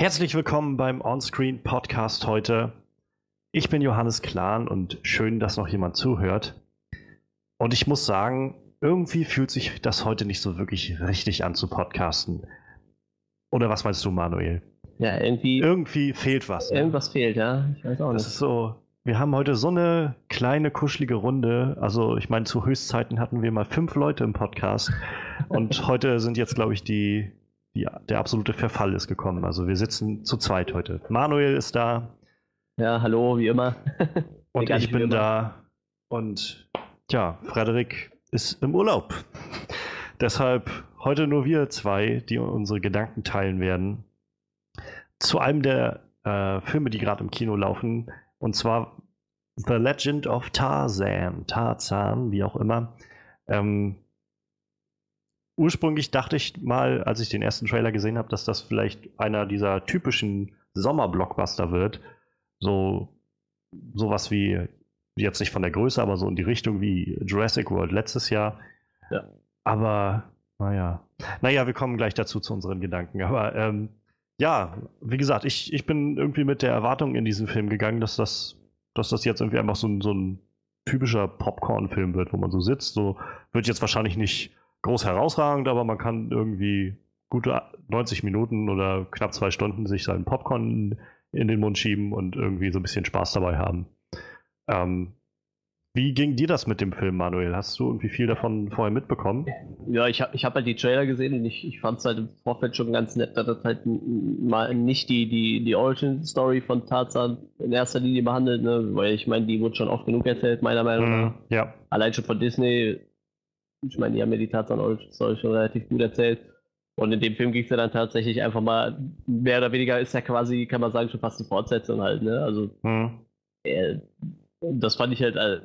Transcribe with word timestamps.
Herzlich 0.00 0.34
willkommen 0.34 0.78
beim 0.78 1.02
Onscreen 1.02 1.62
Podcast 1.62 2.26
heute. 2.26 2.72
Ich 3.52 3.68
bin 3.68 3.82
Johannes 3.82 4.22
Klahn 4.22 4.66
und 4.66 4.98
schön, 5.02 5.40
dass 5.40 5.58
noch 5.58 5.68
jemand 5.68 5.94
zuhört. 5.94 6.58
Und 7.58 7.74
ich 7.74 7.86
muss 7.86 8.06
sagen, 8.06 8.54
irgendwie 8.80 9.26
fühlt 9.26 9.50
sich 9.50 9.82
das 9.82 10.06
heute 10.06 10.24
nicht 10.24 10.40
so 10.40 10.56
wirklich 10.56 10.98
richtig 11.00 11.44
an 11.44 11.54
zu 11.54 11.68
podcasten. 11.68 12.46
Oder 13.50 13.68
was 13.68 13.84
meinst 13.84 14.02
du, 14.02 14.10
Manuel? 14.10 14.62
Ja, 14.96 15.20
irgendwie. 15.20 15.58
Irgendwie 15.58 16.14
fehlt 16.14 16.48
was. 16.48 16.70
Ne? 16.70 16.78
Irgendwas 16.78 17.08
fehlt, 17.08 17.36
ja. 17.36 17.68
Ich 17.76 17.84
weiß 17.84 18.00
auch 18.00 18.14
nicht. 18.14 18.24
Das 18.24 18.32
ist 18.32 18.38
so. 18.38 18.76
Wir 19.04 19.18
haben 19.18 19.34
heute 19.34 19.54
so 19.54 19.68
eine 19.68 20.14
kleine, 20.30 20.70
kuschelige 20.70 21.16
Runde. 21.16 21.76
Also, 21.78 22.16
ich 22.16 22.30
meine, 22.30 22.46
zu 22.46 22.64
Höchstzeiten 22.64 23.20
hatten 23.20 23.42
wir 23.42 23.52
mal 23.52 23.66
fünf 23.66 23.94
Leute 23.96 24.24
im 24.24 24.32
Podcast. 24.32 24.92
und 25.50 25.86
heute 25.86 26.20
sind 26.20 26.38
jetzt, 26.38 26.54
glaube 26.54 26.72
ich, 26.72 26.84
die, 26.84 27.32
die, 27.74 27.86
der 28.08 28.18
absolute 28.18 28.52
Verfall 28.52 28.94
ist 28.94 29.08
gekommen. 29.08 29.44
Also, 29.44 29.66
wir 29.66 29.76
sitzen 29.76 30.24
zu 30.24 30.36
zweit 30.36 30.74
heute. 30.74 31.00
Manuel 31.08 31.56
ist 31.56 31.76
da. 31.76 32.14
Ja, 32.76 33.00
hallo, 33.02 33.38
wie 33.38 33.48
immer. 33.48 33.76
und 34.52 34.70
ich 34.70 34.90
bin 34.90 35.10
da. 35.10 35.64
Und 36.08 36.68
ja, 37.10 37.38
Frederik 37.44 38.10
ist 38.30 38.62
im 38.62 38.74
Urlaub. 38.74 39.14
Deshalb 40.20 40.70
heute 41.02 41.26
nur 41.26 41.44
wir 41.44 41.70
zwei, 41.70 42.22
die 42.28 42.38
unsere 42.38 42.80
Gedanken 42.80 43.24
teilen 43.24 43.60
werden 43.60 44.04
zu 45.20 45.38
einem 45.38 45.62
der 45.62 46.00
äh, 46.24 46.60
Filme, 46.62 46.90
die 46.90 46.98
gerade 46.98 47.22
im 47.22 47.30
Kino 47.30 47.54
laufen, 47.54 48.10
und 48.38 48.56
zwar 48.56 48.96
The 49.56 49.74
Legend 49.74 50.26
of 50.26 50.50
Tarzan, 50.50 51.46
Tarzan, 51.46 52.32
wie 52.32 52.42
auch 52.42 52.56
immer. 52.56 52.94
Ähm, 53.46 53.96
ursprünglich 55.60 56.10
dachte 56.10 56.36
ich 56.36 56.60
mal, 56.62 57.04
als 57.04 57.20
ich 57.20 57.28
den 57.28 57.42
ersten 57.42 57.66
Trailer 57.66 57.92
gesehen 57.92 58.16
habe, 58.16 58.30
dass 58.30 58.44
das 58.44 58.62
vielleicht 58.62 59.10
einer 59.18 59.44
dieser 59.44 59.84
typischen 59.84 60.52
Sommerblockbuster 60.72 61.70
wird. 61.70 62.00
So 62.60 63.08
sowas 63.94 64.30
wie, 64.30 64.58
jetzt 65.16 65.38
nicht 65.38 65.50
von 65.50 65.60
der 65.60 65.70
Größe, 65.70 66.00
aber 66.00 66.16
so 66.16 66.26
in 66.28 66.34
die 66.34 66.42
Richtung 66.42 66.80
wie 66.80 67.18
Jurassic 67.26 67.70
World 67.70 67.92
letztes 67.92 68.30
Jahr. 68.30 68.58
Ja. 69.10 69.24
Aber, 69.64 70.24
naja. 70.58 71.04
Naja, 71.42 71.66
wir 71.66 71.74
kommen 71.74 71.98
gleich 71.98 72.14
dazu 72.14 72.40
zu 72.40 72.54
unseren 72.54 72.80
Gedanken. 72.80 73.22
Aber 73.22 73.54
ähm, 73.54 73.90
ja, 74.38 74.78
wie 75.02 75.18
gesagt, 75.18 75.44
ich, 75.44 75.74
ich 75.74 75.84
bin 75.84 76.16
irgendwie 76.16 76.44
mit 76.44 76.62
der 76.62 76.72
Erwartung 76.72 77.16
in 77.16 77.26
diesen 77.26 77.46
Film 77.46 77.68
gegangen, 77.68 78.00
dass 78.00 78.16
das, 78.16 78.56
dass 78.94 79.10
das 79.10 79.26
jetzt 79.26 79.42
irgendwie 79.42 79.58
einfach 79.58 79.76
so 79.76 79.88
ein, 79.88 80.00
so 80.00 80.14
ein 80.14 80.38
typischer 80.86 81.28
Popcorn-Film 81.28 82.14
wird, 82.14 82.32
wo 82.32 82.38
man 82.38 82.50
so 82.50 82.60
sitzt. 82.60 82.94
So 82.94 83.18
wird 83.52 83.66
jetzt 83.66 83.82
wahrscheinlich 83.82 84.16
nicht 84.16 84.56
groß 84.82 85.04
herausragend, 85.04 85.68
aber 85.68 85.84
man 85.84 85.98
kann 85.98 86.30
irgendwie 86.30 86.96
gute 87.28 87.62
90 87.88 88.22
Minuten 88.22 88.68
oder 88.68 89.06
knapp 89.10 89.32
zwei 89.32 89.50
Stunden 89.50 89.86
sich 89.86 90.04
seinen 90.04 90.24
Popcorn 90.24 90.98
in 91.32 91.48
den 91.48 91.60
Mund 91.60 91.78
schieben 91.78 92.12
und 92.12 92.36
irgendwie 92.36 92.72
so 92.72 92.78
ein 92.78 92.82
bisschen 92.82 93.04
Spaß 93.04 93.32
dabei 93.32 93.56
haben. 93.56 93.86
Ähm, 94.68 95.14
wie 95.92 96.14
ging 96.14 96.36
dir 96.36 96.46
das 96.46 96.68
mit 96.68 96.80
dem 96.80 96.92
Film, 96.92 97.16
Manuel? 97.16 97.56
Hast 97.56 97.80
du 97.80 97.88
irgendwie 97.88 98.10
viel 98.10 98.28
davon 98.28 98.70
vorher 98.70 98.92
mitbekommen? 98.92 99.46
Ja, 99.88 100.06
ich 100.06 100.20
habe 100.20 100.36
ich 100.36 100.44
hab 100.44 100.54
halt 100.54 100.66
die 100.66 100.76
Trailer 100.76 101.04
gesehen 101.04 101.34
und 101.34 101.44
ich, 101.44 101.66
ich 101.66 101.80
fand 101.80 101.98
es 101.98 102.04
halt 102.04 102.18
im 102.18 102.28
Vorfeld 102.44 102.76
schon 102.76 102.92
ganz 102.92 103.16
nett, 103.16 103.36
dass 103.36 103.46
das 103.46 103.64
halt 103.64 103.80
mal 103.84 104.72
nicht 104.72 105.08
die, 105.08 105.28
die, 105.28 105.64
die 105.64 105.74
Origin-Story 105.74 106.60
von 106.60 106.86
Tarzan 106.86 107.38
in 107.58 107.72
erster 107.72 107.98
Linie 107.98 108.22
behandelt, 108.22 108.62
ne? 108.62 108.90
weil 108.92 109.14
ich 109.14 109.26
meine, 109.26 109.46
die 109.46 109.60
wurde 109.60 109.74
schon 109.74 109.88
oft 109.88 110.06
genug 110.06 110.24
erzählt, 110.26 110.62
meiner 110.62 110.84
Meinung 110.84 111.10
nach. 111.10 111.30
Mm, 111.32 111.38
ja. 111.48 111.74
Allein 111.90 112.12
schon 112.12 112.24
von 112.24 112.38
Disney. 112.38 113.00
Ich 113.86 113.98
meine, 113.98 114.14
die 114.14 114.22
haben 114.22 114.30
mir 114.30 114.38
die 114.38 114.48
Tarzan-Origin-Story 114.48 115.36
schon 115.38 115.52
relativ 115.52 115.88
gut 115.88 116.02
erzählt. 116.02 116.40
Und 116.96 117.12
in 117.12 117.20
dem 117.20 117.34
Film 117.34 117.52
ging 117.52 117.64
es 117.64 117.70
ja 117.70 117.76
dann 117.76 117.92
tatsächlich 117.92 118.42
einfach 118.42 118.60
mal, 118.60 118.98
mehr 119.26 119.58
oder 119.58 119.72
weniger 119.72 119.98
ist 119.98 120.12
ja 120.12 120.20
quasi, 120.20 120.66
kann 120.66 120.82
man 120.82 120.92
sagen, 120.92 121.08
schon 121.08 121.20
fast 121.20 121.40
eine 121.40 121.48
Fortsetzung 121.48 122.02
halt, 122.02 122.22
ne? 122.22 122.42
Also, 122.42 122.70
mm. 122.82 123.06
äh, 123.64 123.98
das 124.60 124.96
fand 124.96 125.14
ich 125.14 125.22
halt 125.22 125.36
äh, 125.36 125.60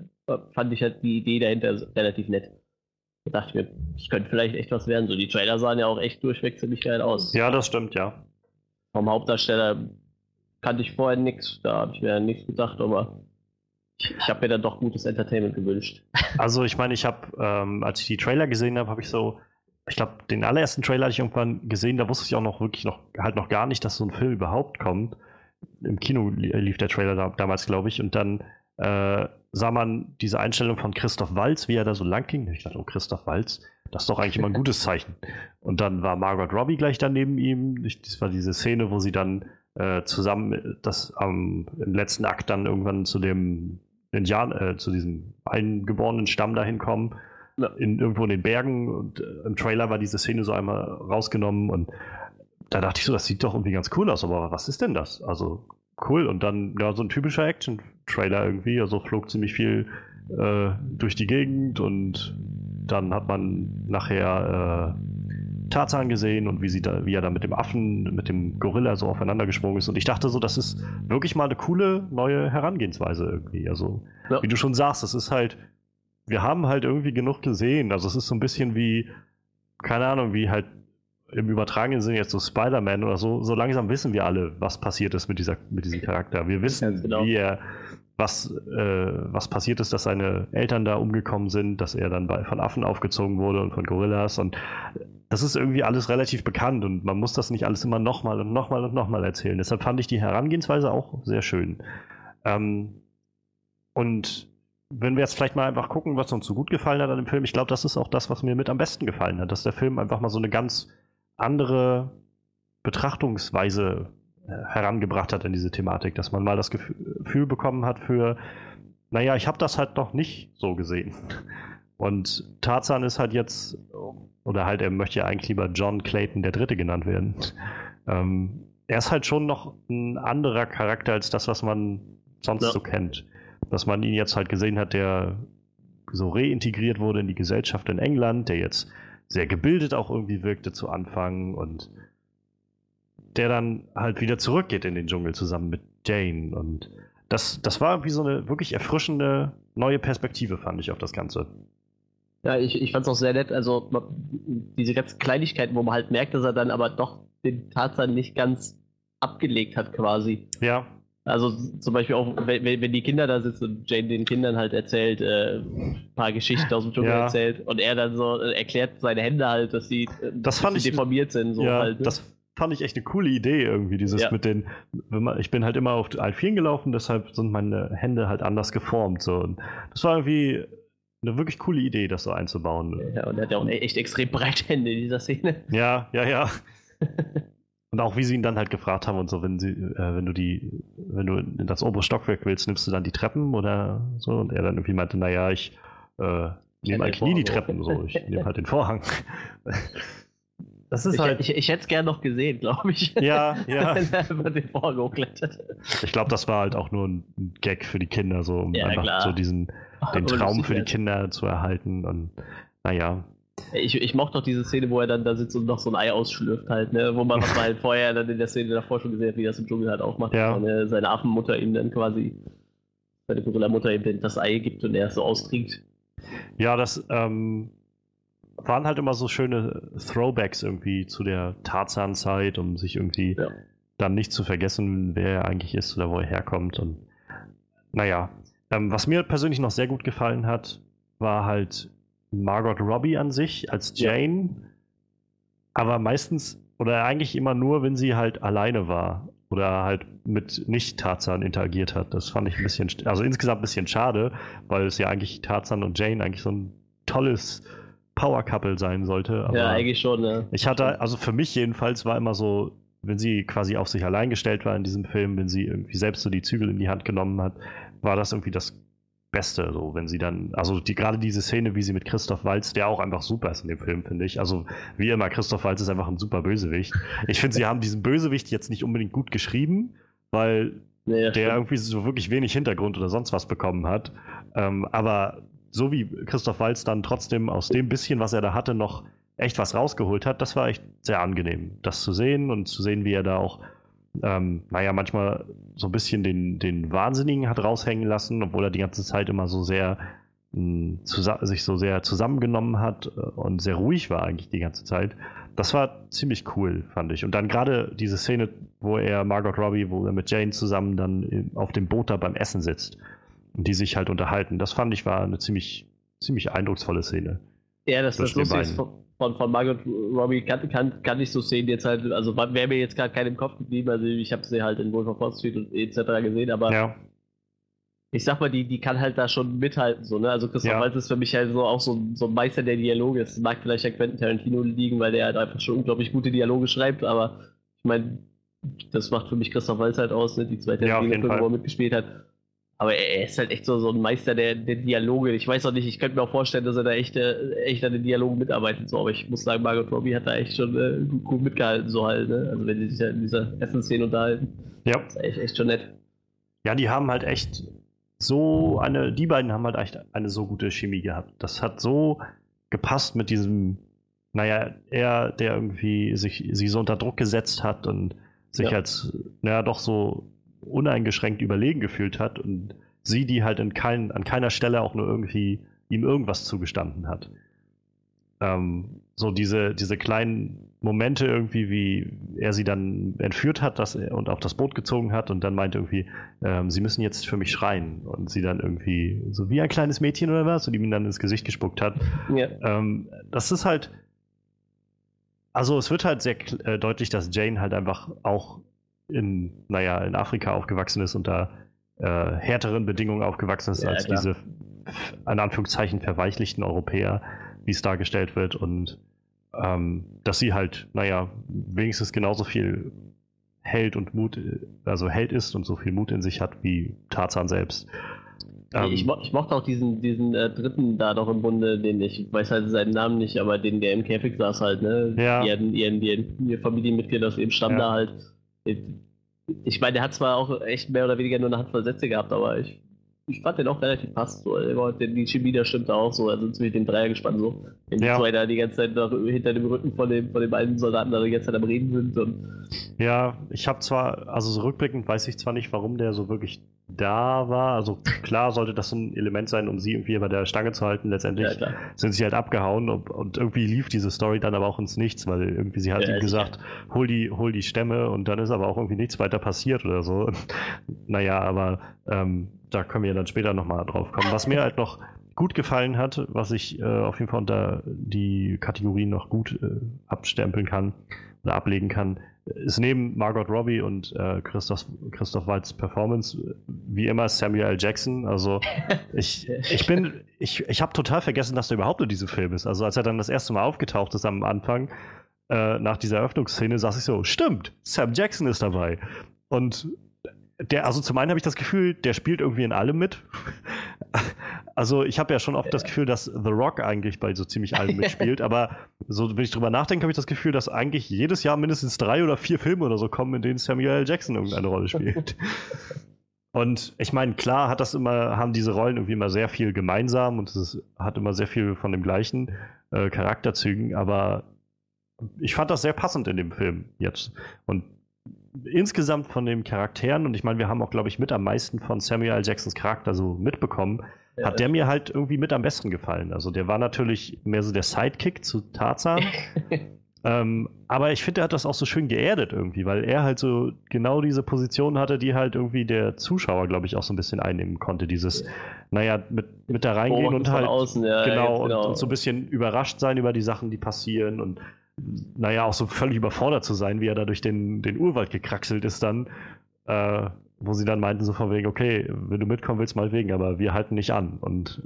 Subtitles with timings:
[0.54, 2.52] fand ich halt die Idee dahinter relativ nett.
[3.26, 5.08] Da dachte ich mir, das könnte vielleicht echt was werden.
[5.08, 7.34] So, die Trailer sahen ja auch echt durchweg ziemlich geil aus.
[7.34, 8.24] Ja, das stimmt, ja.
[8.94, 9.90] Vom Hauptdarsteller
[10.62, 13.25] kannte ich vorher nichts, da habe ich mir nichts gedacht, aber
[13.98, 16.04] ich, ich habe mir dann doch gutes Entertainment gewünscht.
[16.38, 19.40] Also ich meine, ich habe, ähm, als ich die Trailer gesehen habe, habe ich so,
[19.88, 22.84] ich glaube, den allerersten Trailer hatte ich irgendwann gesehen, da wusste ich auch noch wirklich
[22.84, 25.16] noch halt noch gar nicht, dass so ein Film überhaupt kommt.
[25.82, 28.44] Im Kino lief der Trailer da, damals, glaube ich, und dann
[28.78, 32.52] äh, sah man diese Einstellung von Christoph Walz, wie er da so lang ging.
[32.52, 33.62] Ich dachte, oh, Christoph Walz,
[33.92, 35.16] das ist doch eigentlich immer ein gutes Zeichen.
[35.62, 37.82] Und dann war Margot Robbie gleich daneben ihm.
[38.04, 39.46] Das war diese Szene, wo sie dann
[39.76, 43.80] äh, zusammen das ähm, im letzten Akt dann irgendwann zu dem
[44.16, 47.16] Indian, äh, zu diesem eingeborenen Stamm dahin kommen.
[47.58, 47.68] Ja.
[47.78, 48.90] In, irgendwo in den Bergen.
[48.94, 51.90] Und äh, im Trailer war diese Szene so einmal rausgenommen und
[52.70, 54.94] da dachte ich so, das sieht doch irgendwie ganz cool aus, aber was ist denn
[54.94, 55.22] das?
[55.22, 55.66] Also
[56.10, 56.28] cool.
[56.28, 58.80] Und dann, ja, so ein typischer Action-Trailer irgendwie.
[58.80, 59.88] Also flog ziemlich viel
[60.30, 62.36] äh, durch die Gegend und
[62.86, 65.15] dann hat man nachher äh,
[65.70, 68.96] Tarzan gesehen und wie, sie da, wie er da mit dem Affen, mit dem Gorilla
[68.96, 69.88] so aufeinander gesprungen ist.
[69.88, 73.70] Und ich dachte so, das ist wirklich mal eine coole neue Herangehensweise irgendwie.
[73.70, 74.42] Also, ja.
[74.42, 75.58] wie du schon sagst, das ist halt,
[76.28, 77.92] wir haben halt irgendwie genug gesehen.
[77.92, 79.10] Also, es ist so ein bisschen wie,
[79.82, 80.66] keine Ahnung, wie halt
[81.32, 85.14] im übertragenen Sinne jetzt so Spider-Man oder so, so langsam wissen wir alle, was passiert
[85.16, 86.48] ist mit, dieser, mit diesem Charakter.
[86.48, 87.26] Wir wissen, genau.
[87.26, 87.60] wie er,
[88.18, 92.44] was, äh, was passiert ist, dass seine Eltern da umgekommen sind, dass er dann bei,
[92.46, 94.58] von Affen aufgezogen wurde und von Gorillas und
[95.30, 98.54] das ist irgendwie alles relativ bekannt und man muss das nicht alles immer nochmal und
[98.54, 99.58] nochmal und nochmal erzählen.
[99.58, 101.84] Deshalb fand ich die Herangehensweise auch sehr schön.
[102.46, 103.02] Ähm,
[103.94, 104.48] und
[104.90, 107.26] wenn wir jetzt vielleicht mal einfach gucken, was uns so gut gefallen hat an dem
[107.26, 109.64] Film, ich glaube, das ist auch das, was mir mit am besten gefallen hat, dass
[109.64, 110.88] der Film einfach mal so eine ganz
[111.38, 112.12] andere
[112.84, 114.14] Betrachtungsweise
[114.48, 118.38] herangebracht hat in diese Thematik, dass man mal das Gefühl bekommen hat für,
[119.10, 121.14] naja, ich habe das halt noch nicht so gesehen.
[121.98, 123.78] Und Tarzan ist halt jetzt,
[124.44, 127.36] oder halt, er möchte ja eigentlich lieber John Clayton der Dritte genannt werden.
[128.08, 132.00] Ähm, er ist halt schon noch ein anderer Charakter als das, was man
[132.42, 132.72] sonst ja.
[132.72, 133.26] so kennt.
[133.70, 135.38] Dass man ihn jetzt halt gesehen hat, der
[136.12, 138.92] so reintegriert wurde in die Gesellschaft in England, der jetzt
[139.28, 141.90] sehr gebildet auch irgendwie wirkte zu Anfang und
[143.36, 146.56] der dann halt wieder zurückgeht in den Dschungel zusammen mit Jane.
[146.56, 146.90] Und
[147.30, 151.48] das, das war irgendwie so eine wirklich erfrischende neue Perspektive, fand ich auf das Ganze.
[152.44, 153.52] Ja, ich, ich fand es auch sehr nett.
[153.52, 153.90] Also
[154.78, 158.36] diese ganzen Kleinigkeiten, wo man halt merkt, dass er dann aber doch den Tarzan nicht
[158.36, 158.78] ganz
[159.20, 160.48] abgelegt hat, quasi.
[160.62, 160.86] Ja.
[161.24, 164.74] Also zum Beispiel auch, wenn, wenn die Kinder da sitzen und Jane den Kindern halt
[164.74, 167.24] erzählt, äh, ein paar Geschichten aus dem Dschungel ja.
[167.24, 170.78] erzählt und er dann so äh, erklärt seine Hände halt, dass sie, das dass sie
[170.78, 171.56] ich, deformiert sind.
[171.56, 172.06] So ja, halt, ne?
[172.06, 172.24] das,
[172.56, 174.32] fand ich echt eine coole Idee irgendwie, dieses ja.
[174.32, 174.68] mit den,
[175.10, 179.22] man, ich bin halt immer auf Vieren gelaufen, deshalb sind meine Hände halt anders geformt.
[179.22, 179.36] So.
[179.36, 179.60] Und
[179.92, 180.66] das war irgendwie
[181.22, 183.00] eine wirklich coole Idee, das so einzubauen.
[183.14, 185.64] Ja, und er hat ja auch echt extrem breite Hände in dieser Szene.
[185.70, 186.50] Ja, ja, ja.
[187.92, 190.26] und auch wie sie ihn dann halt gefragt haben und so, wenn sie, äh, wenn
[190.26, 194.02] du die, wenn du in das obere Stockwerk willst, nimmst du dann die Treppen oder
[194.18, 194.32] so?
[194.32, 195.78] Und er dann irgendwie meinte, naja, ich
[196.20, 196.50] äh,
[196.84, 199.02] nehme eigentlich nie die Treppen, so, ich nehme halt den Vorhang.
[200.96, 201.42] Das ist ich, halt.
[201.42, 203.14] Ich, ich hätte es gerne noch gesehen, glaube ich.
[203.20, 203.96] Ja, ja.
[203.96, 205.60] Wenn er über den Vorhang hochklettert.
[206.02, 207.26] Ich glaube, das war halt auch nur ein
[207.60, 209.22] Gag für die Kinder, so um ja, einfach klar.
[209.22, 209.70] so diesen
[210.14, 212.06] den Traum für die Kinder zu erhalten.
[212.06, 212.30] Und
[212.86, 213.26] naja.
[213.74, 215.96] Ich, ich mochte auch diese Szene, wo er dann da sitzt und noch so ein
[215.98, 217.14] Ei ausschlürft halt, ne?
[217.14, 219.60] Wo man was halt vorher dann in der Szene davor schon gesehen hat, wie das
[219.60, 220.34] im Dschungel halt auch macht.
[220.34, 220.54] Ja.
[220.54, 222.34] Seine, seine Affenmutter ihm dann quasi,
[223.28, 225.82] seine Gorilla-Mutter ihm das Ei gibt und er es so austrinkt.
[226.58, 227.70] Ja, das, ähm,
[228.58, 233.48] waren halt immer so schöne Throwbacks irgendwie zu der Tarzan-Zeit, um sich irgendwie ja.
[233.98, 236.80] dann nicht zu vergessen, wer er eigentlich ist oder wo er herkommt.
[236.80, 236.98] Und
[237.92, 238.30] naja,
[238.72, 240.82] ähm, was mir persönlich noch sehr gut gefallen hat,
[241.20, 241.90] war halt
[242.32, 244.68] Margot Robbie an sich als Jane, ja.
[245.74, 251.42] aber meistens oder eigentlich immer nur, wenn sie halt alleine war oder halt mit Nicht-Tarzan
[251.42, 252.14] interagiert hat.
[252.14, 254.34] Das fand ich ein bisschen, also insgesamt ein bisschen schade,
[254.68, 256.74] weil es ja eigentlich Tarzan und Jane eigentlich so ein
[257.06, 257.64] tolles
[258.16, 259.50] Power Couple sein sollte.
[259.54, 260.48] ja, eigentlich schon, ne?
[260.52, 262.72] Ich hatte, also für mich jedenfalls war immer so,
[263.02, 266.24] wenn sie quasi auf sich allein gestellt war in diesem Film, wenn sie irgendwie selbst
[266.24, 267.54] so die Zügel in die Hand genommen hat,
[268.02, 268.74] war das irgendwie das
[269.32, 272.72] Beste, so wenn sie dann, also die, gerade diese Szene, wie sie mit Christoph Walz,
[272.72, 274.40] der auch einfach super ist in dem Film, finde ich.
[274.40, 274.66] Also
[274.96, 276.94] wie immer, Christoph Walz ist einfach ein super Bösewicht.
[277.28, 279.96] Ich finde, sie haben diesen Bösewicht jetzt nicht unbedingt gut geschrieben,
[280.32, 281.48] weil nee, der stimmt.
[281.48, 284.14] irgendwie so wirklich wenig Hintergrund oder sonst was bekommen hat.
[284.56, 285.44] Ähm, aber
[285.76, 289.04] so wie Christoph Walz dann trotzdem aus dem bisschen, was er da hatte, noch
[289.36, 293.04] echt was rausgeholt hat, das war echt sehr angenehm, das zu sehen und zu sehen,
[293.04, 293.60] wie er da auch,
[294.24, 295.44] ähm, naja, manchmal
[295.76, 299.50] so ein bisschen den, den Wahnsinnigen hat raushängen lassen, obwohl er die ganze Zeit immer
[299.50, 299.98] so sehr
[300.54, 305.18] hm, sich so sehr zusammengenommen hat äh, und sehr ruhig war eigentlich die ganze Zeit.
[305.58, 307.26] Das war ziemlich cool, fand ich.
[307.26, 308.48] Und dann gerade diese Szene,
[308.80, 312.36] wo er Margot Robbie, wo er mit Jane zusammen dann auf dem Boot da beim
[312.36, 312.98] Essen sitzt
[313.56, 314.60] und die sich halt unterhalten.
[314.60, 315.88] Das fand ich war eine ziemlich,
[316.20, 317.40] ziemlich eindrucksvolle Szene.
[317.86, 321.42] Ja, das, das Lustige ist von, von, von Margot Robbie kann, kann, kann ich so
[321.42, 324.44] sehen jetzt halt, also wäre mir jetzt gerade kein im Kopf geblieben, also ich habe
[324.44, 325.98] sie halt in Wolf of Wall Street und etc.
[326.24, 326.96] gesehen, aber ja.
[328.12, 330.32] ich sag mal, die, die kann halt da schon mithalten, so, ne?
[330.32, 330.80] Also Christoph ja.
[330.80, 333.22] Waltz ist für mich halt so auch so, so ein Meister der Dialoge.
[333.22, 336.68] Es mag vielleicht ja Quentin Tarantino liegen, weil der halt einfach schon unglaublich gute Dialoge
[336.68, 337.40] schreibt, aber
[337.84, 338.18] ich meine,
[338.92, 340.48] das macht für mich Christoph Waltz halt aus, ne?
[340.48, 342.06] Die zweite ja, Tarantino-Filme, wo er mitgespielt hat.
[342.78, 345.32] Aber er ist halt echt so, so ein Meister der, der Dialoge.
[345.32, 347.86] Ich weiß auch nicht, ich könnte mir auch vorstellen, dass er da echt, äh, echt
[347.86, 348.90] an den Dialogen mitarbeitet.
[348.90, 349.00] So.
[349.00, 352.06] Aber ich muss sagen, Margot Robbie hat da echt schon äh, gut, gut, mitgehalten, so
[352.06, 352.28] halt.
[352.28, 352.50] Ne?
[352.52, 354.48] Also wenn die sich ja in dieser Essensszene unterhalten.
[354.86, 355.00] Ja.
[355.00, 355.90] Das ist echt, echt schon nett.
[356.66, 357.64] Ja, die haben halt echt
[358.18, 361.32] so eine, die beiden haben halt echt eine so gute Chemie gehabt.
[361.40, 362.20] Das hat so
[362.70, 363.78] gepasst mit diesem,
[364.34, 368.16] naja, er, der irgendwie sich sie so unter Druck gesetzt hat und
[368.52, 368.78] sich ja.
[368.78, 370.26] als, naja, doch so
[370.66, 375.08] uneingeschränkt überlegen gefühlt hat und sie, die halt in kein, an keiner Stelle auch nur
[375.08, 377.30] irgendwie ihm irgendwas zugestanden hat.
[378.42, 384.14] Ähm, so diese, diese kleinen Momente irgendwie, wie er sie dann entführt hat dass er,
[384.14, 386.08] und auf das Boot gezogen hat und dann meinte irgendwie,
[386.44, 390.02] ähm, sie müssen jetzt für mich schreien und sie dann irgendwie so wie ein kleines
[390.02, 391.96] Mädchen oder was und ihm dann ins Gesicht gespuckt hat.
[392.34, 392.50] Ja.
[392.62, 393.92] Ähm, das ist halt,
[395.54, 396.36] also es wird halt sehr
[396.66, 398.60] äh, deutlich, dass Jane halt einfach auch
[399.08, 401.50] in, naja, in Afrika aufgewachsen ist und da
[401.98, 404.18] äh, härteren Bedingungen aufgewachsen ist ja, als klar.
[404.18, 404.36] diese,
[405.30, 407.22] in Anführungszeichen, verweichlichten Europäer,
[407.64, 408.56] wie es dargestellt wird.
[408.56, 408.98] Und
[409.54, 412.92] ähm, dass sie halt, naja, wenigstens genauso viel
[413.62, 414.40] Held und Mut,
[414.84, 417.88] also Held ist und so viel Mut in sich hat wie Tarzan selbst.
[418.74, 422.28] Ähm, ich, ich, mochte auch diesen, diesen äh, dritten da doch im Bunde, den ich
[422.32, 425.16] weiß halt seinen Namen nicht, aber den der im Käfig saß halt, ne?
[425.18, 425.40] Ja.
[425.40, 427.78] Hatten ihren, ihren, ihr Familienmitglied aus dem Stamm ja.
[427.78, 428.14] da halt
[428.66, 432.32] ich meine, der hat zwar auch echt mehr oder weniger nur eine Handvoll Sätze gehabt,
[432.32, 432.82] aber ich,
[433.28, 434.44] ich fand den auch relativ passt.
[434.44, 434.60] So.
[434.92, 436.30] Die Chemie, der stimmte auch so.
[436.30, 437.66] Also zwischen den Dreier gespannt so.
[437.88, 438.14] Wenn ja.
[438.14, 440.78] die zwei da die ganze Zeit noch hinter dem Rücken von, dem, von den beiden
[440.78, 442.18] Soldaten da die ganze Zeit am Reden sind.
[442.18, 446.30] Und ja, ich habe zwar, also so rückblickend weiß ich zwar nicht, warum der so
[446.30, 447.74] wirklich da war.
[447.74, 450.86] Also klar sollte das so ein Element sein, um sie irgendwie bei der Stange zu
[450.86, 451.10] halten.
[451.10, 454.78] Letztendlich ja, sind sie halt abgehauen und, und, irgendwie lief diese Story dann aber auch
[454.78, 456.60] ins Nichts, weil irgendwie sie hat ja, ihm gesagt,
[456.94, 460.04] hol die, hol die Stämme und dann ist aber auch irgendwie nichts weiter passiert oder
[460.04, 460.30] so.
[461.08, 464.32] naja, aber ähm, da können wir dann später nochmal drauf kommen.
[464.32, 465.00] Was mir halt noch
[465.36, 469.82] gut gefallen hat, was ich äh, auf jeden Fall unter die Kategorien noch gut äh,
[470.08, 470.94] abstempeln kann
[471.44, 477.28] oder ablegen kann, ist neben Margot Robbie und äh, Christoph, Christoph Waltz Performance wie immer
[477.28, 477.78] Samuel L.
[477.80, 478.28] Jackson.
[478.28, 478.60] Also
[479.14, 482.68] ich, ich bin, ich, ich habe total vergessen, dass er überhaupt in diesem Film ist.
[482.68, 484.90] Also als er dann das erste Mal aufgetaucht ist am Anfang,
[485.50, 489.00] äh, nach dieser Eröffnungsszene, saß ich so, stimmt, Sam Jackson ist dabei.
[489.48, 489.88] Und
[490.60, 493.22] der, also zum einen habe ich das Gefühl, der spielt irgendwie in allem mit.
[494.78, 497.78] Also ich habe ja schon oft das Gefühl, dass The Rock eigentlich bei so ziemlich
[497.78, 498.76] allem mitspielt, aber
[499.08, 502.24] so, wenn ich drüber nachdenke, habe ich das Gefühl, dass eigentlich jedes Jahr mindestens drei
[502.24, 504.06] oder vier Filme oder so kommen, in denen Samuel L.
[504.06, 505.38] Jackson irgendeine Rolle spielt.
[506.52, 510.40] Und ich meine, klar hat das immer, haben diese Rollen irgendwie immer sehr viel gemeinsam
[510.40, 512.50] und es hat immer sehr viel von dem gleichen
[512.92, 514.44] äh, Charakterzügen, aber
[515.40, 517.34] ich fand das sehr passend in dem Film jetzt.
[517.66, 517.84] Und
[518.64, 521.80] insgesamt von den Charakteren, und ich meine, wir haben auch, glaube ich, mit am meisten
[521.80, 522.42] von Samuel L.
[522.44, 524.02] Jacksons Charakter so mitbekommen,
[524.38, 526.34] ja, hat der mir halt irgendwie mit am besten gefallen.
[526.34, 529.24] Also der war natürlich mehr so der Sidekick zu Tarzan.
[530.24, 533.40] ähm, aber ich finde, er hat das auch so schön geerdet irgendwie, weil er halt
[533.40, 537.16] so genau diese Position hatte, die halt irgendwie der Zuschauer, glaube ich, auch so ein
[537.16, 538.08] bisschen einnehmen konnte.
[538.08, 538.48] Dieses, ja.
[538.92, 541.82] naja, mit, mit da reingehen und halt außen, ja, genau, genau.
[541.82, 544.60] Und, und, so ein bisschen überrascht sein über die Sachen, die passieren und
[544.98, 548.86] naja, auch so völlig überfordert zu sein, wie er da durch den, den Urwald gekraxelt
[548.86, 549.28] ist dann,
[549.88, 553.32] äh, wo sie dann meinten so von wegen, okay, wenn du mitkommen willst, mal wegen,
[553.32, 554.82] aber wir halten nicht an und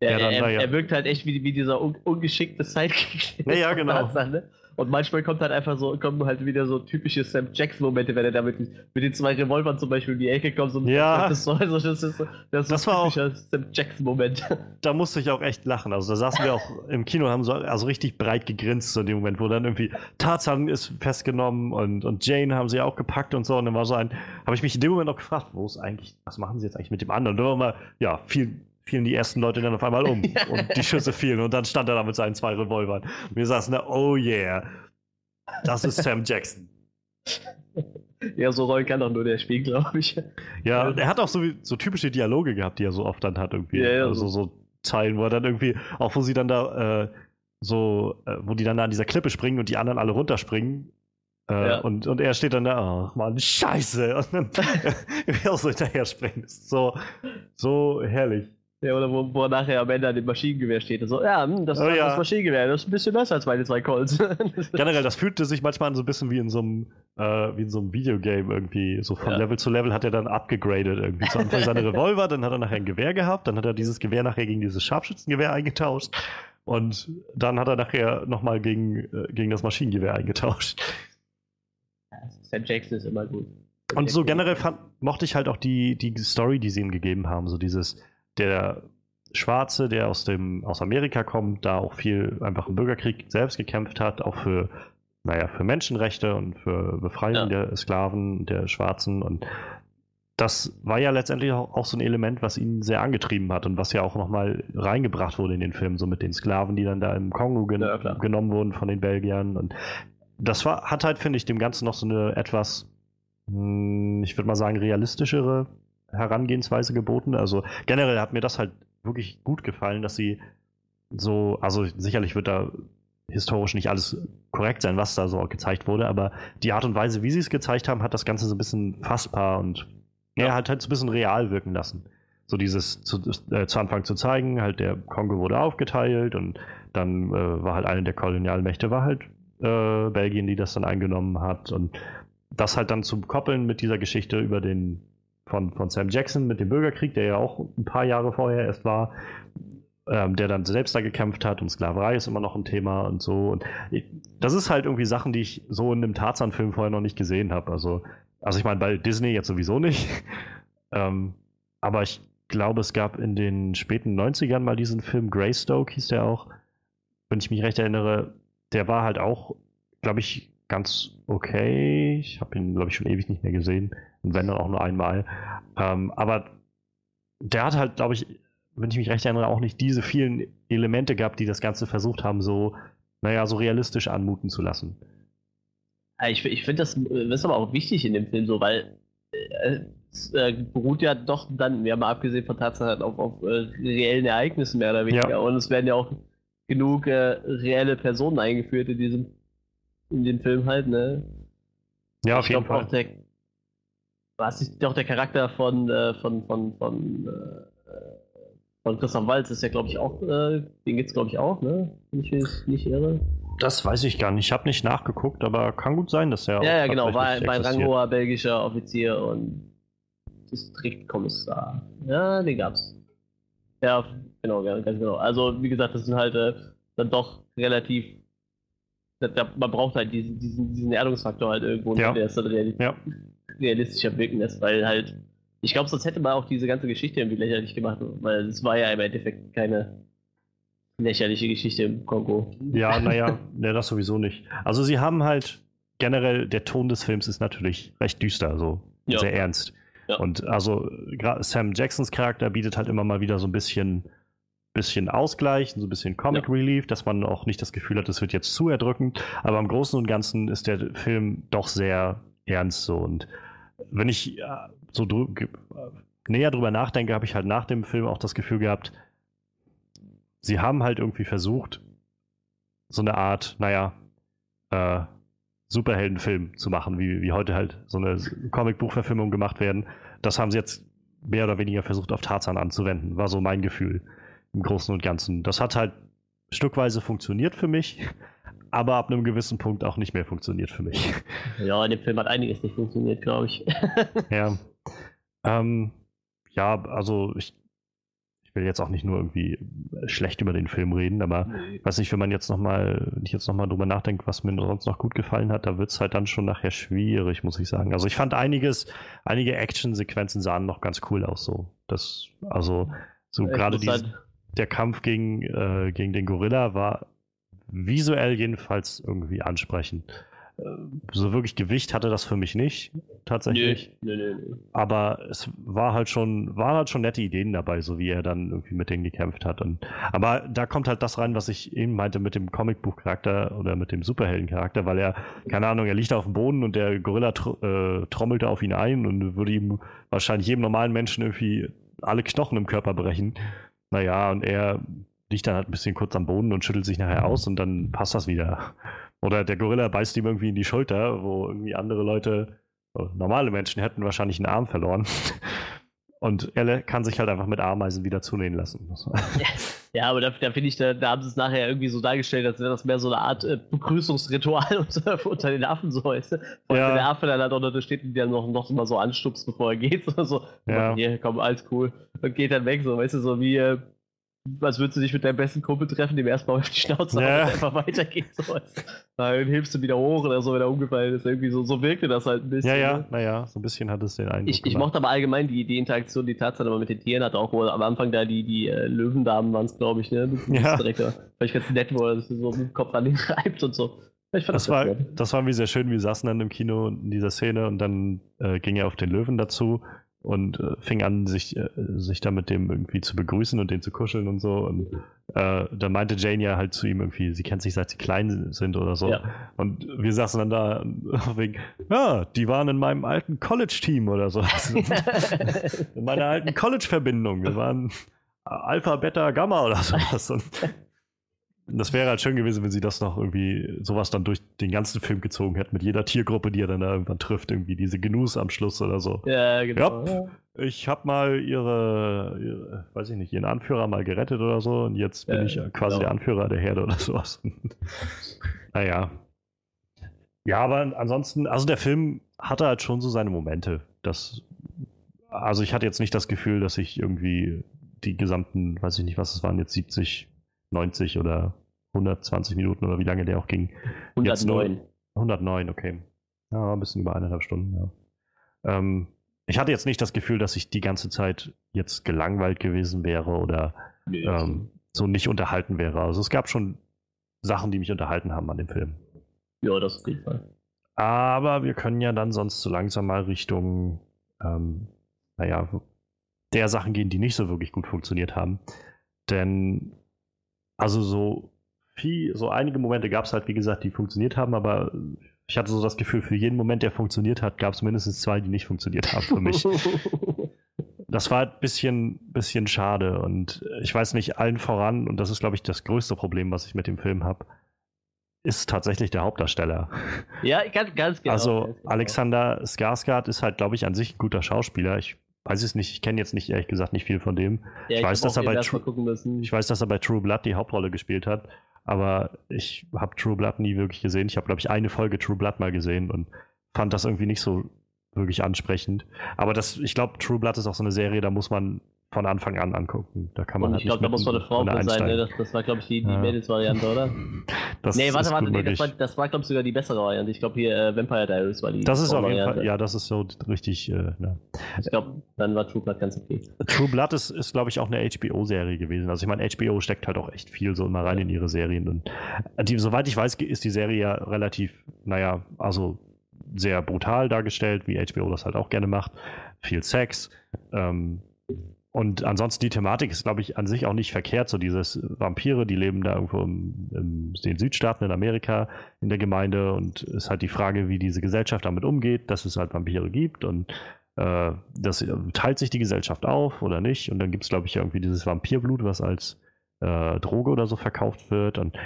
[0.00, 0.60] ja, dann, er, naja.
[0.60, 3.44] er, wirkt halt echt wie, wie dieser un ungeschickte Sidekick.
[3.46, 4.06] Ja, ja genau.
[4.06, 4.48] ne?
[4.80, 8.32] Und manchmal kommt halt einfach so, kommen halt wieder so typische Sam Jackson-Momente, wenn er
[8.32, 10.74] da mit, mit den zwei Revolvern zum Beispiel in die Ecke kommt.
[10.74, 11.28] Und ja.
[11.28, 12.02] Das, so, das ist,
[12.50, 14.42] das ist das so ein typischer Sam Jackson-Moment.
[14.80, 15.92] Da musste ich auch echt lachen.
[15.92, 19.00] Also da saßen wir auch im Kino und haben so also richtig breit gegrinst, so
[19.00, 22.96] in dem Moment, wo dann irgendwie Tarzan ist festgenommen und, und Jane haben sie auch
[22.96, 23.58] gepackt und so.
[23.58, 24.10] Und dann war so ein,
[24.46, 26.76] habe ich mich in dem Moment auch gefragt, wo ist eigentlich, was machen sie jetzt
[26.76, 27.36] eigentlich mit dem anderen?
[27.38, 28.56] Und dann war mal, ja, viel
[28.90, 31.88] fielen die ersten Leute dann auf einmal um und die Schüsse fielen und dann stand
[31.88, 33.02] er da mit seinen zwei Revolvern.
[33.02, 34.64] Und wir saßen da, oh yeah,
[35.64, 36.68] das ist Sam Jackson.
[38.36, 40.20] Ja, so rollen kann doch nur der Spiel, glaube ich.
[40.64, 43.54] Ja, er hat auch so, so typische Dialoge gehabt, die er so oft dann hat
[43.54, 43.78] irgendwie.
[43.78, 47.08] Ja, ja, also so Zeilen, wo er dann irgendwie, auch wo sie dann da äh,
[47.60, 50.92] so, äh, wo die dann da an dieser Klippe springen und die anderen alle runterspringen.
[51.50, 51.80] Äh, ja.
[51.80, 54.16] und, und er steht dann da, ach man, scheiße.
[54.32, 54.50] Und dann
[55.48, 56.44] auch so hinterher springen.
[56.46, 56.96] So,
[57.56, 58.48] so herrlich.
[58.82, 61.02] Ja, oder wo, wo er nachher am Ende an dem Maschinengewehr steht.
[61.02, 62.08] Und so, ja, hm, das, oh, ja.
[62.08, 64.16] das Maschinengewehr, das ist ein bisschen besser als meine zwei Colts.
[64.72, 67.22] Generell, das fühlte sich manchmal so ein bisschen wie in so einem, äh,
[67.56, 69.02] wie in so einem Videogame irgendwie.
[69.02, 69.36] So von Ja.
[69.36, 71.28] Level zu Level hat er dann upgegradet irgendwie.
[71.28, 74.00] Zu Anfang seine Revolver, dann hat er nachher ein Gewehr gehabt, dann hat er dieses
[74.00, 76.14] Gewehr nachher gegen dieses Scharfschützengewehr eingetauscht.
[76.64, 80.80] Und dann hat er nachher nochmal gegen, äh, gegen das Maschinengewehr eingetauscht.
[82.42, 83.46] Sam Jackson ist immer gut.
[83.94, 87.28] Und so generell fand, mochte ich halt auch die, die Story, die sie ihm gegeben
[87.28, 87.48] haben.
[87.48, 87.96] So dieses,
[88.38, 88.82] der
[89.32, 94.00] Schwarze, der aus, dem, aus Amerika kommt, da auch viel einfach im Bürgerkrieg selbst gekämpft
[94.00, 94.68] hat, auch für,
[95.24, 97.66] naja, für Menschenrechte und für Befreiung Ja.
[97.66, 99.22] der Sklaven, der Schwarzen.
[99.22, 99.46] Und
[100.36, 103.76] das war ja letztendlich auch, auch so ein Element, was ihn sehr angetrieben hat und
[103.76, 107.00] was ja auch nochmal reingebracht wurde in den Film, so mit den Sklaven, die dann
[107.00, 109.56] da im Kongo gen Ja, genommen wurden von den Belgiern.
[109.56, 109.74] Und
[110.38, 112.90] das war, hat halt, finde ich, dem Ganzen noch so eine etwas,
[113.48, 115.66] hm, ich würde mal sagen, realistischere
[116.12, 117.34] Herangehensweise geboten.
[117.34, 120.40] Also generell hat mir das halt wirklich gut gefallen, dass sie
[121.10, 122.70] so, also sicherlich wird da
[123.28, 124.16] historisch nicht alles
[124.50, 127.50] korrekt sein, was da so gezeigt wurde, aber die Art und Weise, wie sie es
[127.50, 129.86] gezeigt haben, hat das Ganze so ein bisschen fassbar und
[130.36, 130.54] ja, Ja.
[130.54, 132.04] halt halt so ein bisschen real wirken lassen.
[132.46, 133.20] So dieses zu,
[133.52, 136.58] äh, zu Anfang zu zeigen, halt der Kongo wurde aufgeteilt und
[136.92, 139.22] dann äh, war halt eine der Kolonialmächte, war halt
[139.60, 141.96] äh, Belgien, die das dann eingenommen hat und
[142.50, 145.00] das halt dann zu koppeln mit dieser Geschichte über den
[145.50, 148.84] von, von Sam Jackson mit dem Bürgerkrieg, der ja auch ein paar Jahre vorher erst
[148.84, 149.12] war,
[150.08, 153.20] ähm, der dann selbst da gekämpft hat und Sklaverei ist immer noch ein Thema und
[153.20, 153.50] so.
[153.50, 153.64] Und
[154.40, 157.52] das ist halt irgendwie Sachen, die ich so in einem Tarzan-Film vorher noch nicht gesehen
[157.52, 157.70] habe.
[157.70, 158.02] Also,
[158.40, 160.08] also ich meine, bei Disney jetzt sowieso nicht.
[160.92, 161.34] ähm,
[161.80, 166.24] aber ich glaube, es gab in den späten 90ern mal diesen Film Greystoke, hieß der
[166.24, 166.48] auch.
[167.28, 168.34] Wenn ich mich recht erinnere,
[168.72, 169.54] der war halt auch,
[170.02, 172.18] glaube ich, ganz okay.
[172.18, 173.94] Ich habe ihn, glaube ich, schon ewig nicht mehr gesehen.
[174.22, 175.24] Und wenn dann auch nur einmal.
[175.76, 176.50] Ähm, aber
[177.40, 178.26] der hat halt, glaube ich,
[178.76, 182.22] wenn ich mich recht erinnere, auch nicht diese vielen Elemente gehabt, die das Ganze versucht
[182.24, 182.74] haben, so,
[183.22, 184.96] naja, so realistisch anmuten zu lassen.
[186.28, 188.98] Ich, ich finde, das, äh, das ist aber auch wichtig in dem Film so, weil
[189.32, 189.80] äh,
[190.12, 193.68] es äh, beruht ja doch dann, wir haben mal abgesehen von Tatsachen, auf, auf äh,
[193.80, 195.30] reellen Ereignissen mehr oder weniger.
[195.30, 195.38] Ja.
[195.38, 196.12] Und es werden ja auch
[196.66, 199.26] genug äh, reelle Personen eingeführt in diesem
[200.10, 201.22] in dem Film halt, ne?
[202.24, 202.84] Ja, auf ich jeden glaube Fall.
[202.84, 203.06] auch der,
[204.40, 207.90] was ist doch der Charakter von, äh, von, von, von, äh,
[208.82, 211.90] von Christoph Walz ist ja, glaube ich, auch, äh, den es, glaube ich, auch, ne?
[212.10, 213.20] Wenn ich mich nicht irre.
[213.60, 214.46] Das weiß ich gar nicht.
[214.46, 216.62] Ich habe nicht nachgeguckt, aber kann gut sein, dass er.
[216.62, 217.12] Ja, ja, genau.
[217.12, 219.70] War, ein ranghoher belgischer Offizier und
[220.50, 221.82] Distriktkommissar.
[222.06, 222.96] Ja, den gab's.
[223.82, 224.06] Ja,
[224.40, 225.16] genau, ganz genau.
[225.16, 226.54] Also, wie gesagt, das sind halt äh,
[226.96, 228.06] dann doch relativ.
[229.20, 232.14] Da, man braucht halt diesen, diesen, diesen Erdungsfaktor halt irgendwo, ja.
[232.14, 232.96] der es dann realistisch, ja.
[233.58, 235.14] Realistischer wirken lässt, weil halt.
[235.62, 238.78] Ich glaube, sonst hätte man auch diese ganze Geschichte irgendwie lächerlich gemacht, weil es war
[238.78, 240.04] ja im Endeffekt keine
[241.00, 242.50] lächerliche Geschichte im Kongo.
[242.72, 244.44] Ja, naja, ne, das sowieso nicht.
[244.64, 245.60] Also sie haben halt
[245.98, 249.18] generell, der Ton des Films ist natürlich recht düster, so ja.
[249.18, 249.72] sehr ernst.
[250.08, 250.16] Ja.
[250.16, 250.90] Und also
[251.40, 254.04] Sam Jacksons Charakter bietet halt immer mal wieder so ein bisschen,
[254.72, 256.54] bisschen Ausgleich, so ein bisschen Comic ja.
[256.54, 259.22] Relief, dass man auch nicht das Gefühl hat, es wird jetzt zu erdrückend.
[259.42, 262.96] Aber im Großen und Ganzen ist der Film doch sehr ernst so.
[262.96, 263.28] Und
[263.90, 264.44] wenn ich äh,
[264.92, 265.26] so drü
[266.28, 268.92] näher drüber nachdenke, habe ich halt nach dem Film auch das Gefühl gehabt,
[270.40, 271.80] sie haben halt irgendwie versucht,
[272.88, 273.92] so eine Art, naja,
[274.70, 275.00] äh,
[275.68, 278.16] Superheldenfilm zu machen, wie, wie heute halt so eine
[278.50, 279.86] Comicbuchverfilmung gemacht werden.
[280.20, 280.84] Das haben sie jetzt
[281.22, 284.02] mehr oder weniger versucht auf Tarzan anzuwenden, war so mein Gefühl
[284.52, 285.44] im Großen und Ganzen.
[285.44, 285.92] Das hat halt
[286.50, 288.00] stückweise funktioniert für mich,
[288.70, 291.12] aber ab einem gewissen Punkt auch nicht mehr funktioniert für mich.
[291.58, 293.66] Ja, in dem Film hat einiges nicht funktioniert, glaube ich.
[294.30, 294.56] ja.
[295.44, 295.90] Ähm,
[296.50, 297.54] ja, also ich
[298.50, 299.58] ich will jetzt auch nicht nur irgendwie
[300.06, 301.80] schlecht über den Film reden, aber nee.
[301.84, 304.86] weiß nicht, wenn man jetzt nochmal, wenn ich jetzt nochmal drüber nachdenke, was mir sonst
[304.86, 307.92] noch gut gefallen hat, da wird es halt dann schon nachher schwierig, muss ich sagen.
[307.92, 308.92] Also ich fand einiges,
[309.24, 311.68] einige Action-Sequenzen sahen noch ganz cool aus, so.
[311.86, 312.90] Das, also,
[313.30, 313.78] so gerade
[314.56, 317.06] der Kampf gegen, äh, gegen den Gorilla war
[317.72, 320.04] visuell jedenfalls irgendwie ansprechend
[321.12, 322.92] so wirklich Gewicht hatte das für mich nicht,
[323.24, 323.90] tatsächlich.
[324.02, 327.98] Nee, nee, nee, Aber es war halt schon, waren halt schon nette Ideen dabei, so
[327.98, 329.60] wie er dann irgendwie mit denen gekämpft hat.
[329.60, 329.78] Und,
[330.12, 333.92] aber da kommt halt das rein, was ich eben meinte mit dem Comicbuch-Charakter oder mit
[333.92, 335.14] dem Superhelden-Charakter, weil er,
[335.48, 338.72] keine Ahnung, er liegt auf dem Boden und der Gorilla tr äh, trommelte auf ihn
[338.72, 341.68] ein und würde ihm wahrscheinlich jedem normalen Menschen irgendwie
[342.02, 343.34] alle Knochen im Körper brechen.
[343.90, 344.80] Naja, und er
[345.30, 347.90] liegt dann halt ein bisschen kurz am Boden und schüttelt sich nachher aus und dann
[347.92, 348.74] passt das wieder.
[349.22, 352.58] Oder der Gorilla beißt ihm irgendwie in die Schulter, wo irgendwie andere Leute,
[352.98, 355.06] äh, normale Menschen hätten wahrscheinlich einen Arm verloren.
[356.22, 358.94] Und er kann sich halt einfach mit Ameisen wieder zunähen lassen.
[359.94, 362.46] Ja, aber da, da finde ich, da, da, haben sie es nachher irgendwie so dargestellt,
[362.46, 366.32] als wäre das mehr so eine Art äh, Begrüßungsritual unter, unter, den Affen so weißt
[366.32, 366.36] du?
[366.68, 366.92] Und ja.
[366.92, 369.72] der Affe dann halt auch da steht und der noch, noch mal so anstupst, bevor
[369.72, 370.04] er geht.
[370.16, 370.94] So, so ja.
[370.94, 371.90] hier, komm, alles cool.
[372.20, 373.78] Und geht dann weg, so, weißt du, so wie, äh,
[374.60, 377.44] als würdest du dich mit deinem besten Kumpel treffen, dem erstmal auf die Schnauze ja.
[377.44, 378.26] und einfach weitergeht.
[378.32, 378.56] So.
[379.16, 381.26] Dann hilfst du wieder hoch oder so, wenn er umgefallen ist.
[381.26, 382.70] Irgendwie so, so wirkte das halt ein bisschen.
[382.70, 383.06] Ja, ja, ne?
[383.10, 384.48] naja, so ein bisschen hat es den Eindruck.
[384.48, 387.52] Ich, ich mochte aber allgemein die, die Interaktion, die Tatsache, mit den Tieren hat auch,
[387.52, 390.30] wo am Anfang da die, die äh, Löwendamen waren es, glaube ich, ne?
[390.48, 390.76] Ja.
[390.76, 393.62] Direkt, weil ich ganz nett, wo er sich so mit dem Kopf an ihn reibt
[393.62, 393.98] und so.
[394.32, 395.90] Das, das, war, das war wie sehr schön.
[395.90, 399.10] Wir saßen dann im Kino in dieser Szene und dann äh, ging er auf den
[399.10, 399.80] Löwen dazu
[400.22, 403.80] und äh, fing an, sich, äh, sich da mit dem irgendwie zu begrüßen und den
[403.80, 404.66] zu kuscheln und so.
[404.66, 404.92] Und
[405.34, 408.52] äh, dann meinte Jane ja halt zu ihm irgendwie, sie kennt sich seit sie klein
[408.52, 409.08] sind oder so.
[409.08, 409.22] Ja.
[409.56, 410.84] Und wir saßen dann da
[411.36, 411.56] wegen,
[411.88, 414.40] ja, die waren in meinem alten College-Team oder so.
[415.94, 417.42] in meiner alten College-Verbindung.
[417.42, 417.90] Wir waren
[418.44, 420.30] Alpha, Beta, Gamma oder sowas.
[420.30, 420.42] Und
[421.72, 425.00] das wäre halt schön gewesen, wenn sie das noch irgendwie sowas dann durch den ganzen
[425.00, 428.36] Film gezogen hätte, mit jeder Tiergruppe, die er dann da irgendwann trifft, irgendwie diese Genuss
[428.36, 429.22] am Schluss oder so.
[429.26, 430.04] Ja, genau.
[430.04, 434.84] Ja, ich habe mal ihre, ihre, weiß ich nicht, ihren Anführer mal gerettet oder so
[434.84, 435.98] und jetzt bin ja, ich quasi genau.
[435.98, 437.42] der Anführer der Herde oder sowas.
[438.74, 439.10] naja.
[440.44, 443.82] Ja, aber ansonsten, also der Film hatte halt schon so seine Momente.
[444.02, 444.42] Das,
[445.28, 447.62] also ich hatte jetzt nicht das Gefühl, dass ich irgendwie
[448.04, 450.30] die gesamten, weiß ich nicht, was es waren, jetzt 70
[450.70, 451.54] 90 oder
[451.92, 453.70] 120 Minuten oder wie lange der auch ging.
[454.16, 454.80] 109.
[455.14, 456.02] 109, okay.
[456.50, 457.90] Ja, ein bisschen über eineinhalb Stunden, ja.
[458.64, 459.08] Ähm,
[459.46, 463.30] ich hatte jetzt nicht das Gefühl, dass ich die ganze Zeit jetzt gelangweilt gewesen wäre
[463.30, 463.74] oder
[464.06, 466.00] nee, ähm, so nicht unterhalten wäre.
[466.00, 466.78] Also es gab schon
[467.42, 468.94] Sachen, die mich unterhalten haben an dem Film.
[469.62, 470.48] Ja, das auf jeden Fall.
[470.94, 474.00] Aber wir können ja dann sonst so langsam mal Richtung,
[474.42, 474.88] ähm,
[475.36, 475.68] naja,
[476.52, 478.60] der Sachen gehen, die nicht so wirklich gut funktioniert haben.
[479.30, 479.92] Denn
[480.76, 481.50] also so
[482.00, 484.92] viel, so einige Momente gab es halt, wie gesagt, die funktioniert haben, aber
[485.46, 488.40] ich hatte so das Gefühl, für jeden Moment, der funktioniert hat, gab es mindestens zwei,
[488.40, 489.64] die nicht funktioniert haben für mich.
[491.08, 495.40] das war ein bisschen, bisschen schade und ich weiß nicht, allen voran, und das ist,
[495.40, 497.46] glaube ich, das größte Problem, was ich mit dem Film habe.
[498.42, 499.90] ist tatsächlich der Hauptdarsteller.
[500.42, 501.32] Ja, ganz, ganz genau.
[501.32, 501.76] Also.
[501.84, 504.98] Alexander Skarsgård ist halt, glaube ich, an sich ein guter Schauspieler.
[504.98, 507.60] Ich weiß es nicht, ich kenne jetzt nicht ehrlich gesagt nicht viel von dem.
[507.88, 508.54] Ja, ich weiß, hab dass er bei.
[509.40, 511.48] Ich weiß, dass er bei True Blood die Hauptrolle gespielt hat,
[511.84, 514.28] aber ich habe True Blood nie wirklich gesehen.
[514.28, 516.28] Ich habe, glaube ich, eine Folge True Blood mal gesehen und
[516.74, 517.64] fand das irgendwie nicht so
[518.14, 519.06] wirklich ansprechend.
[519.36, 521.80] Aber das, ich glaube, True Blood ist auch so eine Serie, da muss man
[522.12, 523.30] von Anfang an angucken.
[523.34, 525.16] Da kann man Und halt ich glaube, da muss man eine Frau sein, ne?
[525.16, 526.18] Das, das war, glaube ich, die, die Ja.
[526.18, 527.10] Mädels-Variante, oder?
[527.82, 530.30] Das nee, warte, warte, nee, das war, das war glaube ich, sogar die bessere Variante.
[530.30, 532.44] Ich glaube, hier äh, Vampire Diaries war die Das ist auf jeden.
[532.44, 533.90] Fall, ja, das ist so richtig.
[533.90, 534.36] Äh, ja.
[534.78, 536.42] Ich glaube, dann war True Blood ganz okay.
[536.66, 539.08] True Blood ist, ist glaube ich, auch eine HBO-Serie gewesen.
[539.08, 541.88] Also ich meine, HBO steckt halt auch echt viel so immer rein in ihre Serien.
[541.88, 542.10] Und
[542.68, 544.72] die, soweit ich weiß, ist die Serie ja relativ,
[545.06, 545.98] naja, also
[546.54, 549.12] sehr brutal dargestellt, wie HBO das halt auch gerne macht.
[549.62, 550.28] Viel Sex.
[550.74, 551.22] Ähm,
[551.92, 554.48] und ansonsten die Thematik ist, glaube ich, an sich auch nicht verkehrt.
[554.48, 558.68] So dieses Vampire, die leben da irgendwo im, im den Südstaaten in Amerika
[559.00, 562.44] in der Gemeinde und es ist halt die Frage, wie diese Gesellschaft damit umgeht, dass
[562.44, 563.72] es halt Vampire gibt und
[564.16, 567.10] äh, das teilt sich die Gesellschaft auf oder nicht.
[567.10, 569.40] Und dann gibt es, glaube ich, irgendwie dieses Vampirblut, was als
[569.80, 571.58] äh, Droge oder so verkauft wird.
[571.58, 571.76] Und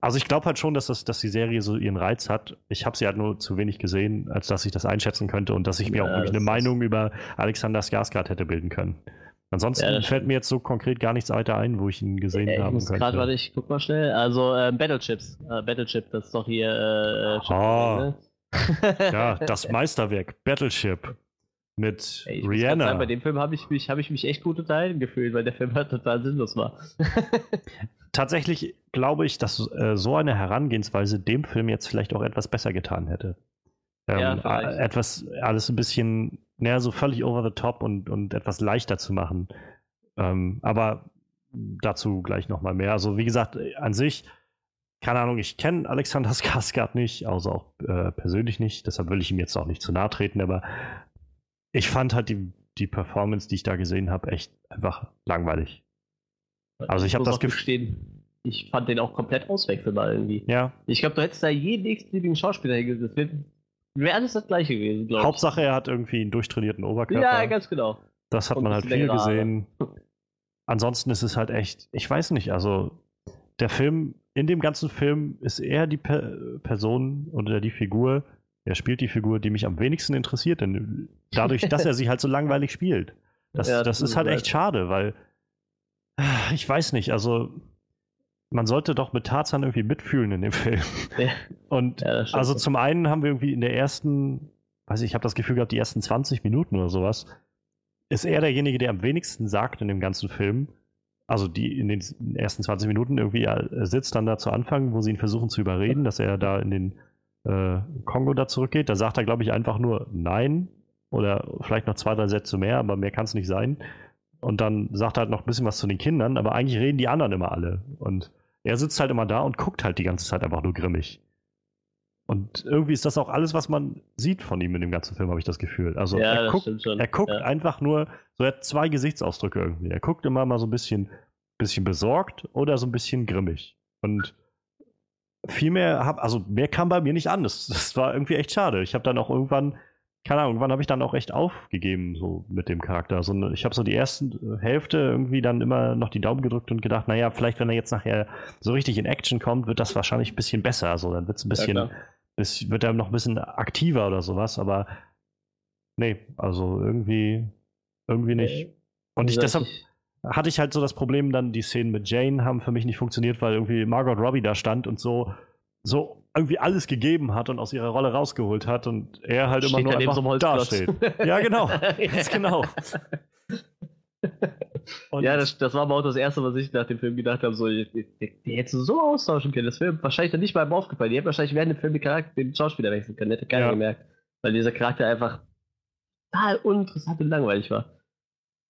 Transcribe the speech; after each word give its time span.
also 0.00 0.18
ich 0.18 0.26
glaube 0.26 0.44
halt 0.44 0.58
schon, 0.58 0.74
dass, 0.74 0.88
das, 0.88 1.04
dass 1.04 1.20
die 1.20 1.28
Serie 1.28 1.62
so 1.62 1.76
ihren 1.76 1.96
Reiz 1.96 2.28
hat. 2.28 2.58
Ich 2.68 2.84
habe 2.84 2.96
sie 2.96 3.06
halt 3.06 3.16
nur 3.16 3.38
zu 3.38 3.56
wenig 3.56 3.78
gesehen, 3.78 4.28
als 4.30 4.46
dass 4.46 4.66
ich 4.66 4.72
das 4.72 4.84
einschätzen 4.84 5.26
könnte 5.26 5.54
und 5.54 5.66
dass 5.66 5.80
ich 5.80 5.90
mir 5.90 5.98
Ja, 5.98 6.04
auch 6.04 6.08
wirklich 6.08 6.30
eine 6.30 6.40
Meinung 6.40 6.82
über 6.82 7.12
Alexander 7.36 7.80
Skarsgård 7.80 8.28
hätte 8.28 8.44
bilden 8.44 8.68
können. 8.68 8.96
Ansonsten 9.50 9.90
Ja, 9.94 10.00
fällt 10.02 10.26
mir 10.26 10.34
jetzt 10.34 10.48
so 10.48 10.58
konkret 10.58 11.00
gar 11.00 11.14
nichts 11.14 11.30
weiter 11.30 11.56
ein, 11.56 11.78
wo 11.80 11.88
ich 11.88 12.02
ihn 12.02 12.18
gesehen 12.20 12.48
Äh, 12.48 12.56
könnte. 12.56 12.92
gerade, 12.98 13.16
warte, 13.16 13.32
ich 13.32 13.52
guck 13.54 13.70
mal 13.70 13.80
schnell. 13.80 14.12
Also, 14.12 14.54
ähm, 14.54 14.76
Battlechips. 14.76 15.38
Äh, 15.50 15.62
Battleship, 15.62 16.10
das 16.10 16.26
ist 16.26 16.34
doch 16.34 16.44
hier. 16.46 16.68
Äh, 16.70 17.52
Ah. 17.52 17.96
ne? 17.98 18.14
Ja, 19.12 19.36
das 19.36 19.68
Meisterwerk, 19.70 20.42
Battleship 20.44 21.16
mit 21.76 22.24
Ey, 22.26 22.44
Rihanna. 22.46 22.84
Sagen, 22.86 22.98
bei 22.98 23.06
dem 23.06 23.20
Film 23.22 23.38
habe 23.38 23.54
ich, 23.54 23.70
mich, 23.70 23.88
hab 23.88 23.98
ich 23.98 24.10
mich 24.10 24.24
echt 24.26 24.42
gut 24.42 24.58
unterhalten 24.58 25.00
gefühlt, 25.00 25.32
weil 25.32 25.44
der 25.44 25.52
Film 25.54 25.74
halt 25.74 25.90
total 25.90 26.22
sinnlos 26.22 26.56
war. 26.56 26.76
Tatsächlich 28.12 28.74
glaube 28.92 29.26
ich, 29.26 29.38
dass 29.38 29.60
äh, 29.72 29.96
so 29.96 30.16
eine 30.16 30.34
Herangehensweise 30.36 31.20
dem 31.20 31.44
Film 31.44 31.68
jetzt 31.68 31.86
vielleicht 31.86 32.14
auch 32.14 32.22
etwas 32.22 32.48
besser 32.48 32.72
getan 32.72 33.06
hätte. 33.06 33.36
Ähm, 34.08 34.40
Ja, 34.44 34.60
äh, 34.60 34.76
etwas, 34.78 35.26
alles 35.42 35.68
ein 35.68 35.76
bisschen, 35.76 36.38
naja, 36.56 36.80
so 36.80 36.90
völlig 36.90 37.22
over 37.24 37.42
the 37.42 37.50
top 37.50 37.82
und, 37.82 38.08
und 38.10 38.34
etwas 38.34 38.60
leichter 38.60 38.98
zu 38.98 39.12
machen. 39.12 39.48
Ähm, 40.16 40.58
aber 40.62 41.10
dazu 41.52 42.22
gleich 42.22 42.48
nochmal 42.48 42.74
mehr. 42.74 42.92
Also, 42.92 43.16
wie 43.16 43.24
gesagt, 43.24 43.56
an 43.76 43.92
sich, 43.94 44.24
keine 45.00 45.20
Ahnung, 45.20 45.38
ich 45.38 45.56
kenne 45.56 45.88
Alexander 45.88 46.30
Skarsgård 46.34 46.94
nicht, 46.94 47.26
also 47.26 47.50
auch 47.52 47.72
äh, 47.86 48.10
persönlich 48.12 48.58
nicht, 48.60 48.86
deshalb 48.86 49.10
will 49.10 49.20
ich 49.20 49.30
ihm 49.30 49.38
jetzt 49.38 49.56
auch 49.56 49.66
nicht 49.66 49.80
zu 49.82 49.92
nahe 49.92 50.10
treten, 50.10 50.40
aber 50.40 50.62
ich 51.72 51.88
fand 51.88 52.14
halt 52.14 52.28
die, 52.28 52.52
die 52.78 52.86
Performance, 52.86 53.48
die 53.48 53.56
ich 53.56 53.62
da 53.62 53.76
gesehen 53.76 54.10
habe, 54.10 54.30
echt 54.32 54.52
einfach 54.68 55.06
langweilig. 55.26 55.84
Also 56.78 57.06
ich 57.06 57.14
hab 57.14 57.20
muss 57.20 57.26
das 57.28 57.36
auch 57.36 57.40
Gef- 57.40 57.46
gestehen, 57.46 58.24
ich 58.42 58.70
fand 58.70 58.88
den 58.88 58.98
auch 58.98 59.12
komplett 59.14 59.50
auswechselbar 59.50 60.12
irgendwie. 60.12 60.44
Ja, 60.46 60.72
Ich 60.86 61.00
glaube, 61.00 61.16
du 61.16 61.22
hättest 61.22 61.42
da 61.42 61.48
jeden 61.48 61.82
nächsten 61.82 62.36
Schauspieler 62.36 62.76
hingesetzt. 62.76 63.18
Wäre 63.98 64.10
wär 64.10 64.14
alles 64.14 64.32
das 64.32 64.46
gleiche 64.46 64.74
gewesen, 64.74 65.08
glaube 65.08 65.22
ich. 65.22 65.26
Hauptsache, 65.26 65.60
er 65.60 65.74
hat 65.74 65.88
irgendwie 65.88 66.20
einen 66.20 66.30
durchtrainierten 66.30 66.84
Oberkörper. 66.84 67.22
Ja, 67.22 67.44
ganz 67.46 67.68
genau. 67.68 67.98
das 68.30 68.48
hat 68.50 68.56
und 68.56 68.64
man 68.64 68.72
halt 68.72 68.86
viel 68.86 69.08
Haare. 69.08 69.18
gesehen. 69.18 69.66
Ansonsten 70.66 71.10
ist 71.10 71.22
es 71.22 71.36
halt 71.36 71.50
echt, 71.50 71.88
ich 71.92 72.08
weiß 72.08 72.30
nicht, 72.30 72.52
also 72.52 72.92
der 73.58 73.68
Film, 73.68 74.14
in 74.34 74.46
dem 74.46 74.60
ganzen 74.60 74.88
Film 74.88 75.38
ist 75.40 75.58
er 75.58 75.86
die 75.86 75.96
per 75.96 76.36
Person 76.62 77.28
oder 77.32 77.60
die 77.60 77.70
Figur, 77.70 78.24
er 78.64 78.74
spielt 78.74 79.00
die 79.00 79.08
Figur, 79.08 79.40
die 79.40 79.50
mich 79.50 79.66
am 79.66 79.80
wenigsten 79.80 80.14
interessiert, 80.14 80.60
denn 80.60 81.08
dadurch, 81.32 81.62
dass 81.62 81.84
er 81.84 81.94
sie 81.94 82.08
halt 82.08 82.20
so 82.20 82.28
langweilig 82.28 82.70
spielt. 82.70 83.14
Das, 83.52 83.68
Ja, 83.68 83.82
das 83.82 83.98
das 83.98 84.10
ist 84.10 84.16
halt 84.16 84.28
echt 84.28 84.46
schade, 84.46 84.88
weil 84.88 85.14
ich 86.54 86.68
weiß 86.68 86.92
nicht, 86.92 87.12
also 87.12 87.50
man 88.50 88.66
sollte 88.66 88.94
doch 88.94 89.12
mit 89.12 89.26
Tarzan 89.26 89.62
irgendwie 89.62 89.82
mitfühlen 89.82 90.32
in 90.32 90.42
dem 90.42 90.52
Film. 90.52 90.80
Ja. 91.18 91.30
Und 91.68 92.00
Ja, 92.00 92.24
also 92.32 92.54
zum 92.54 92.76
einen 92.76 93.08
haben 93.08 93.22
wir 93.22 93.30
irgendwie 93.30 93.52
in 93.52 93.60
der 93.60 93.74
ersten, 93.74 94.50
weiß 94.86 95.02
ich, 95.02 95.10
ich 95.10 95.14
habe 95.14 95.22
das 95.22 95.34
Gefühl 95.34 95.56
gehabt, 95.56 95.72
die 95.72 95.78
ersten 95.78 96.00
20 96.00 96.44
Minuten 96.44 96.76
oder 96.76 96.88
sowas, 96.88 97.26
ist 98.08 98.24
er 98.24 98.40
derjenige, 98.40 98.78
der 98.78 98.90
am 98.90 99.02
wenigsten 99.02 99.48
sagt 99.48 99.82
in 99.82 99.88
dem 99.88 100.00
ganzen 100.00 100.28
Film. 100.28 100.68
Also 101.26 101.46
die 101.46 101.78
in 101.78 101.88
den 101.88 102.00
ersten 102.36 102.62
20 102.62 102.88
Minuten 102.88 103.18
irgendwie 103.18 103.46
sitzt 103.84 104.14
dann 104.14 104.24
da 104.24 104.38
zu 104.38 104.50
Anfang, 104.50 104.94
wo 104.94 105.02
sie 105.02 105.10
ihn 105.10 105.18
versuchen 105.18 105.50
zu 105.50 105.60
überreden, 105.60 106.04
dass 106.04 106.18
er 106.18 106.38
da 106.38 106.58
in 106.58 106.70
den 106.70 106.98
äh, 107.44 107.80
Kongo 108.06 108.32
da 108.32 108.48
zurückgeht. 108.48 108.88
Da 108.88 108.96
sagt 108.96 109.18
er, 109.18 109.24
glaube 109.24 109.42
ich, 109.42 109.52
einfach 109.52 109.78
nur 109.78 110.06
Nein 110.10 110.68
oder 111.10 111.46
vielleicht 111.60 111.86
noch 111.86 111.96
zwei, 111.96 112.14
drei 112.14 112.28
Sätze 112.28 112.56
mehr, 112.56 112.78
aber 112.78 112.96
mehr 112.96 113.10
kann 113.10 113.24
es 113.24 113.34
nicht 113.34 113.46
sein. 113.46 113.76
Und 114.40 114.60
dann 114.60 114.88
sagt 114.92 115.16
er 115.16 115.22
halt 115.22 115.30
noch 115.30 115.40
ein 115.40 115.46
bisschen 115.46 115.66
was 115.66 115.78
zu 115.78 115.86
den 115.86 115.98
Kindern, 115.98 116.36
aber 116.36 116.52
eigentlich 116.52 116.78
reden 116.78 116.98
die 116.98 117.08
anderen 117.08 117.32
immer 117.32 117.52
alle. 117.52 117.82
Und 117.98 118.30
er 118.62 118.76
sitzt 118.76 119.00
halt 119.00 119.10
immer 119.10 119.26
da 119.26 119.40
und 119.40 119.56
guckt 119.56 119.84
halt 119.84 119.98
die 119.98 120.04
ganze 120.04 120.26
Zeit 120.26 120.44
einfach 120.44 120.62
nur 120.62 120.74
grimmig. 120.74 121.20
Und 122.26 122.64
irgendwie 122.66 122.92
ist 122.92 123.06
das 123.06 123.16
auch 123.16 123.30
alles, 123.30 123.54
was 123.54 123.70
man 123.70 124.02
sieht 124.16 124.42
von 124.42 124.60
ihm 124.60 124.74
in 124.74 124.82
dem 124.82 124.90
ganzen 124.90 125.16
Film, 125.16 125.30
habe 125.30 125.40
ich 125.40 125.46
das 125.46 125.58
Gefühl. 125.58 125.96
Also 125.96 126.18
ja, 126.18 126.44
er 126.44 126.50
guckt, 126.50 126.66
er 126.86 127.08
guckt 127.08 127.32
ja. 127.32 127.38
einfach 127.38 127.80
nur, 127.80 128.06
so 128.34 128.44
er 128.44 128.48
hat 128.48 128.64
zwei 128.64 128.90
Gesichtsausdrücke 128.90 129.58
irgendwie. 129.58 129.90
Er 129.90 130.00
guckt 130.00 130.26
immer 130.26 130.44
mal 130.44 130.58
so 130.58 130.66
ein 130.66 130.70
bisschen, 130.70 131.08
bisschen 131.56 131.84
besorgt 131.84 132.46
oder 132.52 132.76
so 132.76 132.86
ein 132.86 132.92
bisschen 132.92 133.24
grimmig. 133.24 133.78
Und 134.02 134.34
viel 135.46 135.70
mehr 135.70 136.04
hab, 136.04 136.22
also 136.22 136.44
mehr 136.48 136.68
kam 136.68 136.90
bei 136.90 137.00
mir 137.00 137.14
nicht 137.14 137.30
an. 137.30 137.44
Das, 137.44 137.66
das 137.66 137.96
war 137.96 138.12
irgendwie 138.12 138.34
echt 138.34 138.52
schade. 138.52 138.82
Ich 138.82 138.94
habe 138.94 139.04
dann 139.04 139.16
auch 139.16 139.30
irgendwann, 139.30 139.78
keine 140.28 140.42
Ahnung, 140.42 140.56
irgendwann 140.56 140.72
habe 140.72 140.82
ich 140.82 140.86
dann 140.86 141.00
auch 141.00 141.14
echt 141.14 141.32
aufgegeben, 141.32 142.14
so 142.14 142.44
mit 142.50 142.68
dem 142.68 142.82
Charakter. 142.82 143.16
Also 143.16 143.32
ich 143.50 143.64
habe 143.64 143.74
so 143.74 143.82
die 143.82 143.94
ersten 143.94 144.58
Hälfte 144.60 144.98
irgendwie 144.98 145.40
dann 145.40 145.62
immer 145.62 145.94
noch 145.94 146.10
die 146.10 146.20
Daumen 146.20 146.42
gedrückt 146.42 146.70
und 146.70 146.82
gedacht, 146.82 147.08
naja, 147.08 147.30
vielleicht, 147.30 147.58
wenn 147.60 147.70
er 147.70 147.74
jetzt 147.74 147.92
nachher 147.92 148.26
so 148.60 148.72
richtig 148.72 148.98
in 148.98 149.06
Action 149.06 149.38
kommt, 149.38 149.66
wird 149.66 149.80
das 149.80 149.96
wahrscheinlich 149.96 150.32
ein 150.32 150.36
bisschen 150.36 150.60
besser. 150.60 150.90
Also 150.90 151.14
dann 151.14 151.26
wird 151.28 151.38
es 151.38 151.46
ein 151.46 151.48
bisschen, 151.48 151.76
Ja, 151.78 151.90
bis, 152.36 152.68
wird 152.68 152.84
er 152.84 152.92
noch 152.92 153.06
ein 153.06 153.12
bisschen 153.12 153.38
aktiver 153.38 154.06
oder 154.06 154.20
sowas, 154.20 154.58
aber 154.58 154.86
nee, 155.96 156.18
also 156.36 156.78
irgendwie, 156.82 157.48
irgendwie 158.06 158.34
nicht. 158.34 158.68
Und 159.14 159.30
ich 159.30 159.38
deshalb 159.38 159.64
hatte 160.26 160.50
ich 160.50 160.58
halt 160.58 160.74
so 160.74 160.82
das 160.82 160.92
Problem, 160.92 161.32
dann 161.32 161.52
die 161.52 161.62
Szenen 161.62 161.90
mit 161.90 162.06
Jane 162.06 162.44
haben 162.44 162.60
für 162.60 162.70
mich 162.70 162.84
nicht 162.84 162.98
funktioniert, 162.98 163.40
weil 163.40 163.54
irgendwie 163.54 163.86
Margot 163.86 164.18
Robbie 164.18 164.42
da 164.42 164.54
stand 164.54 164.86
und 164.86 165.00
so, 165.00 165.32
so 165.82 166.24
irgendwie 166.34 166.58
alles 166.58 166.86
gegeben 166.86 167.34
hat 167.34 167.48
und 167.48 167.58
aus 167.58 167.72
ihrer 167.72 167.88
Rolle 167.88 168.12
rausgeholt 168.12 168.66
hat 168.66 168.86
und 168.86 169.22
er 169.24 169.50
halt 169.50 169.64
immer 169.64 169.78
Steht 169.78 169.84
nur 169.84 169.92
daneben 169.92 170.10
einfach 170.10 170.22
so 170.22 170.30
einem 170.30 170.38
da 170.38 170.60
steht. 170.64 170.90
Ja, 171.26 171.40
genau. 171.40 171.66
Ganz 171.98 172.30
genau. 172.30 172.64
Und 175.10 175.22
ja, 175.22 175.36
das, 175.36 175.58
das 175.58 175.74
war 175.74 175.82
aber 175.82 175.96
auch 175.96 176.02
das 176.02 176.16
Erste, 176.16 176.42
was 176.42 176.54
ich 176.56 176.72
nach 176.72 176.86
dem 176.86 176.98
Film 176.98 177.16
gedacht 177.16 177.42
habe. 177.42 177.54
So, 177.54 177.68
die, 177.68 178.06
die, 178.44 178.56
hättest 178.56 178.74
du 178.74 178.80
so 178.80 179.00
austauschen 179.00 179.52
können. 179.52 179.66
Das 179.66 179.80
wäre 179.80 180.02
wahrscheinlich 180.02 180.32
dann 180.32 180.40
nicht 180.40 180.54
mal 180.54 180.70
aufgefallen. 180.72 181.10
Die 181.10 181.16
hätten 181.16 181.26
wahrscheinlich 181.26 181.54
während 181.54 181.72
dem 181.72 181.78
Film 181.78 181.92
den, 181.92 182.02
Charakter, 182.02 182.32
den 182.36 182.54
Schauspieler 182.54 182.90
wechseln 182.90 183.16
können. 183.16 183.30
Hätte 183.30 183.46
keiner 183.46 183.66
Ja. 183.66 183.70
gemerkt. 183.70 184.04
Weil 184.42 184.52
dieser 184.52 184.72
Charakter 184.72 185.06
einfach 185.06 185.40
total 186.32 186.56
uninteressant 186.56 187.20
und 187.20 187.28
langweilig 187.28 187.70
war. 187.70 187.86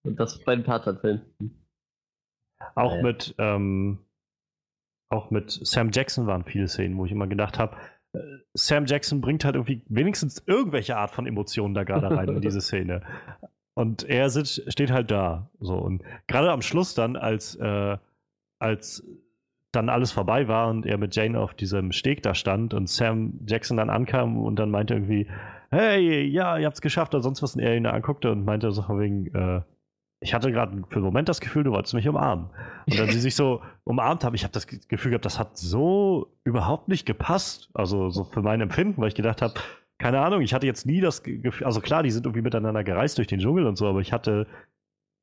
Und 0.05 0.19
das 0.19 0.39
bei 0.45 0.55
dem 0.55 0.65
Tarzan-Film. 0.65 1.21
auch 2.75 2.95
Ja. 2.97 3.03
mit 3.03 3.35
ähm, 3.39 3.99
auch 5.09 5.31
mit 5.31 5.51
Sam 5.51 5.91
Jackson 5.93 6.27
waren 6.27 6.45
viele 6.45 6.69
Szenen, 6.69 6.97
wo 6.97 7.07
ich 7.07 7.13
immer 7.13 7.27
gedacht 7.27 7.59
habe, 7.59 7.77
äh, 8.13 8.19
Sam 8.55 8.87
Jackson 8.87 9.21
bringt 9.21 9.45
halt 9.45 9.55
irgendwie 9.55 9.83
wenigstens 9.89 10.43
irgendwelche 10.47 10.97
Art 10.97 11.11
von 11.11 11.27
Emotionen 11.27 11.75
da 11.75 11.85
gerade 11.85 12.11
rein 12.11 12.29
in 12.29 12.41
diese 12.41 12.61
Szene. 12.61 13.03
Und 13.75 14.05
er 14.09 14.29
sitzt, 14.31 14.71
steht 14.73 14.91
halt 14.91 15.11
da. 15.11 15.51
So. 15.61 15.77
Und 15.77 16.03
gerade 16.27 16.51
am 16.51 16.63
Schluss 16.63 16.95
dann, 16.95 17.17
als, 17.17 17.55
äh, 17.57 17.97
als 18.59 19.05
dann 19.73 19.89
alles 19.89 20.11
vorbei 20.11 20.49
war 20.49 20.69
und 20.69 20.87
er 20.87 20.99
mit 20.99 21.15
Jane 21.15 21.39
auf 21.39 21.55
diesem 21.55 21.93
Steg 21.93 22.23
da 22.23 22.35
stand 22.35 22.75
und 22.75 22.89
Sam 22.89 23.41
Jackson 23.47 23.77
dann 23.77 23.91
ankam 23.91 24.39
und 24.39 24.57
dann 24.57 24.71
meinte 24.71 24.95
irgendwie, 24.95 25.29
hey, 25.71 26.25
ja, 26.25 26.59
ihr 26.59 26.67
habt's 26.67 26.81
geschafft 26.81 27.15
oder 27.15 27.23
sonst 27.23 27.43
was 27.43 27.55
und 27.55 27.61
er 27.61 27.77
ihn 27.77 27.87
anguckte 27.87 28.33
und 28.33 28.45
meinte 28.45 28.73
so 28.73 28.83
von 28.83 28.99
wegen, 28.99 29.27
äh, 29.35 29.61
ich 30.21 30.35
hatte 30.35 30.51
gerade 30.51 30.83
für 30.89 30.97
einen 30.97 31.05
Moment 31.05 31.29
das 31.29 31.41
Gefühl, 31.41 31.65
du 31.65 31.71
wolltest 31.71 31.95
mich 31.95 32.09
umarmen. 32.09 32.51
Und 32.87 32.99
dann 32.99 33.11
sie 33.11 33.21
sich 33.21 33.37
so 33.37 33.63
umarmt 33.85 34.25
haben, 34.25 34.35
ich 34.35 34.43
habe 34.43 34.53
das 34.53 34.67
Gefühl 34.67 35.11
gehabt, 35.11 35.25
das 35.25 35.39
hat 35.39 35.57
so 35.57 36.35
überhaupt 36.45 36.89
nicht 36.89 37.07
gepasst. 37.07 37.71
Also 37.75 38.11
so 38.11 38.25
für 38.25 38.43
mein 38.43 38.61
Empfinden, 38.61 39.01
weil 39.01 39.09
ich 39.09 39.15
gedacht 39.15 39.43
habe, 39.43 39.55
keine 39.99 40.21
Ahnung, 40.21 40.43
ich 40.43 40.55
hatte 40.55 40.67
jetzt 40.67 40.87
nie 40.87 41.01
das 41.01 41.23
Gefühl, 41.23 41.67
also 41.67 41.81
klar, 41.81 42.03
die 42.03 42.11
sind 42.11 42.27
irgendwie 42.27 42.43
miteinander 42.43 42.85
gereist 42.85 43.19
durch 43.19 43.27
den 43.27 43.41
Dschungel 43.41 43.67
und 43.67 43.77
so, 43.77 43.87
aber 43.87 44.01
ich 44.01 44.13
hatte 44.13 44.47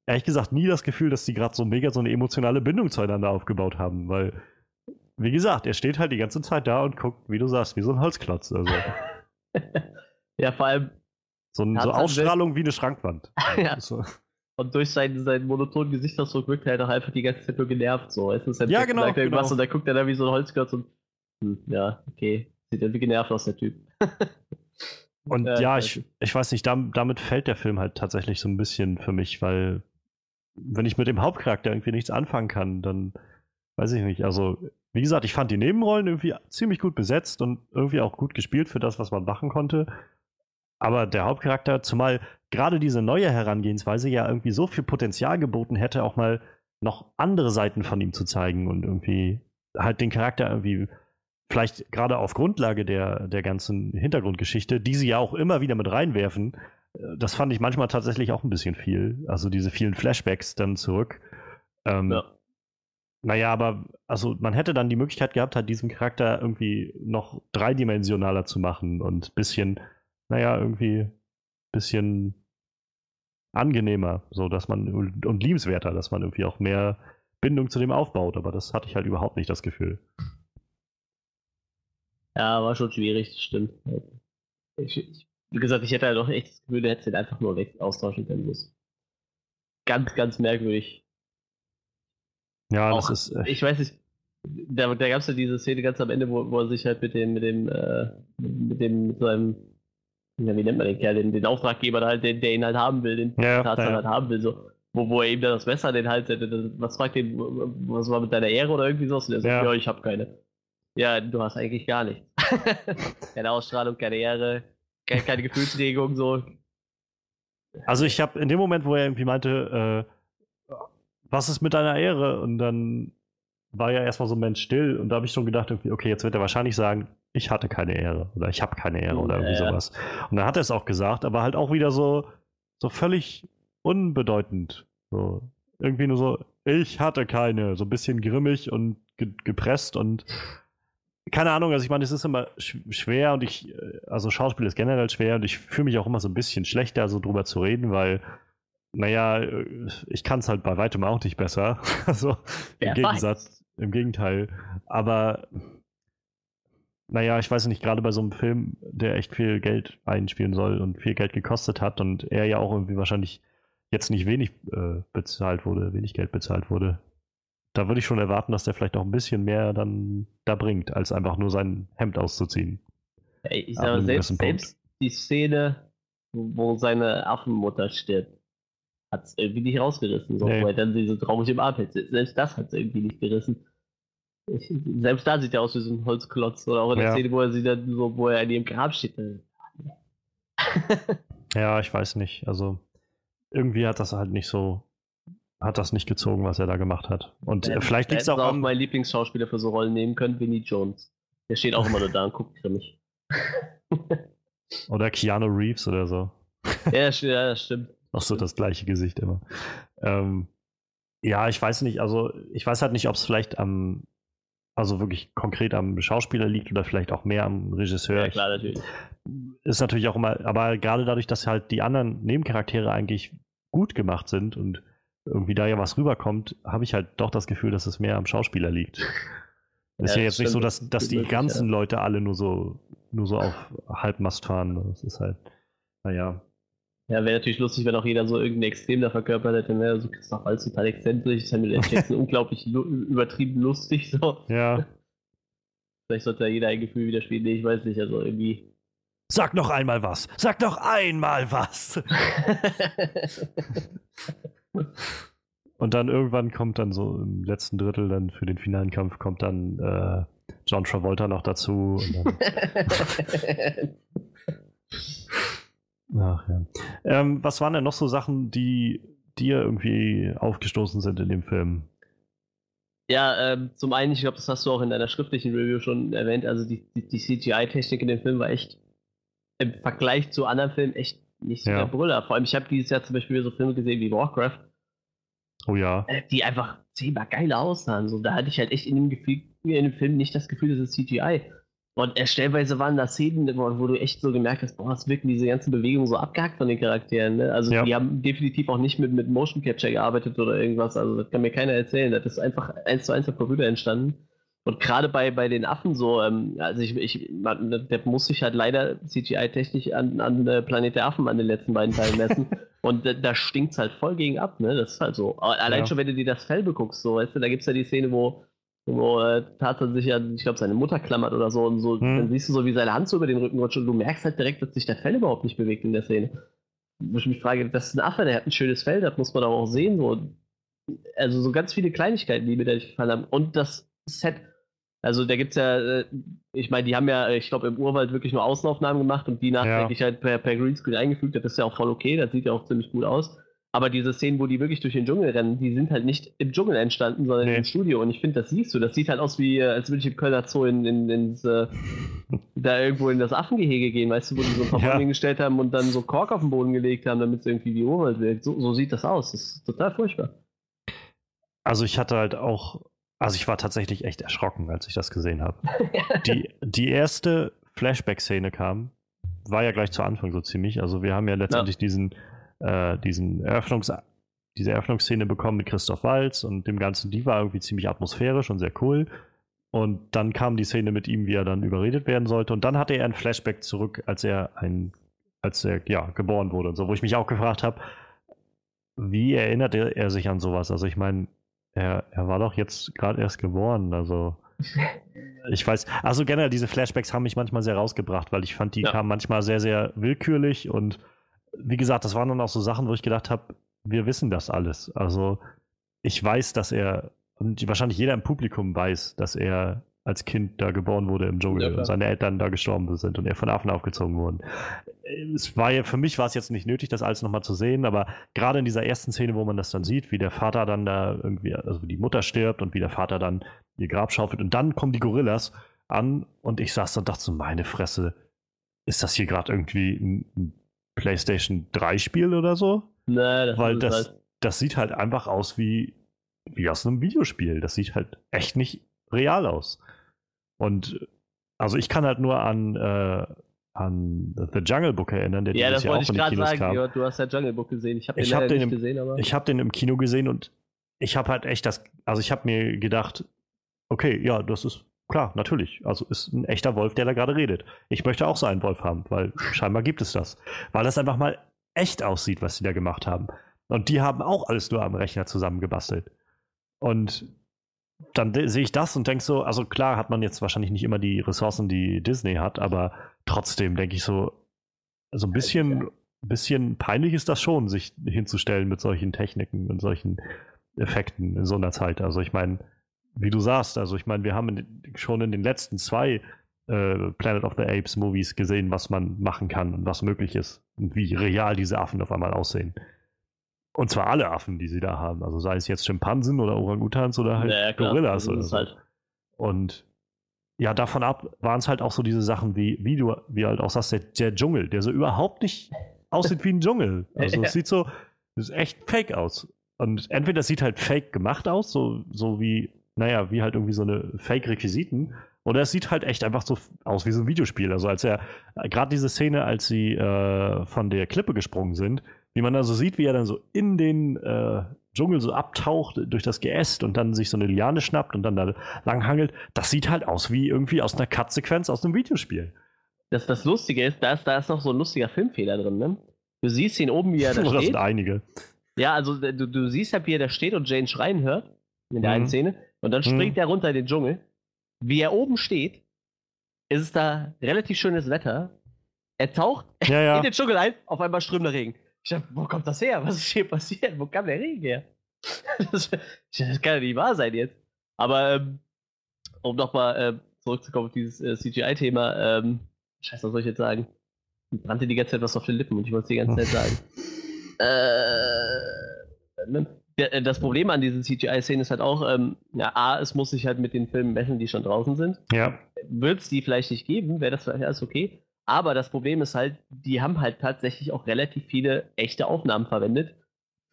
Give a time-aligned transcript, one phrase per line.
[0.05, 3.29] ehrlich gesagt nie das Gefühl, dass die gerade so mega so eine emotionale Bindung zueinander
[3.29, 4.33] aufgebaut haben, weil,
[5.17, 7.81] wie gesagt, er steht halt die ganze Zeit da und guckt, wie du sagst, wie
[7.81, 8.51] so ein Holzklotz.
[8.51, 8.71] Also.
[10.37, 10.89] ja, vor allem.
[11.53, 13.31] So, ein, so Ausstrahlung wie eine Schrankwand.
[13.57, 13.79] ja.
[13.79, 14.03] So.
[14.57, 17.67] Und durch seinen, seinen monotonen Gesichtsausdruck wirkt er halt auch einfach die ganze Zeit nur
[17.67, 18.11] genervt.
[18.11, 18.31] So.
[18.31, 19.51] Es ist halt ja, genau, sagt irgendwas genau.
[19.51, 20.85] und dann guckt er da wie so ein Holzklotz und.
[21.41, 22.47] Hm, ja, okay.
[22.71, 23.75] Sieht irgendwie genervt aus, der Typ.
[25.25, 28.57] und ja, ja ich, ich weiß nicht, damit fällt der Film halt tatsächlich so ein
[28.57, 29.83] bisschen für mich, weil
[30.55, 33.13] wenn ich mit dem Hauptcharakter irgendwie nichts anfangen kann, dann
[33.75, 34.23] weiß ich nicht.
[34.23, 34.57] Also,
[34.93, 38.69] wie gesagt, ich fand die Nebenrollen irgendwie ziemlich gut besetzt und irgendwie auch gut gespielt
[38.69, 39.85] für das, was man machen konnte.
[40.79, 42.21] Aber der Hauptcharakter, zumal
[42.55, 46.41] gerade diese neue Herangehensweise ja irgendwie so viel Potenzial geboten hätte, auch mal
[46.81, 49.41] noch andere Seiten von ihm zu zeigen und irgendwie
[49.77, 50.87] halt den Charakter irgendwie
[51.51, 55.91] vielleicht gerade auf Grundlage der, der ganzen Hintergrundgeschichte, die sie ja auch immer wieder mit
[55.91, 56.53] reinwerfen,
[56.93, 59.23] äh, das fand ich manchmal tatsächlich auch ein bisschen viel.
[59.27, 61.21] Also diese vielen Flashbacks dann zurück.
[61.85, 62.23] Ähm, ja.
[63.21, 68.45] Naja, aber also man hätte dann die Möglichkeit gehabt, halt diesen Charakter irgendwie noch dreidimensionaler
[68.45, 69.79] zu machen und ein bisschen
[70.29, 71.11] naja, irgendwie ein
[71.71, 72.44] bisschen
[73.55, 74.87] angenehmer, so dass man
[75.25, 76.97] und liebenswerter, dass man irgendwie auch mehr
[77.41, 79.99] Bindung zu dem aufbaut, aber das hatte ich halt überhaupt nicht das Gefühl.
[82.35, 83.71] Ja, war schon schwierig, das stimmt.
[84.77, 87.39] Ich, ich, wie gesagt, ich hätte halt auch echt das Gefühl, du hättest den einfach
[87.39, 88.75] nur weg austauschen können müssen.
[89.85, 91.05] Ganz, ganz merkwürdig.
[92.71, 93.35] Ja, auch, das ist.
[93.35, 93.49] Echt.
[93.49, 93.93] Ich weiß nicht,
[94.43, 97.01] da, da gab es ja diese Szene ganz am Ende, wo, wo er sich halt
[97.01, 99.55] mit dem, mit dem, äh, mit dem, mit seinem
[100.37, 103.03] ja, wie nennt man den Kerl, den, den Auftraggeber halt, den, der ihn halt haben
[103.03, 103.95] will, den ja, Tarzan ja.
[103.95, 104.69] halt haben will, so.
[104.93, 108.21] Wo, wo er ihm dann das Messer den Hals hätte, was fragt den, was war
[108.21, 109.17] mit deiner Ehre oder irgendwie so?
[109.17, 109.63] Und er sagt, ja.
[109.63, 110.39] ja, ich hab keine.
[110.97, 112.25] Ja, du hast eigentlich gar nichts.
[113.33, 114.63] keine Ausstrahlung, keine Ehre,
[115.05, 116.43] keine, keine Gefühlsregung, so.
[117.85, 120.05] Also ich habe in dem Moment, wo er irgendwie meinte,
[120.69, 120.75] äh,
[121.29, 122.39] was ist mit deiner Ehre?
[122.39, 123.11] Und dann
[123.77, 126.23] war ja erstmal so ein Mensch still und da habe ich schon gedacht, okay, jetzt
[126.23, 129.53] wird er wahrscheinlich sagen, ich hatte keine Ehre oder ich habe keine Ehre oder irgendwie
[129.53, 129.69] ja.
[129.69, 129.91] sowas.
[130.29, 132.25] Und dann hat er es auch gesagt, aber halt auch wieder so,
[132.79, 133.47] so völlig
[133.81, 134.85] unbedeutend.
[135.11, 135.41] So,
[135.79, 140.25] irgendwie nur so, ich hatte keine, so ein bisschen grimmig und ge gepresst und
[141.31, 144.65] keine Ahnung, also ich meine, es ist immer sch schwer und ich, äh, also Schauspiel
[144.65, 147.45] ist generell schwer und ich fühle mich auch immer so ein bisschen schlechter, so drüber
[147.45, 148.21] zu reden, weil,
[148.93, 151.79] naja, äh, ich kann es halt bei weitem auch nicht besser.
[152.05, 152.37] also
[152.79, 154.47] im Gegensatz, im Gegenteil.
[154.85, 155.47] Aber
[157.07, 160.81] naja, ich weiß nicht, gerade bei so einem Film, der echt viel Geld einspielen soll
[160.81, 163.41] und viel Geld gekostet hat und er ja auch irgendwie wahrscheinlich
[163.91, 166.99] jetzt nicht wenig äh, bezahlt wurde, wenig Geld bezahlt wurde,
[167.75, 170.95] da würde ich schon erwarten, dass der vielleicht auch ein bisschen mehr dann da bringt,
[170.95, 172.79] als einfach nur sein Hemd auszuziehen.
[173.43, 175.75] Ey, ich sage selbst, selbst die Szene,
[176.33, 178.39] wo seine Affenmutter stirbt,
[179.15, 180.61] hat es irgendwie nicht rausgerissen, so, nee.
[180.61, 181.93] er dann sie so traurig im Arm hält.
[181.93, 183.65] Selbst das hat es irgendwie nicht gerissen.
[184.51, 186.67] Ich, selbst da sieht er aus wie so ein Holzklotz.
[186.67, 187.13] Oder auch in der ja.
[187.13, 189.15] Szene, wo er sie dann so, wo er in ihrem Grab steht.
[191.55, 192.47] ja, ich weiß nicht.
[192.47, 192.79] Also
[193.51, 194.83] irgendwie hat das halt nicht so,
[195.59, 197.33] hat das nicht gezogen, was er da gemacht hat.
[197.43, 198.59] Und ja, vielleicht liegt es auch, auch an...
[198.59, 201.11] mein Lieblingsschauspieler für so Rollen nehmen können, Vinnie Jones.
[201.49, 202.99] Der steht auch immer nur da und guckt grimmig.
[204.89, 206.31] oder Keanu Reeves oder so.
[206.91, 207.89] Ja, ja das stimmt.
[208.15, 209.41] Auch so das gleiche Gesicht immer.
[210.01, 210.47] Ähm,
[211.21, 214.03] ja, ich weiß nicht, also ich weiß halt nicht, ob es vielleicht am
[214.75, 218.23] also wirklich konkret am Schauspieler liegt oder vielleicht auch mehr am Regisseur.
[218.23, 218.79] Ja, klar, natürlich.
[219.63, 223.33] Ist natürlich auch immer, aber gerade dadurch, dass halt die anderen Nebencharaktere eigentlich
[223.71, 224.83] gut gemacht sind und
[225.25, 228.25] irgendwie da ja was rüberkommt, habe ich halt doch das Gefühl, dass es mehr am
[228.25, 228.99] Schauspieler liegt.
[229.97, 231.71] Ist ja, ja jetzt nicht so, dass, dass die ganzen ja.
[231.71, 232.79] Leute alle nur so,
[233.11, 233.53] nur so auf
[233.87, 234.75] Halbmast fahren.
[234.89, 235.37] Das ist halt,
[236.03, 236.41] naja.
[237.07, 239.75] Ja, wäre natürlich lustig, wenn auch jeder so irgendein Extrem da verkörpert hätte.
[239.75, 240.01] Ne?
[240.01, 241.81] So Christoph Waltz total exzentrisch, Samuel L.
[241.89, 244.09] Jackson unglaublich übertrieben lustig.
[244.09, 244.39] So.
[244.47, 244.87] Ja.
[246.07, 247.43] Vielleicht sollte ja jeder ein Gefühl wieder spielen.
[247.43, 248.71] Nee, ich weiß nicht, also irgendwie.
[249.31, 250.27] Sag noch einmal was!
[250.37, 252.01] Sag noch einmal was!
[255.77, 259.41] Und dann irgendwann kommt dann so im letzten Drittel dann für den finalen Kampf kommt
[259.41, 260.23] dann äh,
[260.67, 261.99] John Travolta noch dazu.
[266.17, 266.65] Ach ja.
[267.03, 269.01] Ähm, was waren denn noch so Sachen, die
[269.37, 271.83] dir irgendwie aufgestoßen sind in dem Film?
[273.09, 276.13] Ja, ähm, zum einen, ich glaube, das hast du auch in deiner schriftlichen Review schon
[276.13, 278.79] erwähnt, also die, die, die CGI-Technik in dem Film war echt
[279.59, 281.77] im Vergleich zu anderen Filmen echt nicht so ja.
[281.77, 282.23] der Brüller.
[282.23, 284.59] Vor allem, ich habe dieses Jahr zum Beispiel so Filme gesehen wie Warcraft,
[285.67, 286.05] Oh ja.
[286.07, 288.09] Äh, die einfach zehnmal geiler aussahen.
[288.09, 290.77] So, da hatte ich halt echt in dem, Gefühl, in dem Film nicht das Gefühl,
[290.77, 291.41] das ist CGI.
[291.97, 295.29] Und äh, stellenweise waren da Szenen, wo, du echt so gemerkt hast, boah, es wirken
[295.29, 297.37] diese ganzen Bewegungen so abgehackt von den Charakteren.
[297.37, 297.53] Ne?
[297.53, 297.83] Also ja.
[297.85, 300.97] die haben definitiv auch nicht mit, mit Motion Capture gearbeitet oder irgendwas.
[300.97, 302.11] Also das kann mir keiner erzählen.
[302.11, 304.15] Das ist einfach eins zu eins auf Computer entstanden.
[304.65, 308.43] Und gerade bei, bei den Affen so, ähm, also ich, ich man, der muss sich
[308.43, 312.47] halt leider CGI-technisch an, an äh, Planet der Affen an den letzten beiden Teilen messen.
[312.81, 314.75] und da, da stinkt es halt voll gegen ab, ne?
[314.75, 315.37] Das ist halt so.
[315.37, 315.85] Allein ja.
[315.85, 317.85] schon, wenn du dir das Fell beguckst, so, weißt du, da gibt es ja die
[317.85, 318.43] Szene, wo,
[318.85, 322.17] wo äh, Tarzan sich ja, ich glaube, seine Mutter klammert oder so und so, hm.
[322.17, 324.25] dann siehst du so, wie seine Hand so über den Rücken rutscht und du merkst
[324.25, 326.29] halt direkt, dass sich das Fell überhaupt nicht bewegt in der Szene.
[326.99, 329.33] Wo ich mich frage, das ist ein Affe, der hat ein schönes Fell, das muss
[329.33, 330.29] man aber auch sehen, so.
[331.15, 333.23] Also so ganz viele Kleinigkeiten, die mir da nicht gefallen haben.
[333.31, 334.35] Und das Set
[335.05, 336.05] also da gibt es ja, äh,
[336.51, 339.51] ich meine, die haben ja, ich glaube, im Urwald wirklich nur Außenaufnahmen gemacht und die
[339.51, 340.05] nachträglich ja.
[340.05, 341.35] halt per, per Greenscreen eingefügt.
[341.35, 343.37] Das ist ja auch voll okay, das sieht ja auch ziemlich gut aus.
[343.75, 346.53] Aber diese Szenen, wo die wirklich durch den Dschungel rennen, die sind halt nicht im
[346.53, 347.57] Dschungel entstanden, sondern nee.
[347.57, 348.01] im Studio.
[348.01, 348.79] Und ich finde, das siehst du.
[348.79, 351.43] Das sieht halt aus wie, äh, als würde ich im Kölner Zoo in, in, ins,
[351.43, 351.67] äh,
[352.55, 354.97] da irgendwo in das Affengehege gehen, weißt du, wo die so ein paar ja.
[354.97, 357.83] hingestellt haben und dann so Kork auf den Boden gelegt haben, damit es irgendwie wie
[357.83, 358.45] Urwald wirkt.
[358.45, 359.33] So, so sieht das aus.
[359.33, 360.29] Das ist total furchtbar.
[361.65, 362.79] Also ich hatte halt auch
[363.19, 365.57] also ich war tatsächlich echt erschrocken, als ich das gesehen habe.
[366.27, 368.91] die, die erste Flashback-Szene kam,
[369.49, 370.81] war ja gleich zu Anfang so ziemlich.
[370.81, 371.79] Also wir haben ja letztendlich ja.
[371.79, 372.15] diesen,
[372.59, 373.91] äh, diesen Eröffnungs
[374.57, 378.59] diese Eröffnungsszene bekommen mit Christoph Walz und dem Ganzen, die war irgendwie ziemlich atmosphärisch und
[378.59, 379.07] sehr cool.
[379.71, 382.53] Und dann kam die Szene mit ihm, wie er dann überredet werden sollte.
[382.53, 384.93] Und dann hatte er ein Flashback zurück, als er ein,
[385.41, 387.81] als er ja, geboren wurde und so, wo ich mich auch gefragt habe,
[388.95, 390.71] wie erinnert er, er sich an sowas?
[390.71, 391.27] Also ich meine,
[391.73, 394.35] er, er war doch jetzt gerade erst geboren, also.
[395.51, 398.81] Ich weiß, also generell diese Flashbacks haben mich manchmal sehr rausgebracht, weil ich fand, die
[398.81, 398.89] ja.
[398.89, 400.97] kamen manchmal sehr, sehr willkürlich und
[401.59, 404.49] wie gesagt, das waren dann auch so Sachen, wo ich gedacht habe, wir wissen das
[404.49, 404.91] alles.
[404.95, 405.39] Also
[406.01, 410.69] ich weiß, dass er, und wahrscheinlich jeder im Publikum weiß, dass er als Kind da
[410.69, 413.71] geboren wurde im Dschungel ja, und seine Eltern da gestorben sind und er von Affen
[413.71, 414.39] aufgezogen wurden.
[415.33, 417.85] Es war ja, für mich war es jetzt nicht nötig, das alles nochmal zu sehen,
[417.85, 420.85] aber gerade in dieser ersten Szene, wo man das dann sieht, wie der Vater dann
[420.85, 423.43] da irgendwie, also wie die Mutter stirbt und wie der Vater dann
[423.77, 425.51] ihr Grab schaufelt und dann kommen die Gorillas
[425.87, 428.13] an und ich saß da und dachte so, meine Fresse,
[428.85, 430.53] ist das hier gerade irgendwie ein
[430.95, 432.83] PlayStation 3 Spiel oder so?
[433.07, 435.93] Nee, das Weil das, halt das sieht halt einfach aus wie,
[436.51, 437.59] wie aus einem Videospiel.
[437.59, 438.81] Das sieht halt echt nicht
[439.11, 439.79] real aus.
[440.57, 441.07] Und
[441.57, 443.25] also ich kann halt nur an, äh,
[443.73, 446.75] an The Jungle Book erinnern, der ja, dieses Jahr auch in Kinos sagen, kam.
[446.75, 447.97] Ja, du hast ja Jungle Book gesehen.
[447.97, 449.17] Ich habe den, ich hab den im, gesehen, aber...
[449.17, 450.51] Ich habe den im Kino gesehen und
[450.99, 453.25] ich habe halt echt das, also ich habe mir gedacht,
[453.89, 455.81] okay, ja, das ist klar, natürlich.
[455.85, 457.65] Also ist ein echter Wolf, der da gerade redet.
[457.89, 460.37] Ich möchte auch so einen Wolf haben, weil scheinbar gibt es das.
[460.71, 461.37] Weil das einfach mal
[461.73, 463.27] echt aussieht, was sie da gemacht haben.
[463.67, 466.11] Und die haben auch alles nur am Rechner zusammengebastelt.
[466.79, 467.25] Und
[468.13, 470.99] dann sehe ich das und denke so, also klar hat man jetzt wahrscheinlich nicht immer
[470.99, 472.91] die Ressourcen, die Disney hat, aber
[473.25, 474.33] trotzdem denke ich so,
[475.11, 475.87] so ein bisschen,
[476.21, 480.17] bisschen peinlich ist das schon, sich hinzustellen mit solchen Techniken und solchen
[480.77, 482.01] Effekten in so einer Zeit.
[482.01, 482.59] Also ich meine,
[483.15, 486.21] wie du sagst, also ich meine, wir haben schon in den letzten zwei
[486.67, 490.63] äh, Planet of the Apes Movies gesehen, was man machen kann und was möglich ist
[490.77, 492.73] und wie real diese Affen auf einmal aussehen.
[493.73, 495.23] Und zwar alle Affen, die sie da haben.
[495.23, 498.27] Also sei es jetzt Schimpansen oder Orangutans oder halt ja, Gorillas.
[498.27, 498.55] Oder so.
[498.55, 498.77] halt.
[499.37, 499.85] Und
[500.57, 503.59] ja, davon ab waren es halt auch so diese Sachen wie, wie du, wie halt
[503.59, 505.71] auch sagst, der, der Dschungel, der so überhaupt nicht
[506.09, 507.05] aussieht wie ein Dschungel.
[507.15, 507.85] Also es sieht so,
[508.35, 509.53] es ist echt fake aus.
[509.77, 513.73] Und entweder es sieht halt fake gemacht aus, so, so wie, naja, wie halt irgendwie
[513.73, 517.71] so eine Fake-Requisiten, oder es sieht halt echt einfach so aus wie so ein Videospiel.
[517.71, 518.19] Also als er,
[518.55, 522.01] gerade diese Szene, als sie äh, von der Klippe gesprungen sind,
[522.33, 524.63] wie man da so sieht, wie er dann so in den äh,
[524.95, 528.35] Dschungel so abtaucht durch das Geäst und dann sich so eine Liane schnappt und dann
[528.35, 528.55] da
[528.85, 532.53] lang hangelt, das sieht halt aus wie irgendwie aus einer Cut-Sequenz aus einem Videospiel.
[533.11, 535.97] Das, das Lustige ist, da ist, da ist noch so ein lustiger Filmfehler drin, ne?
[536.41, 537.53] Du siehst ihn oben, wie er da steht.
[537.55, 538.23] Das sind einige.
[538.77, 541.51] Ja, also du, du siehst halt, wie er da steht und Jane schreien hört
[541.89, 542.15] in der mhm.
[542.15, 543.39] einen Szene und dann springt mhm.
[543.39, 544.19] er runter in den Dschungel.
[544.83, 545.83] Wie er oben steht,
[546.69, 548.49] ist es da relativ schönes Wetter.
[549.17, 550.17] Er taucht ja, ja.
[550.17, 551.75] in den Dschungel ein, auf einmal strömender Regen.
[552.03, 553.03] Ich dachte, wo kommt das her?
[553.03, 553.97] Was ist hier passiert?
[553.97, 554.83] Wo kam der Regen her?
[555.71, 557.55] das, das, kann ja nicht wahr sein jetzt.
[557.97, 558.59] Aber ähm,
[559.41, 562.59] um nochmal äh, zurückzukommen auf dieses äh, CGI-Thema, ähm,
[563.01, 563.87] scheiße, was soll ich jetzt sagen?
[564.51, 566.43] Ich brannte die ganze Zeit was auf den Lippen und ich wollte es die ganze
[566.43, 566.77] Zeit sagen.
[567.59, 569.65] äh, ne?
[569.97, 573.45] Äh, das Problem an diesen CGI-Szenen ist halt auch, ähm, ja, A, es muss sich
[573.45, 575.17] halt mit den Filmen messen, die schon draußen sind.
[575.31, 575.57] Ja.
[575.89, 578.19] Wird es die vielleicht nicht geben, wäre das vielleicht alles okay.
[578.45, 583.15] Aber das Problem ist halt, die haben halt tatsächlich auch relativ viele echte Aufnahmen verwendet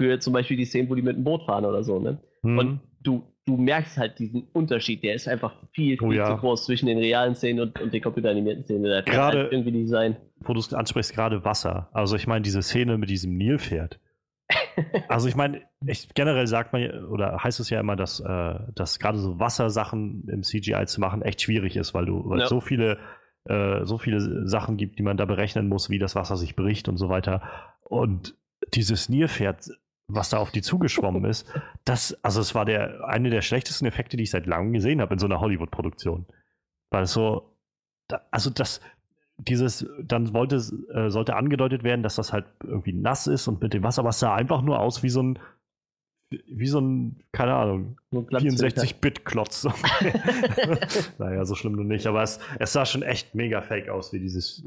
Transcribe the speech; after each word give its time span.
für 0.01 0.19
zum 0.19 0.33
Beispiel 0.33 0.57
die 0.57 0.65
Szenen, 0.65 0.89
wo 0.89 0.95
die 0.95 1.03
mit 1.03 1.17
dem 1.17 1.25
Boot 1.25 1.45
fahren 1.45 1.65
oder 1.67 1.85
so, 1.85 1.99
ne? 1.99 2.19
Hm. 2.43 2.59
Und 2.59 2.81
du, 3.03 3.23
du 3.45 3.57
merkst 3.59 3.99
halt 3.99 4.19
diesen 4.19 4.45
Unterschied, 4.53 5.03
der 5.05 5.15
ist 5.15 5.29
einfach 5.29 5.55
viel, 5.73 5.99
viel 5.99 6.09
Oh 6.09 6.13
ja. 6.13 6.27
zu 6.27 6.37
groß 6.39 6.65
zwischen 6.65 6.87
den 6.87 6.99
realen 6.99 7.35
Szenen 7.35 7.61
und, 7.61 7.81
und 7.81 7.93
den 7.93 8.01
computeranimierten 8.03 8.65
Szenen. 8.65 8.85
Da 8.85 9.03
Gerade- 9.03 9.39
halt 9.41 9.53
irgendwie 9.53 9.73
nicht 9.73 9.91
sein. 9.91 10.17
wo 10.41 10.55
du 10.55 10.61
es 10.61 10.73
ansprichst, 10.73 11.15
gerade 11.15 11.45
Wasser. 11.45 11.89
Also 11.93 12.17
ich 12.17 12.27
meine, 12.27 12.43
diese 12.43 12.63
Szene 12.63 12.97
mit 12.99 13.11
diesem 13.11 13.37
Nilpferd. 13.37 14.01
Also 15.09 15.29
ich 15.29 15.37
meine, 15.37 15.63
ich, 15.87 16.09
generell 16.15 16.47
sagt 16.47 16.73
man 16.73 17.05
oder 17.07 17.43
heißt 17.43 17.61
es 17.61 17.71
ja 17.71 17.81
immer, 17.81 17.97
dass, 17.97 18.21
äh, 18.21 18.59
dass 18.75 18.99
gerade 18.99 19.19
so 19.19 19.39
Wassersachen 19.39 20.27
im 20.29 20.43
CGI 20.43 20.87
zu 20.87 21.01
machen 21.01 21.23
echt 21.23 21.43
schwierig 21.43 21.77
ist, 21.77 21.95
weil 21.95 22.07
du 22.07 22.29
weil 22.29 22.39
Ja. 22.39 22.45
es 22.45 22.51
so 22.51 22.61
viele 22.61 22.99
äh, 23.45 23.85
so 23.85 23.99
viele 23.99 24.47
Sachen 24.47 24.77
gibt, 24.77 24.99
die 24.99 25.03
man 25.03 25.17
da 25.17 25.25
berechnen 25.25 25.69
muss, 25.69 25.91
wie 25.91 25.99
das 25.99 26.15
Wasser 26.15 26.37
sich 26.37 26.55
bricht 26.55 26.89
und 26.89 26.97
so 26.97 27.09
weiter. 27.09 27.43
Und 27.83 28.37
dieses 28.73 29.09
Nilpferd, 29.09 29.69
was 30.07 30.31
da 30.31 30.39
auf 30.39 30.53
die 30.53 30.63
zugeschwommen 30.63 31.25
ist, 31.25 31.53
das, 31.85 32.17
also 32.23 32.41
es 32.41 32.55
war 32.55 32.65
der 32.65 33.05
eine 33.09 33.31
der 33.31 33.43
schlechtesten 33.43 33.85
Effekte, 33.87 34.17
die 34.17 34.23
ich 34.23 34.31
seit 34.31 34.47
langem 34.47 34.73
gesehen 34.73 35.01
habe 35.01 35.15
in 35.15 35.19
so 35.19 35.27
einer 35.27 35.41
Hollywood-Produktion. 35.41 36.27
Weil 36.91 37.03
es 37.03 37.13
so, 37.13 37.57
da, 38.07 38.21
also 38.31 38.49
das, 38.49 38.81
dieses, 39.49 39.87
dann 40.03 40.33
wollte, 40.33 40.57
äh, 40.57 41.11
sollte 41.11 41.37
angedeutet 41.37 41.83
werden, 41.83 42.03
dass 42.03 42.17
das 42.17 42.33
halt 42.33 42.47
irgendwie 42.63 42.93
nass 42.93 43.27
ist 43.27 43.49
und 43.49 43.61
mit 43.61 43.75
dem 43.75 43.83
Wasser, 43.83 44.01
aber 44.01 44.11
es 44.11 44.19
sah 44.19 44.35
einfach 44.35 44.63
nur 44.63 44.81
aus 44.81 45.03
wie 45.03 45.11
so 45.11 45.23
ein, 45.23 45.39
wie 46.47 46.67
so 46.67 46.81
ein, 46.81 47.23
keine 47.33 47.55
Ahnung, 47.55 47.97
Nur 48.11 48.27
Glanzfilter. 48.27 48.83
64-Bit-Klotz. 48.83 49.69
naja, 51.19 51.45
so 51.45 51.55
schlimm 51.55 51.73
nur 51.73 51.85
nicht, 51.85 52.07
aber 52.07 52.23
es, 52.23 52.39
es 52.59 52.73
sah 52.73 52.87
schon 52.87 53.03
echt 53.03 53.35
mega 53.35 53.61
fake 53.61 53.89
aus, 53.89 54.13
wie 54.13 54.21
dieses, 54.21 54.65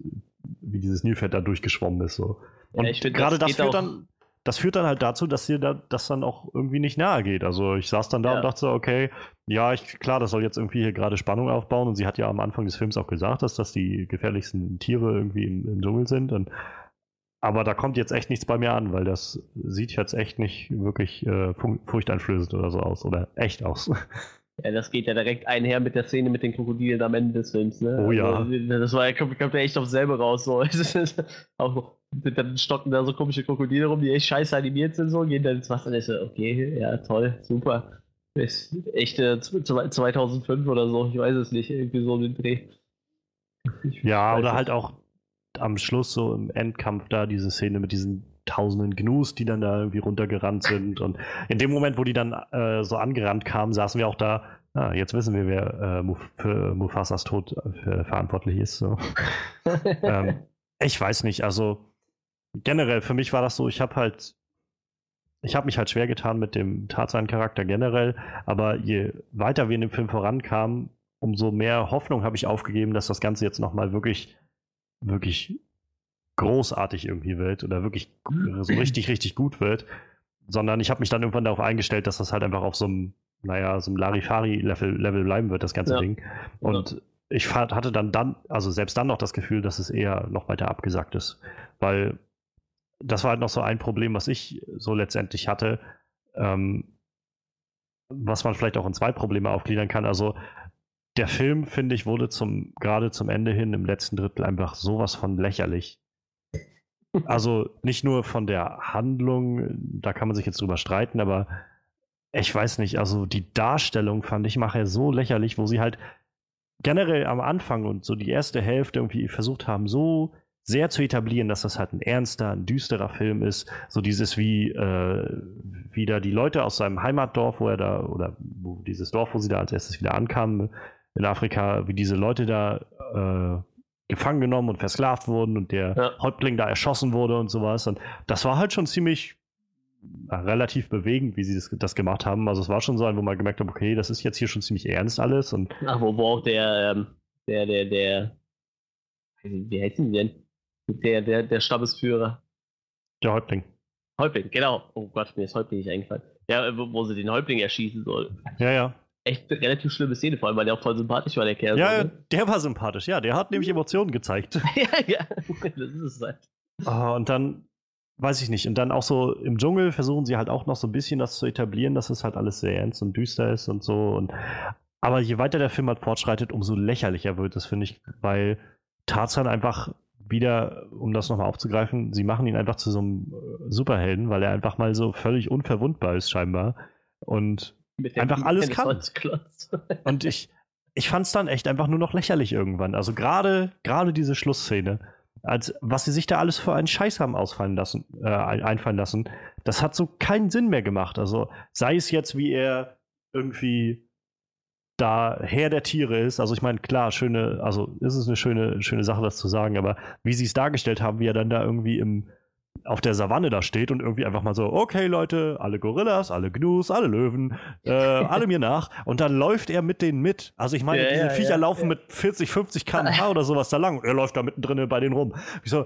wie 0.62 0.80
dieses 0.80 1.04
Nilpferd 1.04 1.34
da 1.34 1.42
durchgeschwommen 1.42 2.02
ist. 2.02 2.16
So. 2.16 2.40
Ja, 2.74 2.80
Und 2.80 2.98
find, 2.98 3.16
gerade 3.16 3.40
das 3.40 3.50
das, 3.50 3.56
führt 3.56 3.74
dann, 3.74 4.08
das 4.46 4.58
führt 4.58 4.78
dann 4.78 4.86
halt 4.86 5.02
dazu, 5.02 5.28
dass 5.28 5.48
dir 5.48 5.60
da, 5.60 5.74
das 5.90 6.08
dann 6.08 6.24
auch 6.24 6.48
irgendwie 6.54 6.80
nicht 6.80 6.98
nahe 6.98 7.24
geht. 7.24 7.44
Also 7.44 7.76
ich 7.76 7.90
saß 7.90 8.08
dann 8.10 8.24
da 8.24 8.30
Ja. 8.32 8.36
und 8.38 8.44
dachte 8.44 8.60
so, 8.62 8.70
okay, 8.72 9.10
ja, 9.48 9.74
ich, 9.74 10.00
klar, 10.00 10.20
das 10.22 10.32
soll 10.32 10.44
jetzt 10.44 10.58
irgendwie 10.58 10.82
hier 10.84 10.94
gerade 10.94 11.18
Spannung 11.18 11.50
aufbauen 11.50 11.88
und 11.90 11.96
sie 11.96 12.06
hat 12.08 12.18
ja 12.18 12.30
am 12.30 12.40
Anfang 12.40 12.64
des 12.66 12.76
Films 12.78 12.96
auch 12.96 13.08
gesagt, 13.08 13.42
dass 13.42 13.56
das 13.56 13.74
die 13.74 14.08
gefährlichsten 14.08 14.80
Tiere 14.80 15.12
irgendwie 15.14 15.44
im, 15.46 15.68
im 15.68 15.82
Dschungel 15.82 16.08
sind. 16.08 16.32
Und, 16.32 16.50
aber 17.42 17.64
da 17.64 17.74
kommt 17.74 17.98
jetzt 17.98 18.12
echt 18.12 18.30
nichts 18.30 18.46
bei 18.46 18.58
mir 18.58 18.74
an, 18.74 18.94
weil 18.94 19.04
das 19.04 19.44
sieht 19.56 19.96
jetzt 19.96 20.14
echt 20.14 20.40
nicht 20.40 20.72
wirklich 20.72 21.26
äh, 21.28 21.54
fu- 21.56 21.80
furchteinflößend 21.88 22.54
oder 22.54 22.72
so 22.72 22.80
aus 22.80 23.04
oder 23.04 23.28
echt 23.36 23.64
aus. 23.66 23.92
Ja, 24.64 24.72
das 24.72 24.90
geht 24.90 25.06
ja 25.06 25.14
direkt 25.14 25.50
einher 25.50 25.82
mit 25.82 25.96
der 25.96 26.06
Szene 26.06 26.30
mit 26.30 26.42
den 26.42 26.54
Krokodilen 26.54 27.02
am 27.02 27.14
Ende 27.14 27.34
des 27.34 27.52
Films, 27.52 27.82
ne? 27.82 28.02
Oh 28.08 28.14
ja. 28.14 28.24
Also, 28.38 28.58
das 28.70 28.94
war 28.94 29.06
ja, 29.10 29.14
kommt, 29.14 29.38
kommt 29.38 29.54
ja 29.54 29.60
echt 29.60 29.78
aufs 29.78 29.92
selbe 29.92 30.18
raus, 30.18 30.46
so. 30.46 30.64
Auch, 31.58 31.98
dann 32.24 32.58
stocken 32.58 32.92
da 32.92 33.04
so 33.04 33.14
komische 33.14 33.44
Krokodile 33.44 33.86
rum, 33.88 34.02
die 34.02 34.12
echt 34.12 34.28
scheiße 34.28 34.56
animiert 34.56 34.96
sind, 34.96 35.10
so, 35.10 35.22
gehen 35.22 35.44
dann 35.44 35.58
ins 35.58 35.70
Wasser 35.70 35.88
und 35.88 35.96
ich 35.96 36.06
so, 36.06 36.14
okay, 36.22 36.80
ja, 36.80 36.98
toll, 36.98 37.38
super. 37.42 38.02
Ist 38.36 38.76
echt 38.94 39.18
äh, 39.20 39.40
z- 39.40 39.66
z- 39.66 39.94
2005 39.94 40.68
oder 40.68 40.90
so, 40.90 41.08
ich 41.08 41.18
weiß 41.18 41.36
es 41.36 41.52
nicht, 41.52 41.70
irgendwie 41.70 42.04
so 42.04 42.18
den 42.18 42.36
Dreh. 42.36 42.68
Ich 43.84 44.04
Ja, 44.04 44.38
oder 44.38 44.54
halt 44.54 44.70
auch 44.70 44.94
am 45.58 45.78
Schluss 45.78 46.14
so 46.14 46.34
im 46.34 46.52
Endkampf 46.52 47.08
da 47.10 47.26
diese 47.26 47.50
Szene 47.50 47.80
mit 47.80 47.92
diesen 47.92 48.26
tausenden 48.46 48.96
Gnus, 48.96 49.36
die 49.36 49.46
dann 49.46 49.62
da 49.62 49.80
irgendwie 49.80 50.00
runtergerannt 50.00 50.64
sind. 50.64 51.02
Und 51.02 51.18
in 51.50 51.58
dem 51.58 51.72
Moment, 51.72 51.98
wo 51.98 52.04
die 52.04 52.14
dann 52.14 52.34
äh, 52.52 52.84
so 52.84 52.98
angerannt 52.98 53.46
kamen, 53.46 53.74
saßen 53.74 53.98
wir 53.98 54.08
auch 54.08 54.16
da, 54.16 54.44
ah, 54.74 54.94
jetzt 54.94 55.14
wissen 55.14 55.34
wir, 55.34 55.48
wer 55.48 56.00
äh, 56.00 56.04
Muf 56.04 56.20
für 56.38 56.76
Mufasas 56.76 57.24
Tod 57.24 57.56
äh, 57.58 58.04
verantwortlich 58.04 58.58
ist. 58.58 58.78
So. 58.78 58.98
ähm, 60.04 60.36
ich 60.80 61.00
weiß 61.00 61.24
nicht, 61.24 61.44
also 61.44 61.86
generell, 62.64 63.02
für 63.02 63.14
mich 63.14 63.34
war 63.34 63.42
das 63.42 63.56
so, 63.56 63.68
ich 63.68 63.82
habe 63.82 63.96
halt, 63.96 64.36
ich 65.42 65.56
habe 65.56 65.66
mich 65.66 65.78
halt 65.78 65.90
schwer 65.90 66.08
getan 66.08 66.40
mit 66.40 66.56
dem 66.56 66.88
Tarzan-Charakter 66.88 67.66
generell, 67.66 68.16
aber 68.46 68.76
je 68.78 69.14
weiter 69.32 69.70
wir 69.70 69.76
in 69.76 69.82
dem 69.82 69.90
Film 69.90 70.10
vorankamen, 70.10 70.90
umso 71.20 71.52
mehr 71.52 71.92
Hoffnung 71.92 72.24
habe 72.24 72.36
ich 72.36 72.46
aufgegeben, 72.48 72.94
dass 72.94 73.08
das 73.08 73.20
Ganze 73.20 73.46
jetzt 73.46 73.60
nochmal 73.60 73.92
wirklich, 73.94 74.38
wirklich 75.02 75.60
großartig 76.38 77.08
irgendwie 77.08 77.38
wird 77.38 77.64
oder 77.64 77.84
wirklich 77.84 78.12
so 78.62 78.74
richtig, 78.74 79.08
richtig 79.08 79.36
gut 79.36 79.62
wird, 79.62 79.86
sondern 80.48 80.80
ich 80.80 80.90
habe 80.90 81.00
mich 81.00 81.10
dann 81.10 81.22
irgendwann 81.22 81.46
darauf 81.46 81.60
eingestellt, 81.60 82.08
dass 82.08 82.18
das 82.18 82.34
halt 82.34 82.44
einfach 82.44 82.62
auf 82.62 82.76
so 82.76 82.86
einem, 82.86 83.14
naja, 83.42 83.80
so 83.80 83.92
einem 83.92 83.98
Larifari-Level 83.98 85.00
Level 85.02 85.24
bleiben 85.24 85.50
wird, 85.50 85.64
das 85.64 85.74
ganze 85.74 85.94
Ja. 85.94 86.00
Ding. 86.00 86.22
Und 86.60 87.02
ich 87.30 87.48
fa- 87.48 87.70
hatte 87.74 87.92
dann 87.92 88.12
dann, 88.12 88.36
also 88.50 88.70
selbst 88.72 88.98
dann 88.98 89.08
noch 89.08 89.18
das 89.18 89.34
Gefühl, 89.34 89.62
dass 89.62 89.80
es 89.80 89.90
eher 89.90 90.28
noch 90.30 90.50
weiter 90.50 90.68
abgesagt 90.68 91.16
ist, 91.16 91.40
weil 91.80 92.18
das 93.06 93.24
war 93.24 93.32
halt 93.32 93.40
noch 93.40 93.50
so 93.50 93.62
ein 93.62 93.78
Problem, 93.78 94.14
was 94.14 94.28
ich 94.28 94.62
so 94.78 94.94
letztendlich 94.94 95.48
hatte, 95.48 95.80
ähm, 96.36 96.98
was 98.10 98.44
man 98.44 98.56
vielleicht 98.56 98.78
auch 98.78 98.86
in 98.86 98.94
zwei 98.94 99.12
Probleme 99.12 99.50
aufgliedern 99.50 99.88
kann. 99.88 100.06
Also 100.06 100.36
der 101.18 101.28
Film, 101.28 101.66
finde 101.66 101.96
ich, 101.96 102.06
wurde 102.06 102.30
zum, 102.30 102.74
gerade 102.80 103.12
zum 103.12 103.30
Ende 103.30 103.54
hin 103.54 103.74
im 103.74 103.86
letzten 103.86 104.16
Drittel 104.16 104.44
einfach 104.44 104.76
sowas 104.76 105.16
von 105.16 105.38
lächerlich. 105.38 106.00
Also 107.24 107.70
nicht 107.82 108.04
nur 108.04 108.26
von 108.26 108.46
der 108.46 108.78
Handlung, 108.82 109.70
da 109.78 110.12
kann 110.12 110.28
man 110.28 110.36
sich 110.36 110.46
jetzt 110.46 110.60
drüber 110.60 110.76
streiten, 110.76 111.22
aber 111.22 111.48
ich 112.34 112.54
weiß 112.54 112.80
nicht, 112.80 113.00
also 113.00 113.26
die 113.26 113.54
Darstellung 113.54 114.22
fand 114.22 114.46
ich 114.46 114.58
nachher 114.58 114.86
so 114.86 115.14
lächerlich, 115.14 115.58
wo 115.58 115.66
sie 115.66 115.80
halt 115.80 115.98
generell 116.84 117.26
am 117.26 117.40
Anfang 117.40 117.86
und 117.86 118.04
so 118.04 118.16
die 118.16 118.28
erste 118.28 118.62
Hälfte 118.62 119.00
irgendwie 119.00 119.30
versucht 119.30 119.66
haben, 119.66 119.88
so 119.88 120.34
sehr 120.68 120.90
zu 120.90 121.04
etablieren, 121.04 121.48
dass 121.48 121.62
das 121.62 121.78
halt 121.78 121.94
ein 121.94 122.02
ernster, 122.02 122.52
ein 122.52 122.66
düsterer 122.66 123.10
Film 123.10 123.44
ist. 123.44 123.72
So 123.88 124.02
dieses 124.02 124.36
wie 124.36 124.72
äh, 124.72 125.42
wieder 125.92 126.20
die 126.20 126.32
Leute 126.32 126.64
aus 126.64 126.78
seinem 126.78 127.04
Heimatdorf, 127.04 127.60
wo 127.60 127.70
er 127.70 127.78
da, 127.78 128.02
oder 128.04 128.36
wo 128.40 128.82
dieses 128.82 129.12
Dorf, 129.12 129.34
wo 129.36 129.38
sie 129.38 129.48
da 129.48 129.60
als 129.60 129.72
erstes 129.72 130.00
wieder 130.02 130.16
ankamen 130.16 130.72
in 131.14 131.24
Afrika, 131.24 131.88
wie 131.88 131.94
diese 131.94 132.16
Leute 132.16 132.48
da 132.48 132.82
äh, 133.14 133.62
gefangen 134.08 134.42
genommen 134.42 134.70
und 134.70 134.78
versklavt 134.80 135.28
wurden 135.28 135.56
und 135.56 135.72
der 135.72 135.94
Ja. 135.96 136.12
Häuptling 136.20 136.58
da 136.58 136.68
erschossen 136.68 137.14
wurde 137.14 137.38
und 137.40 137.50
sowas. 137.50 137.86
Und 137.86 138.00
das 138.26 138.44
war 138.44 138.58
halt 138.58 138.74
schon 138.74 138.88
ziemlich 138.88 139.36
äh, 140.30 140.36
relativ 140.36 140.90
bewegend, 140.90 141.38
wie 141.38 141.44
sie 141.44 141.54
das, 141.54 141.70
das 141.78 141.94
gemacht 141.94 142.26
haben. 142.26 142.50
Also 142.50 142.64
es 142.64 142.70
war 142.70 142.82
schon 142.82 142.98
so 142.98 143.06
ein, 143.06 143.18
wo 143.18 143.22
man 143.22 143.38
gemerkt 143.38 143.60
hat, 143.60 143.68
okay, 143.68 143.94
das 143.94 144.10
ist 144.10 144.24
jetzt 144.24 144.38
hier 144.38 144.48
schon 144.48 144.64
ziemlich 144.64 144.90
ernst 144.90 145.20
alles 145.20 145.54
und 145.54 145.76
Ach, 145.86 146.02
wo, 146.02 146.18
wo 146.18 146.24
auch 146.24 146.42
der, 146.42 146.92
ähm, 146.96 147.08
der, 147.48 147.68
der, 147.68 147.86
der, 147.86 148.36
wie 149.44 149.84
heißt 149.84 150.00
denn 150.00 150.12
denn? 150.12 150.32
Der, 150.88 151.22
der, 151.22 151.44
der 151.44 151.60
Stammesführer. 151.60 152.42
der 153.24 153.34
Häuptling. 153.34 153.64
Häuptling, 154.20 154.50
genau. 154.52 154.84
Oh 154.94 155.08
Gott, 155.08 155.36
mir 155.36 155.44
ist 155.44 155.56
Häuptling 155.56 155.80
nicht 155.80 155.90
eingefallen. 155.90 156.22
Ja, 156.50 156.78
wo, 156.78 156.92
wo 156.94 157.04
sie 157.06 157.16
den 157.16 157.30
Häuptling 157.30 157.60
erschießen 157.60 158.04
soll. 158.04 158.32
Ja, 158.60 158.72
ja. 158.72 158.96
Echt 159.24 159.52
eine 159.52 159.60
relativ 159.60 159.92
schlimme 159.92 160.16
Szene, 160.16 160.38
vor 160.38 160.48
allem, 160.48 160.58
weil 160.58 160.66
der 160.66 160.76
auch 160.76 160.82
voll 160.82 160.96
sympathisch 160.96 161.36
war, 161.36 161.46
der 161.46 161.56
Kerl. 161.56 161.80
Ja, 161.80 161.98
so, 161.98 162.04
ne? 162.04 162.12
der 162.32 162.48
war 162.48 162.60
sympathisch, 162.60 163.08
ja, 163.08 163.20
der 163.20 163.36
hat 163.36 163.50
nämlich 163.50 163.70
Emotionen 163.70 164.12
gezeigt. 164.12 164.56
ja, 164.76 164.88
ja. 165.08 165.28
Das 165.62 165.90
ist 165.90 166.02
es 166.02 166.22
halt. 166.22 166.38
Ah, 166.86 167.16
und 167.16 167.28
dann, 167.30 167.66
weiß 168.18 168.44
ich 168.44 168.50
nicht, 168.50 168.68
und 168.68 168.76
dann 168.76 168.92
auch 168.92 169.02
so 169.02 169.34
im 169.34 169.58
Dschungel 169.58 169.92
versuchen 169.92 170.26
sie 170.26 170.38
halt 170.38 170.50
auch 170.50 170.68
noch 170.68 170.76
so 170.76 170.88
ein 170.88 170.92
bisschen 170.92 171.18
das 171.18 171.40
zu 171.40 171.48
etablieren, 171.48 171.96
dass 171.96 172.12
es 172.12 172.24
halt 172.24 172.36
alles 172.38 172.60
sehr 172.60 172.78
ernst 172.78 173.02
und 173.02 173.18
düster 173.18 173.52
ist 173.52 173.68
und 173.68 173.84
so. 173.84 174.12
Und, 174.12 174.32
aber 175.02 175.20
je 175.20 175.40
weiter 175.40 175.58
der 175.58 175.72
Film 175.72 175.88
halt 175.88 176.02
fortschreitet, 176.02 176.52
umso 176.52 176.76
lächerlicher 176.76 177.38
wird 177.38 177.56
es, 177.56 177.66
finde 177.66 177.86
ich, 177.86 178.02
weil 178.22 178.60
Tarzan 179.08 179.48
einfach 179.48 179.92
wieder, 180.28 180.88
um 180.92 181.14
das 181.14 181.30
nochmal 181.30 181.48
aufzugreifen, 181.48 182.14
sie 182.14 182.24
machen 182.24 182.48
ihn 182.48 182.56
einfach 182.56 182.76
zu 182.76 182.92
so 182.92 183.00
einem 183.00 183.32
äh, 183.34 183.72
Superhelden, 183.72 184.30
weil 184.30 184.44
er 184.44 184.52
einfach 184.52 184.78
mal 184.78 184.96
so 184.96 185.14
völlig 185.14 185.52
unverwundbar 185.52 186.16
ist, 186.16 186.30
scheinbar. 186.30 186.76
Und 187.20 187.76
Einfach 188.20 188.44
alles 188.46 188.70
kann. 188.70 188.88
Und 190.04 190.26
ich, 190.26 190.50
ich 190.96 191.10
fand 191.10 191.26
es 191.26 191.32
dann 191.32 191.48
echt 191.48 191.68
einfach 191.68 191.88
nur 191.88 192.00
noch 192.00 192.14
lächerlich 192.14 192.52
irgendwann. 192.54 192.94
Also 192.96 193.14
gerade 193.14 193.72
gerade 193.84 194.12
diese 194.14 194.36
Schlussszene, 194.36 195.00
als 195.44 195.74
was 195.82 196.06
sie 196.06 196.12
sich 196.12 196.26
da 196.26 196.38
alles 196.40 196.58
für 196.58 196.74
einen 196.74 196.88
Scheiß 196.88 197.20
haben 197.20 197.36
ausfallen 197.36 197.76
lassen, 197.76 198.06
äh, 198.22 198.28
ein- 198.28 198.64
einfallen 198.64 198.98
lassen, 198.98 199.30
das 199.64 199.82
hat 199.82 199.96
so 199.96 200.08
keinen 200.08 200.50
Sinn 200.50 200.70
mehr 200.70 200.82
gemacht. 200.82 201.20
Also 201.20 201.50
sei 201.72 201.96
es 201.96 202.12
jetzt, 202.12 202.36
wie 202.36 202.52
er 202.52 202.98
irgendwie 203.34 204.08
da 204.98 205.38
Herr 205.42 205.70
der 205.70 205.84
Tiere 205.84 206.20
ist. 206.20 206.40
Also 206.40 206.54
ich 206.54 206.62
meine, 206.62 206.80
klar, 206.80 207.12
schöne, 207.12 207.60
also 207.62 207.96
ist 208.00 208.16
es 208.16 208.28
eine 208.28 208.36
schöne, 208.36 208.82
schöne 208.82 209.04
Sache, 209.04 209.22
das 209.22 209.38
zu 209.38 209.48
sagen, 209.48 209.78
aber 209.78 209.98
wie 210.24 210.34
sie 210.34 210.46
es 210.46 210.54
dargestellt 210.54 211.02
haben, 211.02 211.20
wie 211.20 211.28
er 211.28 211.34
dann 211.34 211.50
da 211.50 211.64
irgendwie 211.64 212.00
im 212.00 212.28
auf 212.84 213.02
der 213.02 213.14
Savanne 213.14 213.50
da 213.50 213.62
steht 213.62 213.90
und 213.90 214.02
irgendwie 214.02 214.26
einfach 214.26 214.42
mal 214.42 214.54
so, 214.54 214.72
okay 214.72 215.08
Leute, 215.08 215.58
alle 215.60 215.80
Gorillas, 215.80 216.30
alle 216.30 216.52
Gnus, 216.52 216.92
alle 216.92 217.08
Löwen, 217.08 217.58
äh, 217.84 217.92
alle 217.92 218.48
mir 218.48 218.60
nach. 218.60 218.90
Und 219.06 219.22
dann 219.22 219.38
läuft 219.38 219.70
er 219.70 219.82
mit 219.82 220.02
denen 220.02 220.22
mit. 220.22 220.54
Also 220.58 220.76
ich 220.76 220.84
meine, 220.84 221.04
Ja, 221.04 221.10
diese 221.10 221.24
ja, 221.24 221.30
Viecher 221.30 221.50
ja, 221.52 221.56
laufen 221.56 221.88
mit 221.88 222.02
40, 222.10 222.52
50 222.52 222.86
km/h 222.86 223.30
oder 223.30 223.44
sowas 223.44 223.70
da 223.70 223.78
lang 223.78 223.98
und 223.98 224.06
er 224.06 224.14
läuft 224.14 224.36
da 224.36 224.44
mittendrin 224.44 224.88
bei 224.90 225.00
denen 225.00 225.14
rum. 225.14 225.34
Ich 225.64 225.72
so, 225.72 225.86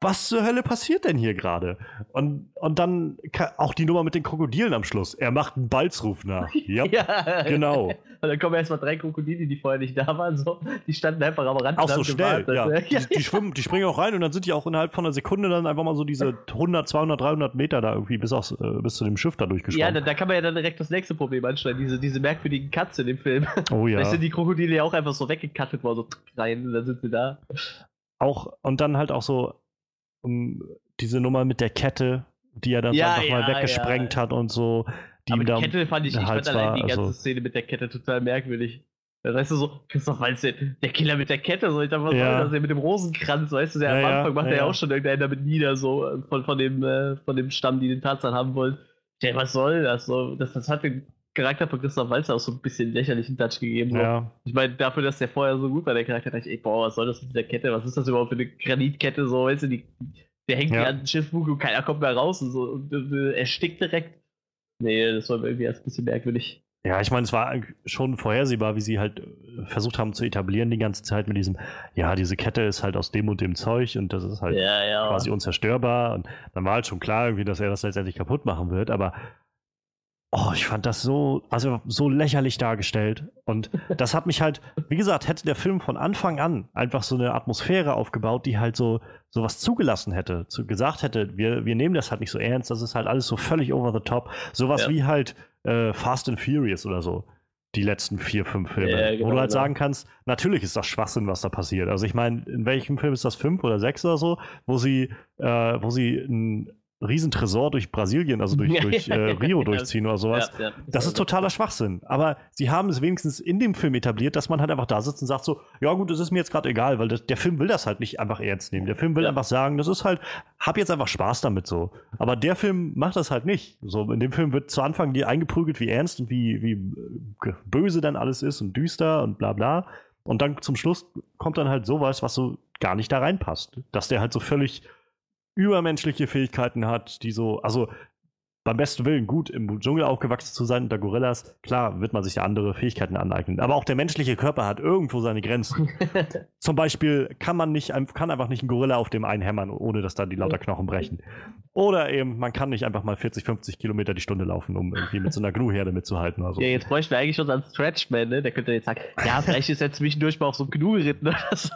was 0.00 0.28
zur 0.28 0.44
Hölle 0.44 0.62
passiert 0.62 1.04
denn 1.04 1.16
hier 1.16 1.34
gerade? 1.34 1.76
Und, 2.12 2.50
und 2.54 2.78
dann 2.78 3.18
auch 3.56 3.74
die 3.74 3.84
Nummer 3.84 4.04
mit 4.04 4.14
den 4.14 4.22
Krokodilen 4.22 4.72
am 4.72 4.84
Schluss. 4.84 5.14
Er 5.14 5.32
macht 5.32 5.56
einen 5.56 5.68
Balzruf 5.68 6.24
nach. 6.24 6.48
Yep, 6.68 6.92
ja, 6.92 7.42
genau. 7.42 7.94
Und 8.20 8.28
dann 8.28 8.38
kommen 8.38 8.54
erstmal 8.56 8.78
drei 8.78 8.96
Krokodile, 8.96 9.46
die 9.46 9.56
vorher 9.56 9.78
nicht 9.78 9.96
da 9.96 10.06
waren. 10.18 10.36
So. 10.36 10.60
Die 10.86 10.92
standen 10.92 11.22
einfach 11.22 11.46
am 11.46 11.56
Rand. 11.56 11.78
Auch 11.78 11.88
so 11.88 12.04
schnell, 12.04 12.44
ja. 12.48 12.68
Die, 12.80 12.96
die, 13.14 13.22
schwimmen, 13.22 13.54
die 13.54 13.62
springen 13.62 13.84
auch 13.84 13.96
rein 13.96 14.14
und 14.14 14.20
dann 14.20 14.32
sind 14.32 14.44
die 14.44 14.52
auch 14.52 14.66
innerhalb 14.66 14.92
von 14.92 15.06
einer 15.06 15.12
Sekunde 15.12 15.48
dann 15.48 15.66
einfach 15.66 15.84
mal 15.84 15.94
so 15.94 16.04
diese 16.04 16.36
100, 16.48 16.88
200, 16.88 17.20
300 17.20 17.54
Meter 17.54 17.80
da 17.80 17.94
irgendwie 17.94 18.18
bis, 18.18 18.32
aufs, 18.32 18.52
äh, 18.52 18.82
bis 18.82 18.96
zu 18.96 19.04
dem 19.04 19.16
Schiff 19.16 19.36
da 19.36 19.46
durchgeschwommen. 19.46 19.94
Ja, 19.94 20.00
da, 20.00 20.00
da, 20.00 20.14
kann 20.14 20.28
man 20.28 20.34
ja 20.34 20.40
dann 20.42 20.54
direkt 20.54 20.80
das 20.80 20.90
nächste 20.90 21.14
Problem 21.14 21.44
anstellen. 21.44 21.78
Diese, 21.78 21.98
diese 21.98 22.20
merkwürdigen 22.20 22.70
Katzen 22.70 23.08
im 23.08 23.18
Film. 23.18 23.46
Oh 23.70 23.86
ja. 23.86 24.00
Da 24.00 24.04
sind 24.04 24.20
die 24.20 24.30
Krokodile 24.30 24.76
ja 24.76 24.82
auch 24.82 24.94
einfach 24.94 25.14
so 25.14 25.28
weggekattet 25.28 25.82
worden, 25.84 25.96
so 25.96 26.08
rein 26.36 26.66
und 26.66 26.72
dann 26.72 26.84
sind 26.84 27.00
sie 27.00 27.10
da. 27.10 27.38
Auch, 28.18 28.52
und 28.62 28.80
dann 28.80 28.96
halt 28.96 29.12
auch 29.12 29.22
so 29.22 29.54
um, 30.22 30.62
diese 31.00 31.20
Nummer 31.20 31.44
mit 31.44 31.60
der 31.60 31.70
Kette, 31.70 32.24
die 32.54 32.72
er 32.72 32.82
dann 32.82 32.94
ja, 32.94 33.14
einfach 33.14 33.28
ja, 33.28 33.40
mal 33.40 33.54
weggesprengt 33.54 34.14
ja. 34.14 34.22
hat 34.22 34.32
und 34.32 34.50
so. 34.50 34.86
Die 35.28 35.32
Aber 35.32 35.44
die 35.44 35.52
Kette 35.52 35.86
fand 35.86 36.06
ich, 36.06 36.16
ich 36.16 36.20
fand 36.20 36.48
allein 36.48 36.74
die 36.76 36.80
ganze 36.82 37.00
also, 37.00 37.12
Szene 37.12 37.40
mit 37.40 37.54
der 37.54 37.62
Kette 37.62 37.88
total 37.88 38.20
merkwürdig. 38.20 38.82
Da 39.22 39.34
weißt 39.34 39.50
du 39.50 39.56
so, 39.56 39.80
Christoph 39.88 40.20
Waltz, 40.20 40.42
der 40.42 40.90
Killer 40.90 41.16
mit 41.16 41.28
der 41.28 41.38
Kette, 41.38 41.70
so 41.70 41.82
ich 41.82 41.90
dachte, 41.90 42.04
was 42.04 42.14
ja. 42.14 42.38
soll 42.38 42.50
das 42.50 42.60
mit 42.62 42.70
dem 42.70 42.78
Rosenkranz, 42.78 43.50
weißt 43.50 43.74
du, 43.74 43.80
der 43.80 43.92
am 43.92 44.04
Anfang 44.04 44.34
macht 44.34 44.46
ja, 44.46 44.52
er 44.52 44.56
ja 44.58 44.64
auch 44.64 44.74
schon 44.74 44.90
irgendeiner 44.90 45.18
damit 45.18 45.44
nieder, 45.44 45.76
so 45.76 46.08
äh, 46.08 46.22
von, 46.28 46.44
von, 46.44 46.56
dem, 46.56 46.82
äh, 46.84 47.16
von 47.16 47.34
dem 47.34 47.50
Stamm, 47.50 47.80
die 47.80 47.88
den 47.88 48.00
Tarzan 48.00 48.32
haben 48.32 48.54
wollen. 48.54 48.78
Ja, 49.20 49.34
was 49.34 49.52
soll 49.52 49.82
das? 49.82 50.06
So, 50.06 50.36
das, 50.36 50.52
das 50.52 50.68
hat 50.68 50.84
den 50.84 51.06
Charakter 51.34 51.68
von 51.68 51.80
Christoph 51.80 52.10
Waltz 52.10 52.30
auch 52.30 52.40
so 52.40 52.52
ein 52.52 52.60
bisschen 52.60 52.92
lächerlichen 52.92 53.36
Touch 53.36 53.60
gegeben. 53.60 53.92
So. 53.92 53.98
Ja. 53.98 54.30
Ich 54.44 54.54
meine, 54.54 54.74
dafür, 54.74 55.02
dass 55.02 55.18
der 55.18 55.28
vorher 55.28 55.56
so 55.58 55.68
gut 55.68 55.86
war, 55.86 55.94
der 55.94 56.04
Charakter, 56.04 56.30
dachte 56.30 56.48
ich, 56.48 56.56
ey, 56.56 56.62
boah, 56.62 56.86
was 56.86 56.96
soll 56.96 57.06
das 57.06 57.22
mit 57.22 57.30
dieser 57.30 57.44
Kette? 57.44 57.72
Was 57.72 57.84
ist 57.84 57.96
das 57.96 58.08
überhaupt 58.08 58.30
für 58.30 58.36
eine 58.36 58.46
Granitkette? 58.46 59.28
So, 59.28 59.44
weißt 59.44 59.62
du, 59.62 59.68
die, 59.68 59.84
der 60.48 60.56
hängt 60.56 60.72
ja 60.72 60.84
an 60.84 60.98
den 60.98 61.06
Schiffbug 61.06 61.46
und 61.46 61.58
keiner 61.58 61.82
kommt 61.82 62.00
mehr 62.00 62.14
raus 62.14 62.42
und 62.42 62.50
so 62.50 62.62
und 62.62 62.92
äh, 62.92 63.32
erstickt 63.32 63.80
direkt. 63.80 64.18
Nee, 64.80 65.12
das 65.12 65.28
war 65.28 65.42
irgendwie 65.42 65.64
erst 65.64 65.82
ein 65.82 65.84
bisschen 65.84 66.04
merkwürdig. 66.04 66.64
Ja, 66.86 67.00
ich 67.00 67.10
meine, 67.10 67.24
es 67.24 67.32
war 67.32 67.54
schon 67.86 68.16
vorhersehbar, 68.16 68.76
wie 68.76 68.80
sie 68.80 68.98
halt 68.98 69.20
äh, 69.20 69.66
versucht 69.66 69.98
haben 69.98 70.12
zu 70.12 70.24
etablieren 70.24 70.70
die 70.70 70.78
ganze 70.78 71.02
Zeit 71.02 71.26
mit 71.26 71.36
diesem, 71.36 71.58
ja, 71.94 72.14
diese 72.14 72.36
Kette 72.36 72.62
ist 72.62 72.82
halt 72.82 72.96
aus 72.96 73.10
dem 73.10 73.28
und 73.28 73.40
dem 73.40 73.56
Zeug 73.56 73.96
und 73.96 74.12
das 74.12 74.24
ist 74.24 74.40
halt 74.40 74.56
ja, 74.56 74.84
ja. 74.84 75.08
quasi 75.08 75.30
unzerstörbar. 75.30 76.14
Und 76.14 76.28
dann 76.54 76.64
war 76.64 76.74
halt 76.74 76.86
schon 76.86 77.00
klar 77.00 77.26
irgendwie, 77.26 77.44
dass 77.44 77.60
er 77.60 77.68
das 77.68 77.82
letztendlich 77.82 78.14
kaputt 78.14 78.46
machen 78.46 78.70
wird, 78.70 78.90
aber 78.90 79.12
Oh, 80.30 80.50
ich 80.52 80.66
fand 80.66 80.84
das 80.84 81.00
so, 81.00 81.42
also 81.48 81.80
so 81.86 82.10
lächerlich 82.10 82.58
dargestellt. 82.58 83.24
Und 83.44 83.70
das 83.96 84.14
hat 84.14 84.26
mich 84.26 84.42
halt, 84.42 84.60
wie 84.88 84.96
gesagt, 84.96 85.26
hätte 85.26 85.46
der 85.46 85.54
Film 85.54 85.80
von 85.80 85.96
Anfang 85.96 86.38
an 86.38 86.68
einfach 86.74 87.02
so 87.02 87.14
eine 87.14 87.32
Atmosphäre 87.32 87.94
aufgebaut, 87.94 88.44
die 88.44 88.58
halt 88.58 88.76
so 88.76 89.00
sowas 89.30 89.58
zugelassen 89.58 90.12
hätte, 90.12 90.46
zu, 90.48 90.66
gesagt 90.66 91.02
hätte, 91.02 91.36
wir, 91.36 91.64
wir 91.64 91.74
nehmen 91.74 91.94
das 91.94 92.10
halt 92.10 92.20
nicht 92.20 92.30
so 92.30 92.38
ernst, 92.38 92.70
das 92.70 92.82
ist 92.82 92.94
halt 92.94 93.06
alles 93.06 93.26
so 93.26 93.36
völlig 93.36 93.72
over 93.72 93.92
the 93.92 94.00
top. 94.00 94.30
Sowas 94.52 94.82
ja. 94.82 94.88
wie 94.90 95.04
halt 95.04 95.34
äh, 95.64 95.92
Fast 95.92 96.28
and 96.28 96.40
Furious 96.40 96.84
oder 96.84 97.00
so. 97.00 97.24
Die 97.74 97.82
letzten 97.82 98.18
vier, 98.18 98.46
fünf 98.46 98.72
Filme. 98.72 98.90
Ja, 98.90 99.10
genau, 99.10 99.26
wo 99.26 99.30
du 99.30 99.38
halt 99.38 99.50
genau. 99.50 99.60
sagen 99.60 99.74
kannst, 99.74 100.08
natürlich 100.24 100.62
ist 100.62 100.74
das 100.76 100.86
Schwachsinn, 100.86 101.26
was 101.26 101.42
da 101.42 101.50
passiert. 101.50 101.88
Also 101.88 102.06
ich 102.06 102.14
meine, 102.14 102.42
in 102.46 102.64
welchem 102.64 102.96
Film 102.96 103.12
ist 103.12 103.24
das 103.26 103.34
fünf 103.34 103.62
oder 103.62 103.78
sechs 103.78 104.04
oder 104.04 104.16
so, 104.16 104.38
wo 104.66 104.78
sie, 104.78 105.10
äh, 105.38 105.46
wo 105.46 105.90
sie 105.90 106.16
ein 106.16 106.70
Riesentresor 107.00 107.70
durch 107.70 107.92
Brasilien, 107.92 108.40
also 108.40 108.56
durch, 108.56 108.80
durch 108.80 109.08
äh, 109.08 109.14
Rio 109.14 109.62
durchziehen 109.62 110.06
oder 110.06 110.18
sowas. 110.18 110.50
Ja, 110.58 110.66
ja, 110.66 110.72
das, 110.86 111.06
ist 111.06 111.16
totaler 111.16 111.48
Schwachsinn. 111.48 112.00
Aber 112.06 112.36
sie 112.50 112.70
haben 112.70 112.88
es 112.88 113.00
wenigstens 113.00 113.38
in 113.38 113.60
dem 113.60 113.74
Film 113.74 113.94
etabliert, 113.94 114.34
dass 114.34 114.48
man 114.48 114.60
halt 114.60 114.70
einfach 114.70 114.86
da 114.86 115.00
sitzt 115.00 115.22
und 115.22 115.28
sagt 115.28 115.44
so, 115.44 115.60
ja 115.80 115.92
gut, 115.92 116.10
das 116.10 116.18
ist 116.18 116.32
mir 116.32 116.38
jetzt 116.38 116.50
gerade 116.50 116.68
egal, 116.68 116.98
weil 116.98 117.08
das, 117.08 117.24
der 117.24 117.36
Film 117.36 117.60
will 117.60 117.68
das 117.68 117.86
halt 117.86 118.00
nicht 118.00 118.18
einfach 118.18 118.40
ernst 118.40 118.72
nehmen. 118.72 118.86
Der 118.86 118.96
Film 118.96 119.14
will 119.14 119.22
ja. 119.22 119.28
einfach 119.28 119.44
sagen, 119.44 119.78
das 119.78 119.86
ist 119.86 120.04
halt, 120.04 120.20
hab 120.58 120.76
jetzt 120.76 120.90
einfach 120.90 121.08
Spaß 121.08 121.40
damit 121.40 121.68
so. 121.68 121.92
Aber 122.18 122.34
der 122.34 122.56
Film 122.56 122.92
macht 122.96 123.14
das 123.14 123.30
halt 123.30 123.46
nicht. 123.46 123.78
So, 123.82 124.10
in 124.10 124.18
dem 124.18 124.32
Film 124.32 124.52
wird 124.52 124.70
zu 124.70 124.82
Anfang 124.82 125.12
dir 125.12 125.28
eingeprügelt, 125.28 125.78
wie 125.78 125.88
ernst 125.88 126.18
und 126.20 126.30
wie, 126.30 126.62
wie 126.62 127.48
äh, 127.48 127.52
böse 127.66 128.00
dann 128.00 128.16
alles 128.16 128.42
ist 128.42 128.60
und 128.60 128.76
düster 128.76 129.22
und 129.22 129.38
bla 129.38 129.52
bla. 129.52 129.86
Und 130.24 130.42
dann 130.42 130.60
zum 130.60 130.74
Schluss 130.74 131.06
kommt 131.38 131.58
dann 131.58 131.68
halt 131.68 131.86
sowas, 131.86 132.22
was 132.22 132.34
so 132.34 132.58
gar 132.80 132.96
nicht 132.96 133.10
da 133.12 133.20
reinpasst. 133.20 133.78
Dass 133.92 134.08
der 134.08 134.20
halt 134.20 134.32
so 134.32 134.40
völlig 134.40 134.82
übermenschliche 135.58 136.28
Fähigkeiten 136.28 136.86
hat, 136.86 137.22
die 137.24 137.32
so, 137.32 137.60
also 137.62 137.88
beim 138.62 138.76
besten 138.76 139.04
Willen 139.06 139.26
gut 139.26 139.50
im 139.50 139.80
Dschungel 139.80 140.04
aufgewachsen 140.04 140.54
zu 140.54 140.64
sein 140.64 140.84
unter 140.84 140.98
Gorillas, 140.98 141.58
klar 141.62 142.00
wird 142.00 142.12
man 142.12 142.22
sich 142.22 142.34
da 142.34 142.42
andere 142.42 142.74
Fähigkeiten 142.74 143.16
aneignen. 143.16 143.58
Aber 143.58 143.74
auch 143.74 143.84
der 143.84 143.96
menschliche 143.96 144.36
Körper 144.36 144.66
hat 144.66 144.78
irgendwo 144.78 145.20
seine 145.20 145.40
Grenzen. 145.40 145.88
Zum 146.58 146.76
Beispiel 146.76 147.34
kann 147.40 147.56
man 147.56 147.72
nicht, 147.72 147.92
kann 148.14 148.30
einfach 148.30 148.48
nicht 148.48 148.62
ein 148.62 148.68
Gorilla 148.68 148.96
auf 148.96 149.10
dem 149.10 149.24
einhämmern, 149.24 149.70
ohne 149.70 150.00
dass 150.00 150.14
da 150.14 150.26
die 150.26 150.36
lauter 150.36 150.58
Knochen 150.58 150.86
brechen. 150.86 151.22
Oder 151.72 152.12
eben, 152.12 152.38
man 152.38 152.52
kann 152.52 152.68
nicht 152.68 152.84
einfach 152.84 153.02
mal 153.02 153.16
40, 153.16 153.44
50 153.44 153.78
Kilometer 153.78 154.14
die 154.14 154.20
Stunde 154.20 154.44
laufen, 154.44 154.76
um 154.76 154.94
irgendwie 154.94 155.20
mit 155.20 155.32
so 155.32 155.40
einer 155.40 155.50
Gnu-Herde 155.50 155.90
mitzuhalten. 155.90 156.44
Oder 156.44 156.54
so. 156.54 156.60
Ja, 156.60 156.68
jetzt 156.68 156.88
bräuchten 156.88 157.10
wir 157.10 157.18
eigentlich 157.18 157.40
unseren 157.40 157.64
Stretchman, 157.64 158.28
ne? 158.28 158.42
Der 158.42 158.52
könnte 158.52 158.72
jetzt 158.72 158.84
sagen, 158.84 159.00
ja, 159.24 159.40
vielleicht 159.42 159.70
ist 159.70 159.80
er 159.80 159.90
zwischendurch 159.90 160.38
mal 160.38 160.46
auf 160.46 160.56
so 160.56 160.64
einem 160.64 160.70
Gnu 160.70 160.92
geritten 160.92 161.26
oder 161.26 161.56
so. 161.56 161.70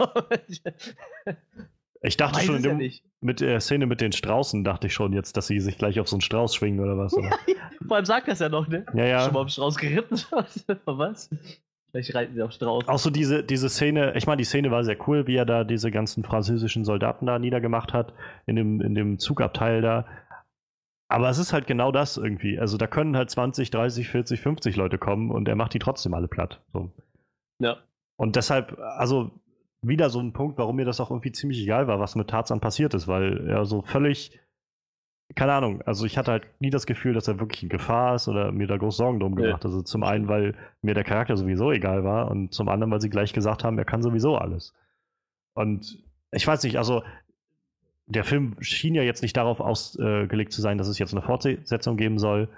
Ich 2.03 2.17
dachte 2.17 2.41
schon 2.41 2.63
dem, 2.63 2.81
ja 2.81 2.91
mit 3.23 3.41
der 3.41 3.61
Szene 3.61 3.87
mit 3.87 4.01
den 4.01 4.13
Straußen, 4.13 4.65
dachte 4.65 4.89
ich 4.89 4.95
schon 4.95 5.13
jetzt, 5.13 5.37
dass 5.37 5.47
sie 5.47 5.61
sich 5.61 5.79
gleich 5.79 6.01
auf 6.01 6.09
so 6.09 6.17
einen 6.17 6.23
Strauß 6.23 6.57
schwingen 6.57 6.81
oder 6.81 6.99
was. 6.99 7.15
Oder? 7.15 7.31
Vor 7.87 7.97
allem 7.97 8.05
sagt 8.05 8.29
das 8.29 8.41
ja 8.41 8.49
noch, 8.49 8.67
ne? 8.69 8.85
Ja, 8.95 9.05
ja. 9.05 9.25
Schon 9.25 9.35
mal 9.35 9.41
auf 9.41 9.49
Strauß 9.49 9.77
geritten. 9.77 10.17
was? 10.85 11.31
Vielleicht 11.91 12.15
reiten 12.15 12.35
sie 12.35 12.43
auf 12.43 12.53
Strauß. 12.53 12.89
Auch 12.89 12.99
so 12.99 13.11
diese, 13.11 13.45
diese 13.45 13.69
Szene, 13.69 14.15
ich 14.17 14.27
meine, 14.27 14.39
die 14.39 14.45
Szene 14.45 14.71
war 14.71 14.83
sehr 14.83 14.97
cool, 15.07 15.27
wie 15.29 15.37
er 15.37 15.47
da 15.47 15.63
diese 15.63 15.91
ganzen 15.91 16.25
französischen 16.25 16.85
Soldaten 16.85 17.27
da 17.27 17.39
niedergemacht 17.39 17.93
hat, 17.93 18.13
in 18.47 18.57
dem, 18.57 18.81
in 18.81 18.95
dem 18.95 19.19
Zugabteil 19.19 19.83
da. 19.83 20.07
Aber 21.09 21.29
es 21.29 21.39
ist 21.39 21.53
halt 21.53 21.67
genau 21.67 21.93
das 21.93 22.17
irgendwie. 22.17 22.59
Also 22.59 22.77
da 22.77 22.87
können 22.89 23.17
halt 23.17 23.31
20, 23.31 23.71
30, 23.71 24.09
40, 24.09 24.41
50 24.41 24.77
Leute 24.77 24.99
kommen 24.99 25.31
und 25.31 25.47
er 25.47 25.55
macht 25.55 25.75
die 25.75 25.79
trotzdem 25.79 26.15
alle 26.15 26.27
platt. 26.27 26.61
So. 26.73 26.91
Ja. 27.61 27.77
Und 28.17 28.35
deshalb, 28.37 28.79
also 28.79 29.31
wieder 29.83 30.11
so 30.11 30.21
ein 30.21 30.33
Punkt, 30.33 30.59
warum 30.59 30.77
mir 30.77 30.85
das 30.85 31.01
auch 31.01 31.11
irgendwie 31.11 31.33
ziemlich 31.33 31.61
egal 31.61 31.89
war, 31.89 31.99
was 31.99 32.15
mit 32.15 32.31
Tarzan 32.31 32.61
passiert 32.61 32.95
ist, 32.95 33.09
weil 33.09 33.49
er 33.49 33.65
so 33.65 33.83
völlig, 33.83 34.39
keine 35.35 35.53
Ahnung, 35.53 35.83
also 35.83 36.07
ich 36.07 36.17
hatte 36.17 36.31
halt 36.31 36.47
nie 36.61 36.71
das 36.71 36.87
Gefühl, 36.87 37.15
dass 37.15 37.29
er 37.29 37.41
wirklich 37.41 37.65
in 37.65 37.69
Gefahr 37.69 38.15
ist 38.15 38.29
oder 38.29 38.53
mir 38.53 38.69
da 38.69 38.77
groß 38.77 38.97
Sorgen 38.97 39.19
drum 39.19 39.35
gemacht. 39.35 39.65
Ja. 39.65 39.71
Also 39.71 39.83
zum 39.83 40.05
einen, 40.05 40.29
weil 40.29 40.55
mir 40.83 40.95
der 40.95 41.05
Charakter 41.05 41.37
sowieso 41.37 41.73
egal 41.73 42.05
war 42.05 42.31
und 42.31 42.55
zum 42.55 42.69
anderen, 42.69 42.93
weil 42.93 43.01
sie 43.01 43.11
gleich 43.11 43.33
gesagt 43.33 43.65
haben, 43.65 43.77
er 43.77 43.85
kann 43.85 44.03
sowieso 44.03 44.37
alles. 44.37 44.73
Und 45.55 46.03
ich 46.31 46.47
weiß 46.47 46.63
nicht, 46.63 46.79
also 46.79 47.03
der 48.07 48.25
Film 48.25 48.57
schien 48.61 48.95
ja 48.95 49.03
jetzt 49.03 49.23
nicht 49.23 49.37
darauf 49.37 49.61
ausgelegt 49.61 50.53
zu 50.53 50.61
sein, 50.61 50.79
dass 50.79 50.89
es 50.89 50.99
jetzt 50.99 51.13
eine 51.13 51.23
Fortsetzung 51.23 51.97
geben 51.97 52.19
soll. 52.19 52.49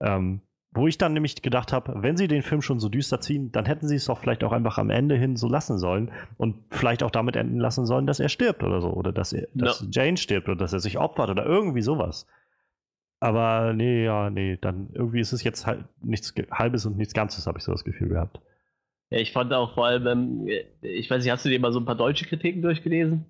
Ähm, 0.00 0.40
wo 0.74 0.88
ich 0.88 0.98
dann 0.98 1.12
nämlich 1.12 1.40
gedacht 1.40 1.72
habe, 1.72 2.02
wenn 2.02 2.16
sie 2.16 2.26
den 2.26 2.42
Film 2.42 2.60
schon 2.60 2.80
so 2.80 2.88
düster 2.88 3.20
ziehen, 3.20 3.52
dann 3.52 3.64
hätten 3.64 3.86
sie 3.86 3.94
es 3.94 4.06
doch 4.06 4.18
vielleicht 4.18 4.42
auch 4.42 4.52
einfach 4.52 4.76
am 4.76 4.90
Ende 4.90 5.14
hin 5.14 5.36
so 5.36 5.48
lassen 5.48 5.78
sollen 5.78 6.10
und 6.36 6.56
vielleicht 6.70 7.04
auch 7.04 7.12
damit 7.12 7.36
enden 7.36 7.60
lassen 7.60 7.86
sollen, 7.86 8.06
dass 8.06 8.18
er 8.18 8.28
stirbt 8.28 8.64
oder 8.64 8.80
so. 8.80 8.88
Oder 8.88 9.12
dass, 9.12 9.32
er, 9.32 9.46
dass 9.54 9.80
ja. 9.80 9.86
Jane 9.90 10.16
stirbt 10.16 10.48
oder 10.48 10.56
dass 10.56 10.72
er 10.72 10.80
sich 10.80 10.98
opfert 10.98 11.30
oder 11.30 11.46
irgendwie 11.46 11.82
sowas. 11.82 12.26
Aber 13.20 13.72
nee, 13.72 14.04
ja, 14.04 14.30
nee, 14.30 14.58
dann 14.60 14.90
irgendwie 14.92 15.20
ist 15.20 15.32
es 15.32 15.44
jetzt 15.44 15.66
halt 15.66 15.84
nichts 16.02 16.34
Halbes 16.50 16.84
und 16.86 16.96
nichts 16.96 17.14
Ganzes, 17.14 17.46
habe 17.46 17.58
ich 17.58 17.64
so 17.64 17.72
das 17.72 17.84
Gefühl 17.84 18.08
gehabt. 18.08 18.40
Ja, 19.10 19.18
ich 19.18 19.32
fand 19.32 19.52
auch 19.52 19.74
vor 19.74 19.86
allem, 19.86 20.06
ähm, 20.06 20.48
ich 20.82 21.08
weiß 21.08 21.22
nicht, 21.22 21.32
hast 21.32 21.44
du 21.44 21.50
dir 21.50 21.60
mal 21.60 21.72
so 21.72 21.78
ein 21.78 21.86
paar 21.86 21.94
deutsche 21.94 22.26
Kritiken 22.26 22.62
durchgelesen? 22.62 23.26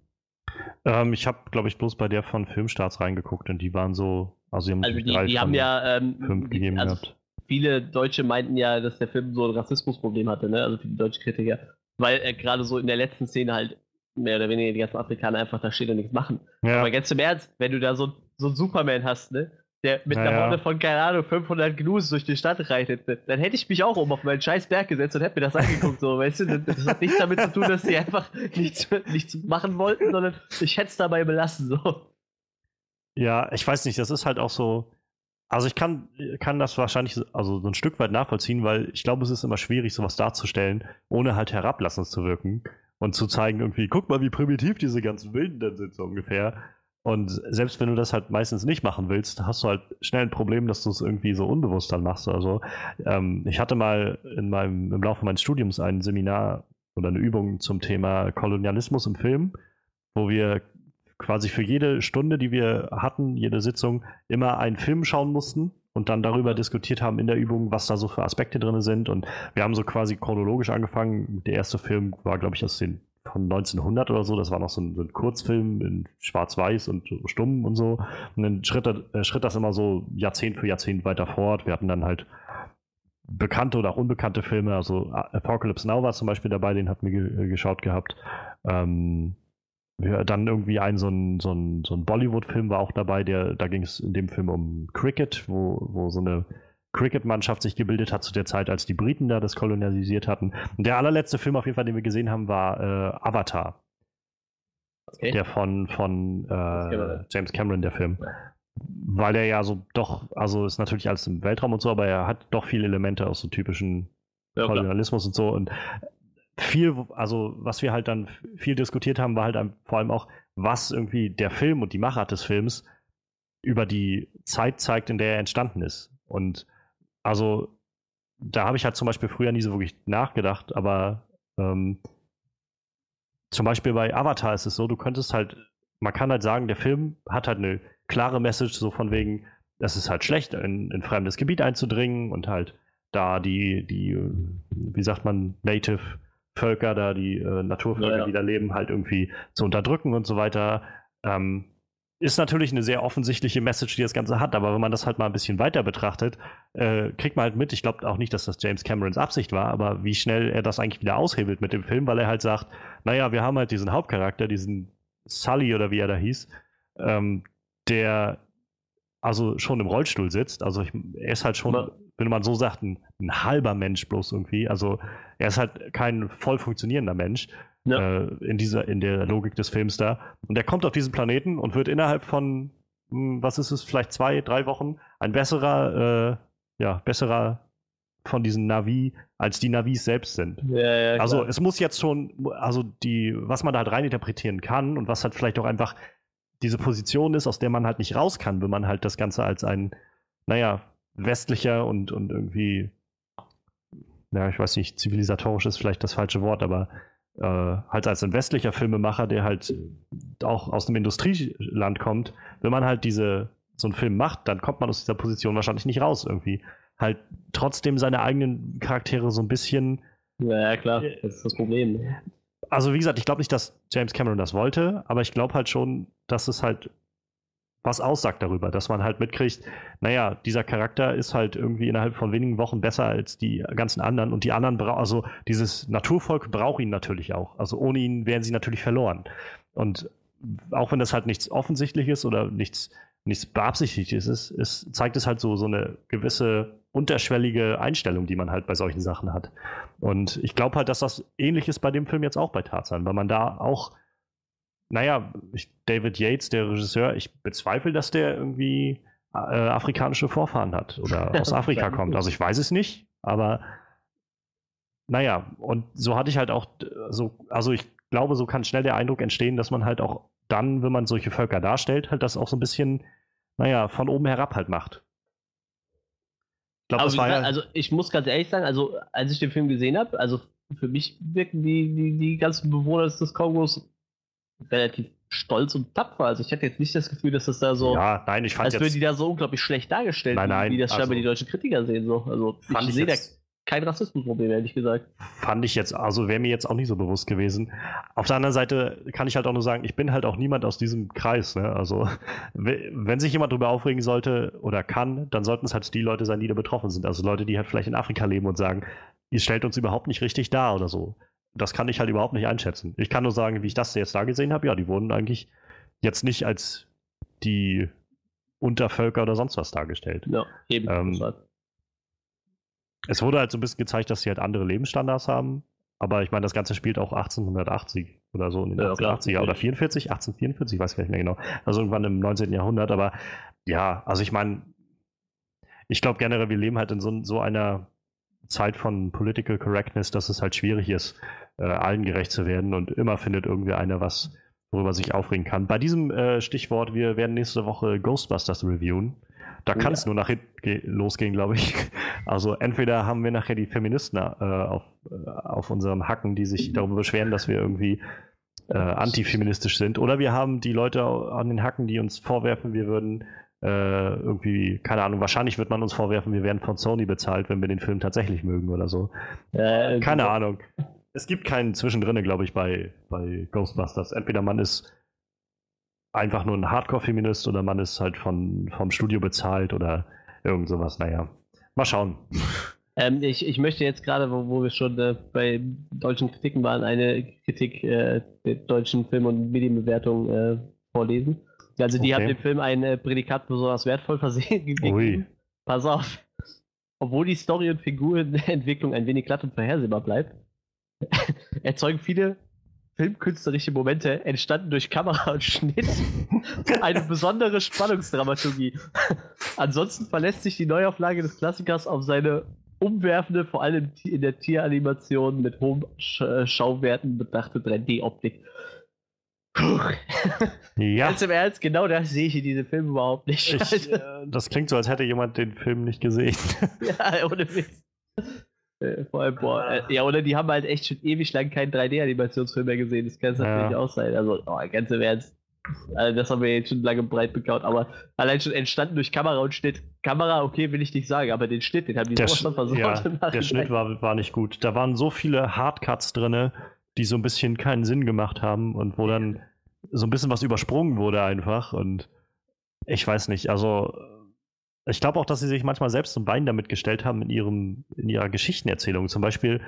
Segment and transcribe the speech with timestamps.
[0.87, 4.39] Ähm, ich habe, glaube ich, bloß bei der von Filmstarts reingeguckt und die waren so,
[4.51, 7.17] also die haben, also die, die haben ja ähm, fünf gegeben also, gehabt
[7.47, 10.63] viele Deutsche meinten ja, dass der Film so ein Rassismusproblem hatte, ne?
[10.63, 11.59] Also viele deutsche Kritiker.
[11.99, 13.77] Weil er gerade so in der letzten Szene halt
[14.17, 16.41] mehr oder weniger die ganzen Afrikaner einfach da stehen und nichts machen.
[16.63, 16.81] Ja.
[16.81, 19.51] Aber ganz im Ernst, wenn du da so, so einen Superman hast, ne?
[19.83, 20.43] Der mit einer ja.
[20.45, 23.19] Runde von, keine Ahnung, 500 Gnus durch die Stadt reitet, ne?
[23.27, 25.57] dann hätte ich mich auch oben auf meinen scheiß Berg gesetzt und hätte mir das
[25.57, 26.59] angeguckt, so, weißt du?
[26.61, 30.79] Das hat nichts damit zu tun, dass die einfach nichts, nichts machen wollten, sondern ich
[30.79, 32.01] hätte es dabei belassen, so.
[33.15, 34.94] Ja, ich weiß nicht, das ist halt auch so,
[35.55, 36.09] also ich kann,
[36.41, 39.57] kann das wahrscheinlich also so ein Stück weit nachvollziehen, weil ich glaube, es ist immer
[39.57, 42.65] schwierig, sowas darzustellen, ohne halt herablassend zu wirken
[42.99, 46.55] und zu zeigen, irgendwie, guck mal, wie primitiv diese ganzen Wilden denn sind, so ungefähr.
[47.05, 50.31] Und selbst wenn du das halt meistens nicht machen willst, hast du halt schnell ein
[50.31, 52.27] Problem, dass du es irgendwie so unbewusst dann machst.
[52.27, 52.61] Also
[53.07, 56.65] ähm, ich hatte mal in meinem, im Laufe meines Studiums ein Seminar
[56.97, 59.53] oder eine Übung zum Thema Kolonialismus im Film,
[60.17, 60.63] wo wir
[61.19, 66.09] quasi für jede Stunde, die wir hatten, jede Sitzung, immer einen Film schauen mussten und
[66.09, 69.09] dann darüber diskutiert haben in der Übung, was da so für Aspekte drin sind.
[69.09, 71.43] Und wir haben so quasi chronologisch angefangen.
[71.47, 74.37] Der erste Film war, glaube ich, aus den von 1900 oder so.
[74.37, 77.99] Das war noch so ein, so ein Kurzfilm in Schwarz-Weiß und stumm und so.
[78.37, 81.65] Und dann schritt, äh, schritt das immer so Jahrzehnt für Jahrzehnt weiter fort.
[81.65, 82.27] Wir hatten dann halt
[83.27, 84.75] bekannte oder auch unbekannte Filme.
[84.75, 88.17] Also Apocalypse Now war zum Beispiel dabei, den hatten wir ge geschaut gehabt.
[88.65, 89.37] Ähm,
[90.03, 93.55] ja, dann irgendwie ein so ein, so ein, so ein Bollywood-Film war auch dabei, der,
[93.55, 96.45] da ging es in dem Film um Cricket, wo, wo so eine
[96.93, 100.53] Cricket-Mannschaft sich gebildet hat zu der Zeit, als die Briten da das kolonialisiert hatten.
[100.77, 103.83] Und der allerletzte Film auf jeden Fall, den wir gesehen haben, war äh, Avatar.
[105.07, 105.33] Okay.
[105.33, 108.19] Der von, von äh, James Cameron, der Film.
[108.21, 108.27] Ja.
[109.07, 112.27] Weil der ja so doch, also ist natürlich alles im Weltraum und so, aber er
[112.27, 114.09] hat doch viele Elemente aus so typischen
[114.57, 115.51] ja, Kolonialismus und so.
[115.51, 115.71] Und
[116.57, 120.93] viel, also was wir halt dann viel diskutiert haben, war halt vor allem auch, was
[120.93, 122.85] irgendwie der Film und die Machart des Films
[123.63, 126.13] über die Zeit zeigt, in der er entstanden ist.
[126.27, 126.67] Und
[127.23, 127.77] also
[128.39, 131.23] da habe ich halt zum Beispiel früher nie so wirklich nachgedacht, aber
[131.59, 131.99] ähm,
[133.51, 135.57] zum Beispiel bei Avatar ist es so, du könntest halt,
[136.01, 139.47] man kann halt sagen, der Film hat halt eine klare Message, so von wegen,
[139.79, 142.75] es ist halt schlecht, in, in fremdes Gebiet einzudringen und halt
[143.13, 144.19] da die, die,
[144.71, 146.19] wie sagt man, Native
[146.57, 148.27] Völker da, die äh, Naturvölker, ja, ja.
[148.27, 150.83] die da leben, halt irgendwie zu unterdrücken und so weiter.
[151.23, 151.65] Ähm,
[152.21, 155.19] ist natürlich eine sehr offensichtliche Message, die das Ganze hat, aber wenn man das halt
[155.19, 156.39] mal ein bisschen weiter betrachtet,
[156.73, 159.67] äh, kriegt man halt mit, ich glaube auch nicht, dass das James Camerons Absicht war,
[159.67, 162.69] aber wie schnell er das eigentlich wieder aushebelt mit dem Film, weil er halt sagt,
[163.03, 164.93] naja, wir haben halt diesen Hauptcharakter, diesen
[165.27, 166.49] Sully oder wie er da hieß,
[166.99, 167.45] ähm,
[167.89, 168.39] der
[169.21, 170.63] also schon im Rollstuhl sitzt.
[170.63, 174.33] Also ich, er ist halt schon, wenn man so sagt, ein, ein, halber Mensch bloß
[174.33, 174.69] irgendwie.
[174.69, 174.99] Also
[175.39, 177.49] er ist halt kein voll funktionierender Mensch
[177.85, 177.99] ja.
[177.99, 180.21] äh, in dieser, in der Logik des Films da.
[180.47, 182.71] Und er kommt auf diesen Planeten und wird innerhalb von,
[183.11, 186.39] hm, was ist es, vielleicht zwei, drei Wochen ein besserer,
[186.79, 187.61] äh, ja, besserer
[188.27, 190.63] von diesen Navi, als die Navis selbst sind.
[190.69, 194.97] Ja, ja, also es muss jetzt schon, also die, was man da halt reininterpretieren kann
[194.97, 195.95] und was halt vielleicht auch einfach
[196.63, 199.45] diese Position ist, aus der man halt nicht raus kann, wenn man halt das Ganze
[199.45, 199.91] als ein,
[200.47, 200.81] naja,
[201.15, 202.91] westlicher und, und irgendwie,
[204.33, 206.89] ja, ich weiß nicht, zivilisatorisch ist vielleicht das falsche Wort, aber
[207.37, 209.75] äh, halt als ein westlicher Filmemacher, der halt
[210.43, 214.81] auch aus einem Industrieland kommt, wenn man halt diese, so einen Film macht, dann kommt
[214.81, 216.63] man aus dieser Position wahrscheinlich nicht raus irgendwie.
[216.99, 217.19] Halt
[217.53, 220.01] trotzdem seine eigenen Charaktere so ein bisschen.
[220.39, 222.15] Ja, klar, das ist das Problem.
[222.71, 225.69] Also, wie gesagt, ich glaube nicht, dass James Cameron das wollte, aber ich glaube halt
[225.69, 226.91] schon, dass es halt
[227.85, 229.61] was aussagt darüber, dass man halt mitkriegt,
[230.01, 234.33] naja, dieser Charakter ist halt irgendwie innerhalb von wenigen Wochen besser als die ganzen anderen
[234.33, 237.59] und die anderen also dieses Naturvolk braucht ihn natürlich auch.
[237.59, 239.25] Also ohne ihn wären sie natürlich verloren.
[239.75, 240.11] Und
[240.71, 242.91] auch wenn das halt nichts Offensichtliches oder nichts,
[243.25, 248.51] nichts Beabsichtigtes ist, es zeigt es halt so, so eine gewisse unterschwellige Einstellung, die man
[248.51, 249.51] halt bei solchen Sachen hat.
[250.01, 253.05] Und ich glaube halt, dass das ähnlich ist bei dem Film jetzt auch bei Tarzan,
[253.05, 253.93] weil man da auch
[254.89, 259.01] naja, ich, David Yates, der Regisseur, ich bezweifle, dass der irgendwie
[259.35, 262.15] äh, afrikanische Vorfahren hat oder aus Afrika kommt.
[262.15, 263.61] Also ich weiß es nicht, aber
[265.09, 266.67] naja, und so hatte ich halt auch
[267.11, 270.83] so, also ich glaube, so kann schnell der Eindruck entstehen, dass man halt auch dann,
[270.83, 273.05] wenn man solche Völker darstellt, halt das auch so ein bisschen,
[273.57, 275.03] naja, von oben herab halt macht.
[276.85, 279.51] Ich glaub, das war ja also ich muss ganz ehrlich sagen, also als ich den
[279.51, 280.41] Film gesehen habe, also
[280.79, 283.89] für mich wirken die, die, die ganzen Bewohner des Kongos
[284.71, 286.25] relativ stolz und tapfer.
[286.25, 287.95] Also ich hatte jetzt nicht das Gefühl, dass das da so.
[287.95, 290.79] Ja, nein, ich fand als würden die da so unglaublich schlecht dargestellt, nein, nein, wie
[290.79, 292.07] das scheinbar also, die deutschen Kritiker sehen.
[292.07, 292.25] So.
[292.29, 293.15] Also ich, ich sehe da
[293.67, 295.07] kein Rassismusproblem, ehrlich gesagt.
[295.17, 297.73] Fand ich jetzt, also wäre mir jetzt auch nicht so bewusst gewesen.
[298.15, 300.67] Auf der anderen Seite kann ich halt auch nur sagen, ich bin halt auch niemand
[300.67, 301.57] aus diesem Kreis.
[301.57, 301.73] Ne?
[301.75, 302.07] Also
[302.53, 306.41] wenn sich jemand darüber aufregen sollte oder kann, dann sollten es halt die Leute sein,
[306.41, 307.07] die da betroffen sind.
[307.07, 308.85] Also Leute, die halt vielleicht in Afrika leben und sagen,
[309.31, 311.17] ihr stellt uns überhaupt nicht richtig dar oder so
[311.55, 312.95] das kann ich halt überhaupt nicht einschätzen.
[312.97, 315.49] Ich kann nur sagen, wie ich das jetzt da gesehen habe, ja, die wurden eigentlich
[316.01, 316.87] jetzt nicht als
[317.43, 317.89] die
[318.59, 320.27] Untervölker oder sonst was dargestellt.
[320.29, 320.89] Ja, eben.
[320.91, 321.35] Ähm,
[323.07, 325.63] es wurde halt so ein bisschen gezeigt, dass sie halt andere Lebensstandards haben.
[325.99, 329.55] Aber ich meine, das Ganze spielt auch 1880 oder so in den ja, 1880er oder
[329.55, 331.37] 44, 1844, ich weiß gar nicht mehr genau.
[331.65, 332.53] Also irgendwann im 19.
[332.53, 332.91] Jahrhundert.
[332.91, 333.13] Aber
[333.65, 334.63] ja, also ich meine,
[335.89, 337.87] ich glaube generell, wir leben halt in so, so einer
[338.49, 341.19] Zeit von Political Correctness, dass es halt schwierig ist,
[341.59, 344.33] äh, allen gerecht zu werden und immer findet irgendwie einer was,
[344.73, 345.67] worüber sich aufregen kann.
[345.67, 349.17] Bei diesem äh, Stichwort, wir werden nächste Woche Ghostbusters reviewen.
[349.65, 350.09] Da kann es ja.
[350.09, 351.75] nur nach hinten losgehen, glaube ich.
[352.27, 356.73] Also entweder haben wir nachher die Feministen äh, auf, äh, auf unserem Hacken, die sich
[356.73, 358.01] darüber beschweren, dass wir irgendwie
[358.69, 359.99] äh, antifeministisch sind.
[359.99, 363.25] Oder wir haben die Leute an den Hacken, die uns vorwerfen, wir würden
[363.63, 367.61] äh, irgendwie, keine Ahnung, wahrscheinlich wird man uns vorwerfen, wir werden von Sony bezahlt, wenn
[367.61, 369.11] wir den Film tatsächlich mögen oder so.
[369.53, 370.59] Äh, keine Ahnung.
[371.15, 374.13] Es gibt keinen Zwischendrin, glaube ich, bei, bei Ghostbusters.
[374.13, 374.93] Entweder man ist
[376.13, 380.07] einfach nur ein Hardcore-Feminist oder man ist halt von, vom Studio bezahlt oder
[380.43, 380.99] irgend sowas.
[380.99, 381.29] Naja,
[381.75, 382.19] mal schauen.
[382.97, 385.61] Ähm, ich, ich möchte jetzt gerade, wo, wo wir schon äh, bei
[385.91, 390.59] deutschen Kritiken waren, eine Kritik äh, der deutschen Film- und Medienbewertung äh,
[390.93, 391.41] vorlesen.
[391.77, 392.23] Also die okay.
[392.23, 395.27] haben dem Film ein äh, Prädikat besonders wertvoll versehen gegeben.
[395.67, 396.25] Pass auf.
[397.01, 400.37] Obwohl die Story und Figurenentwicklung ein wenig glatt und vorhersehbar bleibt,
[401.63, 402.37] erzeugen viele
[402.97, 405.89] filmkünstlerische Momente entstanden durch Kamera und Schnitt
[406.81, 408.79] eine besondere Spannungsdramaturgie.
[409.57, 412.45] Ansonsten verlässt sich die Neuauflage des Klassikers auf seine
[412.79, 415.85] umwerfende, vor allem in der Tieranimation mit hohen
[416.21, 418.45] äh, Schauwerten bedachte 3D-Optik.
[420.77, 421.07] ja.
[421.09, 423.55] Ganz im Ernst, genau das sehe ich in diesem Film überhaupt nicht.
[423.55, 426.37] Ich, äh, das klingt so, als hätte jemand den Film nicht gesehen.
[426.81, 427.85] ja, ohne Witz.
[428.85, 431.73] Äh, vor allem, boah, äh, ja, oder die haben halt echt schon ewig lang keinen
[431.73, 433.07] 3D-Animationsfilm mehr gesehen.
[433.07, 433.79] Das kann es natürlich ja.
[433.79, 434.15] auch sein.
[434.15, 435.37] Also, oh, ganz im Ernst.
[435.97, 437.87] Also das haben wir jetzt schon lange breit bekaut, aber
[438.19, 439.83] allein schon entstanden durch Kamera und Schnitt.
[440.03, 442.79] Kamera, okay, will ich nicht sagen, aber den Schnitt, den haben die sowas schon versucht.
[442.79, 444.63] Ja, der Schnitt war, war nicht gut.
[444.63, 446.53] Da waren so viele Hardcuts drin,
[446.99, 449.41] die so ein bisschen keinen Sinn gemacht haben und wo dann
[449.91, 451.73] so ein bisschen was übersprungen wurde einfach.
[451.73, 452.11] Und
[452.85, 453.95] ich weiß nicht, also
[454.87, 457.85] ich glaube auch, dass sie sich manchmal selbst ein Bein damit gestellt haben in, ihrem,
[457.97, 459.09] in ihrer Geschichtenerzählung.
[459.09, 459.61] Zum Beispiel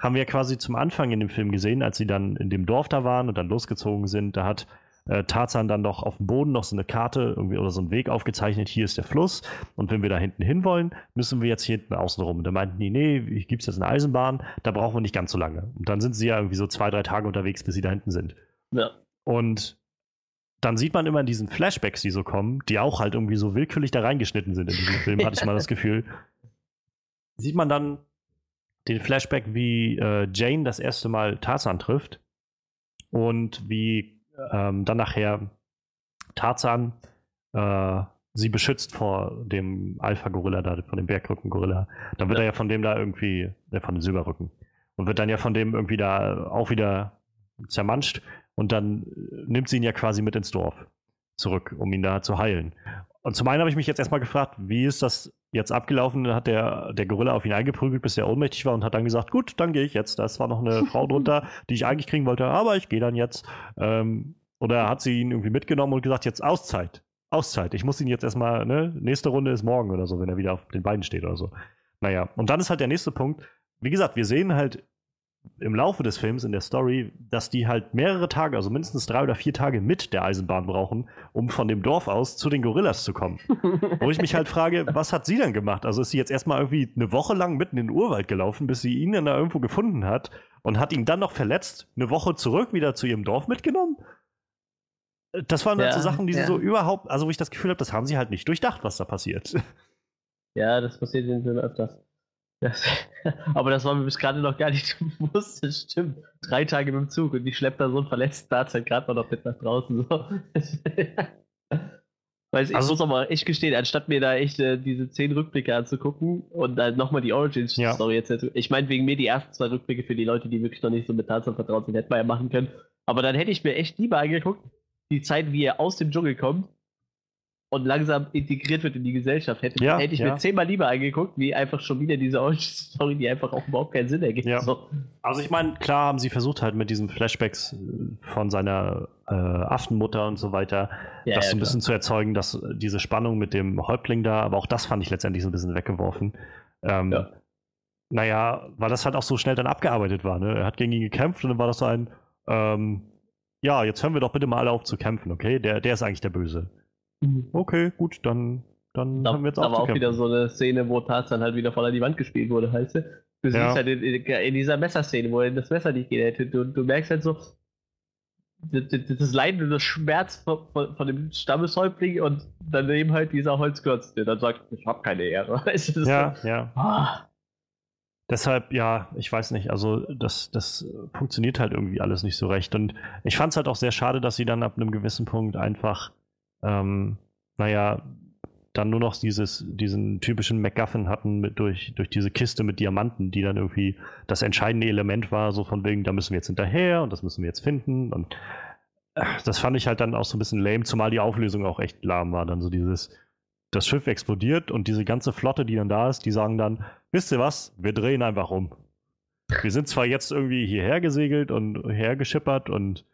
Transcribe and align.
haben 0.00 0.14
wir 0.14 0.24
quasi 0.24 0.58
zum 0.58 0.76
Anfang 0.76 1.10
in 1.10 1.20
dem 1.20 1.28
Film 1.28 1.52
gesehen, 1.52 1.82
als 1.82 1.98
sie 1.98 2.06
dann 2.06 2.36
in 2.36 2.50
dem 2.50 2.66
Dorf 2.66 2.88
da 2.88 3.04
waren 3.04 3.28
und 3.28 3.36
dann 3.36 3.48
losgezogen 3.48 4.06
sind, 4.06 4.36
da 4.36 4.44
hat 4.44 4.66
äh, 5.06 5.24
Tarzan 5.24 5.68
dann 5.68 5.82
noch 5.82 6.02
auf 6.02 6.16
dem 6.16 6.26
Boden 6.26 6.52
noch 6.52 6.64
so 6.64 6.76
eine 6.76 6.84
Karte 6.84 7.34
irgendwie 7.36 7.58
oder 7.58 7.70
so 7.70 7.80
einen 7.80 7.90
Weg 7.90 8.08
aufgezeichnet, 8.08 8.68
hier 8.68 8.84
ist 8.84 8.96
der 8.96 9.04
Fluss 9.04 9.42
und 9.76 9.90
wenn 9.90 10.02
wir 10.02 10.08
da 10.08 10.18
hinten 10.18 10.42
hin 10.42 10.64
wollen, 10.64 10.94
müssen 11.14 11.42
wir 11.42 11.48
jetzt 11.48 11.64
hier 11.64 11.76
hinten 11.76 11.94
außen 11.94 12.22
rum. 12.24 12.38
Und 12.38 12.44
da 12.44 12.52
meinten 12.52 12.78
die, 12.78 12.90
nee, 12.90 13.20
gibt 13.44 13.62
es 13.62 13.66
jetzt 13.66 13.82
eine 13.82 13.90
Eisenbahn, 13.90 14.42
da 14.62 14.70
brauchen 14.70 14.96
wir 14.96 15.00
nicht 15.00 15.14
ganz 15.14 15.32
so 15.32 15.38
lange. 15.38 15.70
Und 15.76 15.88
dann 15.88 16.00
sind 16.00 16.14
sie 16.14 16.28
ja 16.28 16.36
irgendwie 16.36 16.56
so 16.56 16.66
zwei, 16.66 16.90
drei 16.90 17.02
Tage 17.02 17.26
unterwegs, 17.26 17.62
bis 17.62 17.74
sie 17.74 17.80
da 17.80 17.90
hinten 17.90 18.10
sind. 18.10 18.36
Ja. 18.72 18.90
Und 19.24 19.76
dann 20.62 20.76
sieht 20.76 20.94
man 20.94 21.06
immer 21.06 21.20
in 21.20 21.26
diesen 21.26 21.48
Flashbacks, 21.48 22.02
die 22.02 22.10
so 22.10 22.22
kommen, 22.22 22.60
die 22.68 22.78
auch 22.78 23.00
halt 23.00 23.14
irgendwie 23.14 23.36
so 23.36 23.54
willkürlich 23.54 23.90
da 23.90 24.00
reingeschnitten 24.00 24.54
sind 24.54 24.70
in 24.70 24.76
diesem 24.76 24.94
Film, 24.94 25.24
hatte 25.24 25.36
ich 25.38 25.44
mal 25.44 25.54
das 25.54 25.66
Gefühl. 25.66 26.04
Sieht 27.36 27.56
man 27.56 27.68
dann 27.68 27.98
den 28.88 29.00
Flashback, 29.00 29.54
wie 29.54 29.98
äh, 29.98 30.28
Jane 30.32 30.64
das 30.64 30.78
erste 30.78 31.08
Mal 31.08 31.38
Tarzan 31.38 31.78
trifft 31.78 32.20
und 33.10 33.68
wie 33.68 34.20
ähm, 34.52 34.84
dann 34.84 34.96
nachher 34.96 35.50
Tarzan 36.34 36.92
äh, 37.52 38.02
sie 38.34 38.48
beschützt 38.48 38.94
vor 38.94 39.44
dem 39.44 39.96
Alpha-Gorilla 39.98 40.62
da, 40.62 40.80
von 40.82 40.96
dem 40.96 41.06
Bergrücken-Gorilla. 41.06 41.88
Dann 42.18 42.28
wird 42.28 42.38
ja. 42.38 42.44
er 42.44 42.46
ja 42.46 42.52
von 42.52 42.68
dem 42.68 42.82
da 42.82 42.96
irgendwie, 42.96 43.52
äh, 43.70 43.80
von 43.80 43.94
dem 43.94 44.00
Silberrücken. 44.00 44.50
Und 44.96 45.06
wird 45.06 45.18
dann 45.18 45.28
ja 45.28 45.38
von 45.38 45.54
dem 45.54 45.74
irgendwie 45.74 45.96
da 45.96 46.46
auch 46.46 46.70
wieder 46.70 47.20
zermanscht. 47.68 48.22
Und 48.54 48.72
dann 48.72 49.02
äh, 49.02 49.44
nimmt 49.46 49.68
sie 49.68 49.78
ihn 49.78 49.82
ja 49.82 49.92
quasi 49.92 50.22
mit 50.22 50.36
ins 50.36 50.50
Dorf 50.50 50.74
zurück, 51.36 51.74
um 51.78 51.92
ihn 51.92 52.02
da 52.02 52.22
zu 52.22 52.38
heilen. 52.38 52.74
Und 53.22 53.36
zum 53.36 53.46
einen 53.48 53.60
habe 53.60 53.70
ich 53.70 53.76
mich 53.76 53.86
jetzt 53.86 53.98
erstmal 53.98 54.20
gefragt, 54.20 54.56
wie 54.58 54.84
ist 54.84 55.02
das 55.02 55.32
jetzt 55.52 55.70
abgelaufen? 55.70 56.26
Hat 56.34 56.46
der, 56.46 56.92
der 56.92 57.06
Gorilla 57.06 57.32
auf 57.32 57.44
ihn 57.44 57.52
eingeprügelt, 57.52 58.02
bis 58.02 58.18
er 58.18 58.28
ohnmächtig 58.28 58.66
war 58.66 58.74
und 58.74 58.84
hat 58.84 58.94
dann 58.94 59.04
gesagt, 59.04 59.30
gut, 59.30 59.54
dann 59.58 59.72
gehe 59.72 59.84
ich 59.84 59.94
jetzt. 59.94 60.18
Da 60.18 60.24
ist 60.24 60.34
zwar 60.34 60.48
noch 60.48 60.58
eine 60.58 60.84
Frau 60.86 61.06
drunter, 61.06 61.46
die 61.70 61.74
ich 61.74 61.86
eigentlich 61.86 62.06
kriegen 62.06 62.26
wollte, 62.26 62.46
aber 62.46 62.76
ich 62.76 62.88
gehe 62.88 63.00
dann 63.00 63.14
jetzt. 63.14 63.46
Ähm, 63.76 64.34
oder 64.58 64.88
hat 64.88 65.00
sie 65.00 65.20
ihn 65.20 65.30
irgendwie 65.30 65.50
mitgenommen 65.50 65.92
und 65.92 66.02
gesagt, 66.02 66.24
jetzt 66.24 66.42
Auszeit. 66.42 67.02
Auszeit. 67.30 67.74
Ich 67.74 67.84
muss 67.84 68.00
ihn 68.00 68.08
jetzt 68.08 68.24
erstmal, 68.24 68.66
ne, 68.66 68.92
nächste 69.00 69.30
Runde 69.30 69.52
ist 69.52 69.62
morgen 69.62 69.90
oder 69.90 70.06
so, 70.06 70.20
wenn 70.20 70.28
er 70.28 70.36
wieder 70.36 70.52
auf 70.52 70.66
den 70.68 70.82
Beinen 70.82 71.02
steht 71.02 71.24
oder 71.24 71.36
so. 71.36 71.50
Naja, 72.00 72.28
und 72.36 72.50
dann 72.50 72.60
ist 72.60 72.70
halt 72.70 72.80
der 72.80 72.88
nächste 72.88 73.12
Punkt. 73.12 73.48
Wie 73.80 73.90
gesagt, 73.90 74.16
wir 74.16 74.24
sehen 74.24 74.54
halt 74.54 74.84
im 75.60 75.74
Laufe 75.74 76.02
des 76.02 76.18
Films, 76.18 76.44
in 76.44 76.52
der 76.52 76.60
Story, 76.60 77.12
dass 77.30 77.50
die 77.50 77.66
halt 77.66 77.94
mehrere 77.94 78.28
Tage, 78.28 78.56
also 78.56 78.70
mindestens 78.70 79.06
drei 79.06 79.22
oder 79.22 79.34
vier 79.34 79.52
Tage 79.52 79.80
mit 79.80 80.12
der 80.12 80.24
Eisenbahn 80.24 80.66
brauchen, 80.66 81.08
um 81.32 81.48
von 81.48 81.68
dem 81.68 81.82
Dorf 81.82 82.08
aus 82.08 82.36
zu 82.36 82.50
den 82.50 82.62
Gorillas 82.62 83.04
zu 83.04 83.12
kommen. 83.12 83.38
Wo 84.00 84.10
ich 84.10 84.20
mich 84.20 84.34
halt 84.34 84.48
frage, 84.48 84.86
was 84.92 85.12
hat 85.12 85.26
sie 85.26 85.38
denn 85.38 85.52
gemacht? 85.52 85.86
Also 85.86 86.02
ist 86.02 86.10
sie 86.10 86.18
jetzt 86.18 86.30
erstmal 86.30 86.58
irgendwie 86.58 86.92
eine 86.94 87.12
Woche 87.12 87.34
lang 87.34 87.56
mitten 87.56 87.76
in 87.76 87.88
den 87.88 87.96
Urwald 87.96 88.28
gelaufen, 88.28 88.66
bis 88.66 88.82
sie 88.82 88.98
ihn 88.98 89.12
dann 89.12 89.24
da 89.24 89.36
irgendwo 89.36 89.60
gefunden 89.60 90.04
hat 90.04 90.30
und 90.62 90.78
hat 90.78 90.92
ihn 90.92 91.04
dann 91.04 91.20
noch 91.20 91.32
verletzt, 91.32 91.88
eine 91.96 92.10
Woche 92.10 92.34
zurück 92.34 92.72
wieder 92.72 92.94
zu 92.94 93.06
ihrem 93.06 93.24
Dorf 93.24 93.48
mitgenommen? 93.48 93.96
Das 95.46 95.64
waren 95.64 95.78
halt 95.78 95.92
ja, 95.92 95.96
so 95.96 96.02
Sachen, 96.02 96.26
die 96.26 96.34
ja. 96.34 96.40
sie 96.40 96.46
so 96.46 96.58
überhaupt, 96.58 97.10
also 97.10 97.26
wo 97.26 97.30
ich 97.30 97.36
das 97.36 97.50
Gefühl 97.50 97.70
habe, 97.70 97.78
das 97.78 97.92
haben 97.92 98.06
sie 98.06 98.18
halt 98.18 98.30
nicht 98.30 98.46
durchdacht, 98.48 98.84
was 98.84 98.96
da 98.96 99.04
passiert. 99.04 99.54
Ja, 100.54 100.82
das 100.82 100.98
passiert 100.98 101.24
in 101.24 101.30
den 101.30 101.42
Filmen 101.44 101.60
öfters. 101.60 101.96
Das, 102.62 102.84
aber 103.54 103.70
das 103.70 103.84
war 103.84 103.94
mir 103.96 104.04
bis 104.04 104.18
gerade 104.18 104.40
noch 104.40 104.56
gar 104.56 104.70
nicht 104.70 104.96
bewusst. 105.18 105.64
Das 105.64 105.82
stimmt. 105.82 106.18
Drei 106.42 106.64
Tage 106.64 106.92
mit 106.92 107.00
dem 107.00 107.08
Zug 107.08 107.32
und 107.34 107.44
die 107.44 107.52
schleppt 107.52 107.80
da 107.80 107.90
so 107.90 107.98
einen 107.98 108.06
verletzten 108.06 108.48
Tarzan 108.48 108.84
gerade 108.84 109.12
noch 109.12 109.28
mit 109.30 109.44
nach 109.44 109.58
draußen. 109.58 109.96
So. 109.96 110.08
Weil 112.54 112.64
ich 112.64 112.76
also, 112.76 112.92
muss 112.92 113.00
aber 113.00 113.30
echt 113.32 113.46
gestehen, 113.46 113.74
anstatt 113.74 114.08
mir 114.08 114.20
da 114.20 114.34
echt 114.36 114.60
äh, 114.60 114.78
diese 114.78 115.10
zehn 115.10 115.32
Rückblicke 115.32 115.74
anzugucken 115.74 116.42
und 116.50 116.76
dann 116.76 116.96
nochmal 116.96 117.22
die 117.22 117.32
Origin-Story 117.32 118.14
ja. 118.14 118.20
jetzt. 118.20 118.46
Ich 118.54 118.70
meine, 118.70 118.88
wegen 118.88 119.06
mir 119.06 119.16
die 119.16 119.26
ersten 119.26 119.54
zwei 119.54 119.66
Rückblicke 119.66 120.04
für 120.04 120.14
die 120.14 120.24
Leute, 120.24 120.48
die 120.48 120.62
wirklich 120.62 120.82
noch 120.82 120.90
nicht 120.90 121.08
so 121.08 121.14
mit 121.14 121.26
Tarzan 121.26 121.56
vertraut 121.56 121.86
sind, 121.86 121.96
hätte 121.96 122.10
man 122.10 122.18
ja 122.18 122.24
machen 122.24 122.50
können. 122.50 122.68
Aber 123.06 123.22
dann 123.22 123.34
hätte 123.34 123.50
ich 123.50 123.64
mir 123.64 123.74
echt 123.74 123.98
lieber 123.98 124.18
angeguckt, 124.18 124.62
die 125.10 125.22
Zeit, 125.22 125.50
wie 125.50 125.64
er 125.64 125.80
aus 125.80 125.96
dem 125.96 126.12
Dschungel 126.12 126.36
kommt 126.36 126.68
und 127.72 127.86
langsam 127.86 128.26
integriert 128.34 128.82
wird 128.82 128.96
in 128.96 129.02
die 129.02 129.14
Gesellschaft. 129.14 129.62
Hätte, 129.62 129.82
ja, 129.82 129.96
hätte 129.96 130.12
ich 130.12 130.20
ja. 130.20 130.32
mir 130.32 130.36
zehnmal 130.36 130.66
lieber 130.66 130.88
angeguckt, 130.88 131.38
wie 131.38 131.54
einfach 131.54 131.80
schon 131.80 132.00
wieder 132.00 132.18
diese 132.18 132.38
Story, 132.58 133.14
die 133.16 133.26
einfach 133.26 133.50
auch 133.54 133.66
überhaupt 133.66 133.94
keinen 133.94 134.08
Sinn 134.08 134.22
ergibt. 134.22 134.46
Ja. 134.46 134.60
So. 134.60 134.90
Also 135.22 135.40
ich 135.40 135.48
meine, 135.48 135.72
klar 135.80 136.08
haben 136.08 136.18
sie 136.18 136.28
versucht 136.28 136.60
halt 136.60 136.74
mit 136.74 136.90
diesen 136.90 137.08
Flashbacks 137.08 137.72
äh, 137.72 137.76
von 138.34 138.50
seiner 138.50 139.08
äh, 139.26 139.32
Affenmutter 139.32 140.26
und 140.28 140.36
so 140.36 140.52
weiter, 140.52 140.90
das 141.24 141.48
so 141.48 141.56
ein 141.56 141.60
bisschen 141.60 141.80
zu 141.80 141.92
erzeugen, 141.92 142.34
dass 142.34 142.60
diese 142.74 143.00
Spannung 143.00 143.38
mit 143.38 143.54
dem 143.54 143.80
Häuptling 143.86 144.22
da, 144.22 144.40
aber 144.40 144.58
auch 144.58 144.66
das 144.66 144.84
fand 144.84 145.02
ich 145.02 145.08
letztendlich 145.08 145.42
so 145.42 145.48
ein 145.48 145.52
bisschen 145.52 145.74
weggeworfen. 145.74 146.34
Ähm, 146.82 147.10
ja. 147.10 147.30
Naja, 148.10 148.68
weil 148.76 148.90
das 148.90 149.06
halt 149.06 149.16
auch 149.16 149.22
so 149.22 149.38
schnell 149.38 149.54
dann 149.54 149.66
abgearbeitet 149.66 150.24
war. 150.24 150.38
Ne? 150.38 150.56
Er 150.58 150.66
hat 150.66 150.76
gegen 150.76 150.92
ihn 150.92 151.00
gekämpft 151.00 151.42
und 151.42 151.48
dann 151.48 151.58
war 151.58 151.68
das 151.68 151.78
so 151.78 151.86
ein, 151.86 152.10
ähm, 152.46 153.00
ja, 153.62 153.82
jetzt 153.82 154.02
hören 154.02 154.12
wir 154.12 154.20
doch 154.20 154.32
bitte 154.32 154.46
mal 154.46 154.58
alle 154.58 154.72
auf 154.72 154.84
zu 154.84 154.98
kämpfen, 154.98 155.32
okay? 155.32 155.58
Der, 155.58 155.80
der 155.80 155.94
ist 155.94 156.02
eigentlich 156.02 156.20
der 156.20 156.28
Böse. 156.28 156.68
Mhm. 157.22 157.48
Okay, 157.52 157.92
gut, 157.96 158.20
dann, 158.24 158.62
dann 158.92 159.24
da, 159.24 159.32
haben 159.32 159.44
wir 159.44 159.48
jetzt 159.48 159.58
auch. 159.58 159.64
Da 159.64 159.72
war 159.72 159.80
auch 159.80 159.94
wieder 159.94 160.12
so 160.12 160.26
eine 160.26 160.48
Szene, 160.48 160.88
wo 160.88 161.00
Tarzan 161.00 161.40
halt 161.40 161.54
wieder 161.54 161.72
voll 161.72 161.86
an 161.86 161.94
die 161.94 162.00
Wand 162.00 162.16
gespielt 162.16 162.50
wurde, 162.50 162.70
heißt 162.72 162.96
du? 162.96 163.22
Du 163.42 163.50
siehst 163.50 163.74
halt 163.74 163.88
in, 163.88 164.02
in, 164.02 164.54
dieser 164.54 164.76
Messerszene, 164.76 165.30
wo 165.32 165.40
er 165.40 165.50
das 165.50 165.68
Messer 165.70 165.92
nicht 165.92 166.10
geht, 166.10 166.38
du, 166.54 166.64
du 166.64 166.84
merkst 166.84 167.10
halt 167.10 167.24
so, 167.24 167.36
das, 168.70 169.32
Leiden 169.32 169.62
und 169.62 169.70
das 169.70 169.82
Schmerz 169.82 170.36
von, 170.36 170.68
von, 170.72 170.94
von, 170.94 171.06
dem 171.06 171.32
Stammeshäuptling 171.32 172.20
und 172.22 172.46
daneben 172.60 173.12
halt 173.12 173.32
dieser 173.32 173.58
Holzklotz, 173.58 174.14
der 174.14 174.24
dann 174.24 174.38
sagt, 174.38 174.60
ich 174.70 174.86
habe 174.86 175.02
keine 175.02 175.24
Ehre. 175.24 175.62
Ja, 176.04 176.34
so, 176.36 176.48
ja. 176.48 176.70
Ah. 176.76 177.28
Deshalb, 178.30 178.72
ja, 178.72 179.08
ich 179.16 179.30
weiß 179.30 179.50
nicht, 179.50 179.70
also 179.70 180.06
das, 180.14 180.50
das 180.52 180.86
funktioniert 181.12 181.58
halt 181.58 181.72
irgendwie 181.72 182.00
alles 182.00 182.22
nicht 182.22 182.36
so 182.36 182.46
recht. 182.46 182.74
Und 182.74 182.94
ich 183.24 183.36
fand 183.36 183.52
es 183.52 183.56
halt 183.56 183.68
auch 183.68 183.76
sehr 183.76 183.92
schade, 183.92 184.20
dass 184.20 184.36
sie 184.36 184.44
dann 184.44 184.62
ab 184.62 184.74
einem 184.76 184.90
gewissen 184.90 185.26
Punkt 185.26 185.56
einfach 185.56 186.12
ähm, 186.62 187.18
naja, 187.56 188.02
dann 188.72 188.90
nur 188.90 189.00
noch 189.00 189.16
dieses, 189.16 189.64
diesen 189.68 190.20
typischen 190.20 190.60
MacGuffin 190.60 191.08
hatten 191.08 191.40
mit, 191.40 191.58
durch, 191.58 191.92
durch 191.94 192.08
diese 192.08 192.30
Kiste 192.30 192.64
mit 192.64 192.80
Diamanten, 192.80 193.30
die 193.30 193.42
dann 193.42 193.56
irgendwie 193.56 193.96
das 194.26 194.42
entscheidende 194.42 194.88
Element 194.88 195.30
war, 195.30 195.52
so 195.52 195.64
von 195.64 195.84
wegen, 195.84 196.04
da 196.04 196.12
müssen 196.12 196.30
wir 196.30 196.38
jetzt 196.38 196.46
hinterher 196.46 197.02
und 197.02 197.12
das 197.12 197.22
müssen 197.22 197.42
wir 197.42 197.48
jetzt 197.48 197.60
finden. 197.60 198.12
Und 198.12 198.34
äh, 199.14 199.24
das 199.44 199.58
fand 199.58 199.76
ich 199.76 199.86
halt 199.86 200.00
dann 200.00 200.14
auch 200.14 200.24
so 200.24 200.36
ein 200.36 200.38
bisschen 200.38 200.60
lame, 200.60 200.84
zumal 200.84 201.10
die 201.10 201.20
Auflösung 201.20 201.66
auch 201.66 201.80
echt 201.80 202.02
lahm 202.02 202.32
war. 202.32 202.46
Dann 202.46 202.62
so 202.62 202.70
dieses, 202.70 203.10
das 203.70 203.86
Schiff 203.86 204.06
explodiert 204.06 204.70
und 204.70 204.88
diese 204.88 205.04
ganze 205.04 205.32
Flotte, 205.32 205.66
die 205.66 205.76
dann 205.76 205.90
da 205.90 206.08
ist, 206.08 206.24
die 206.24 206.32
sagen 206.32 206.56
dann, 206.56 206.84
wisst 207.10 207.30
ihr 207.30 207.38
was, 207.38 207.74
wir 207.76 207.92
drehen 207.92 208.22
einfach 208.22 208.50
um. 208.50 208.74
Wir 209.60 209.70
sind 209.70 209.86
zwar 209.86 210.06
jetzt 210.06 210.32
irgendwie 210.32 210.66
hierher 210.66 211.02
gesegelt 211.02 211.50
und 211.50 211.82
hergeschippert 211.90 212.70
und 212.70 213.04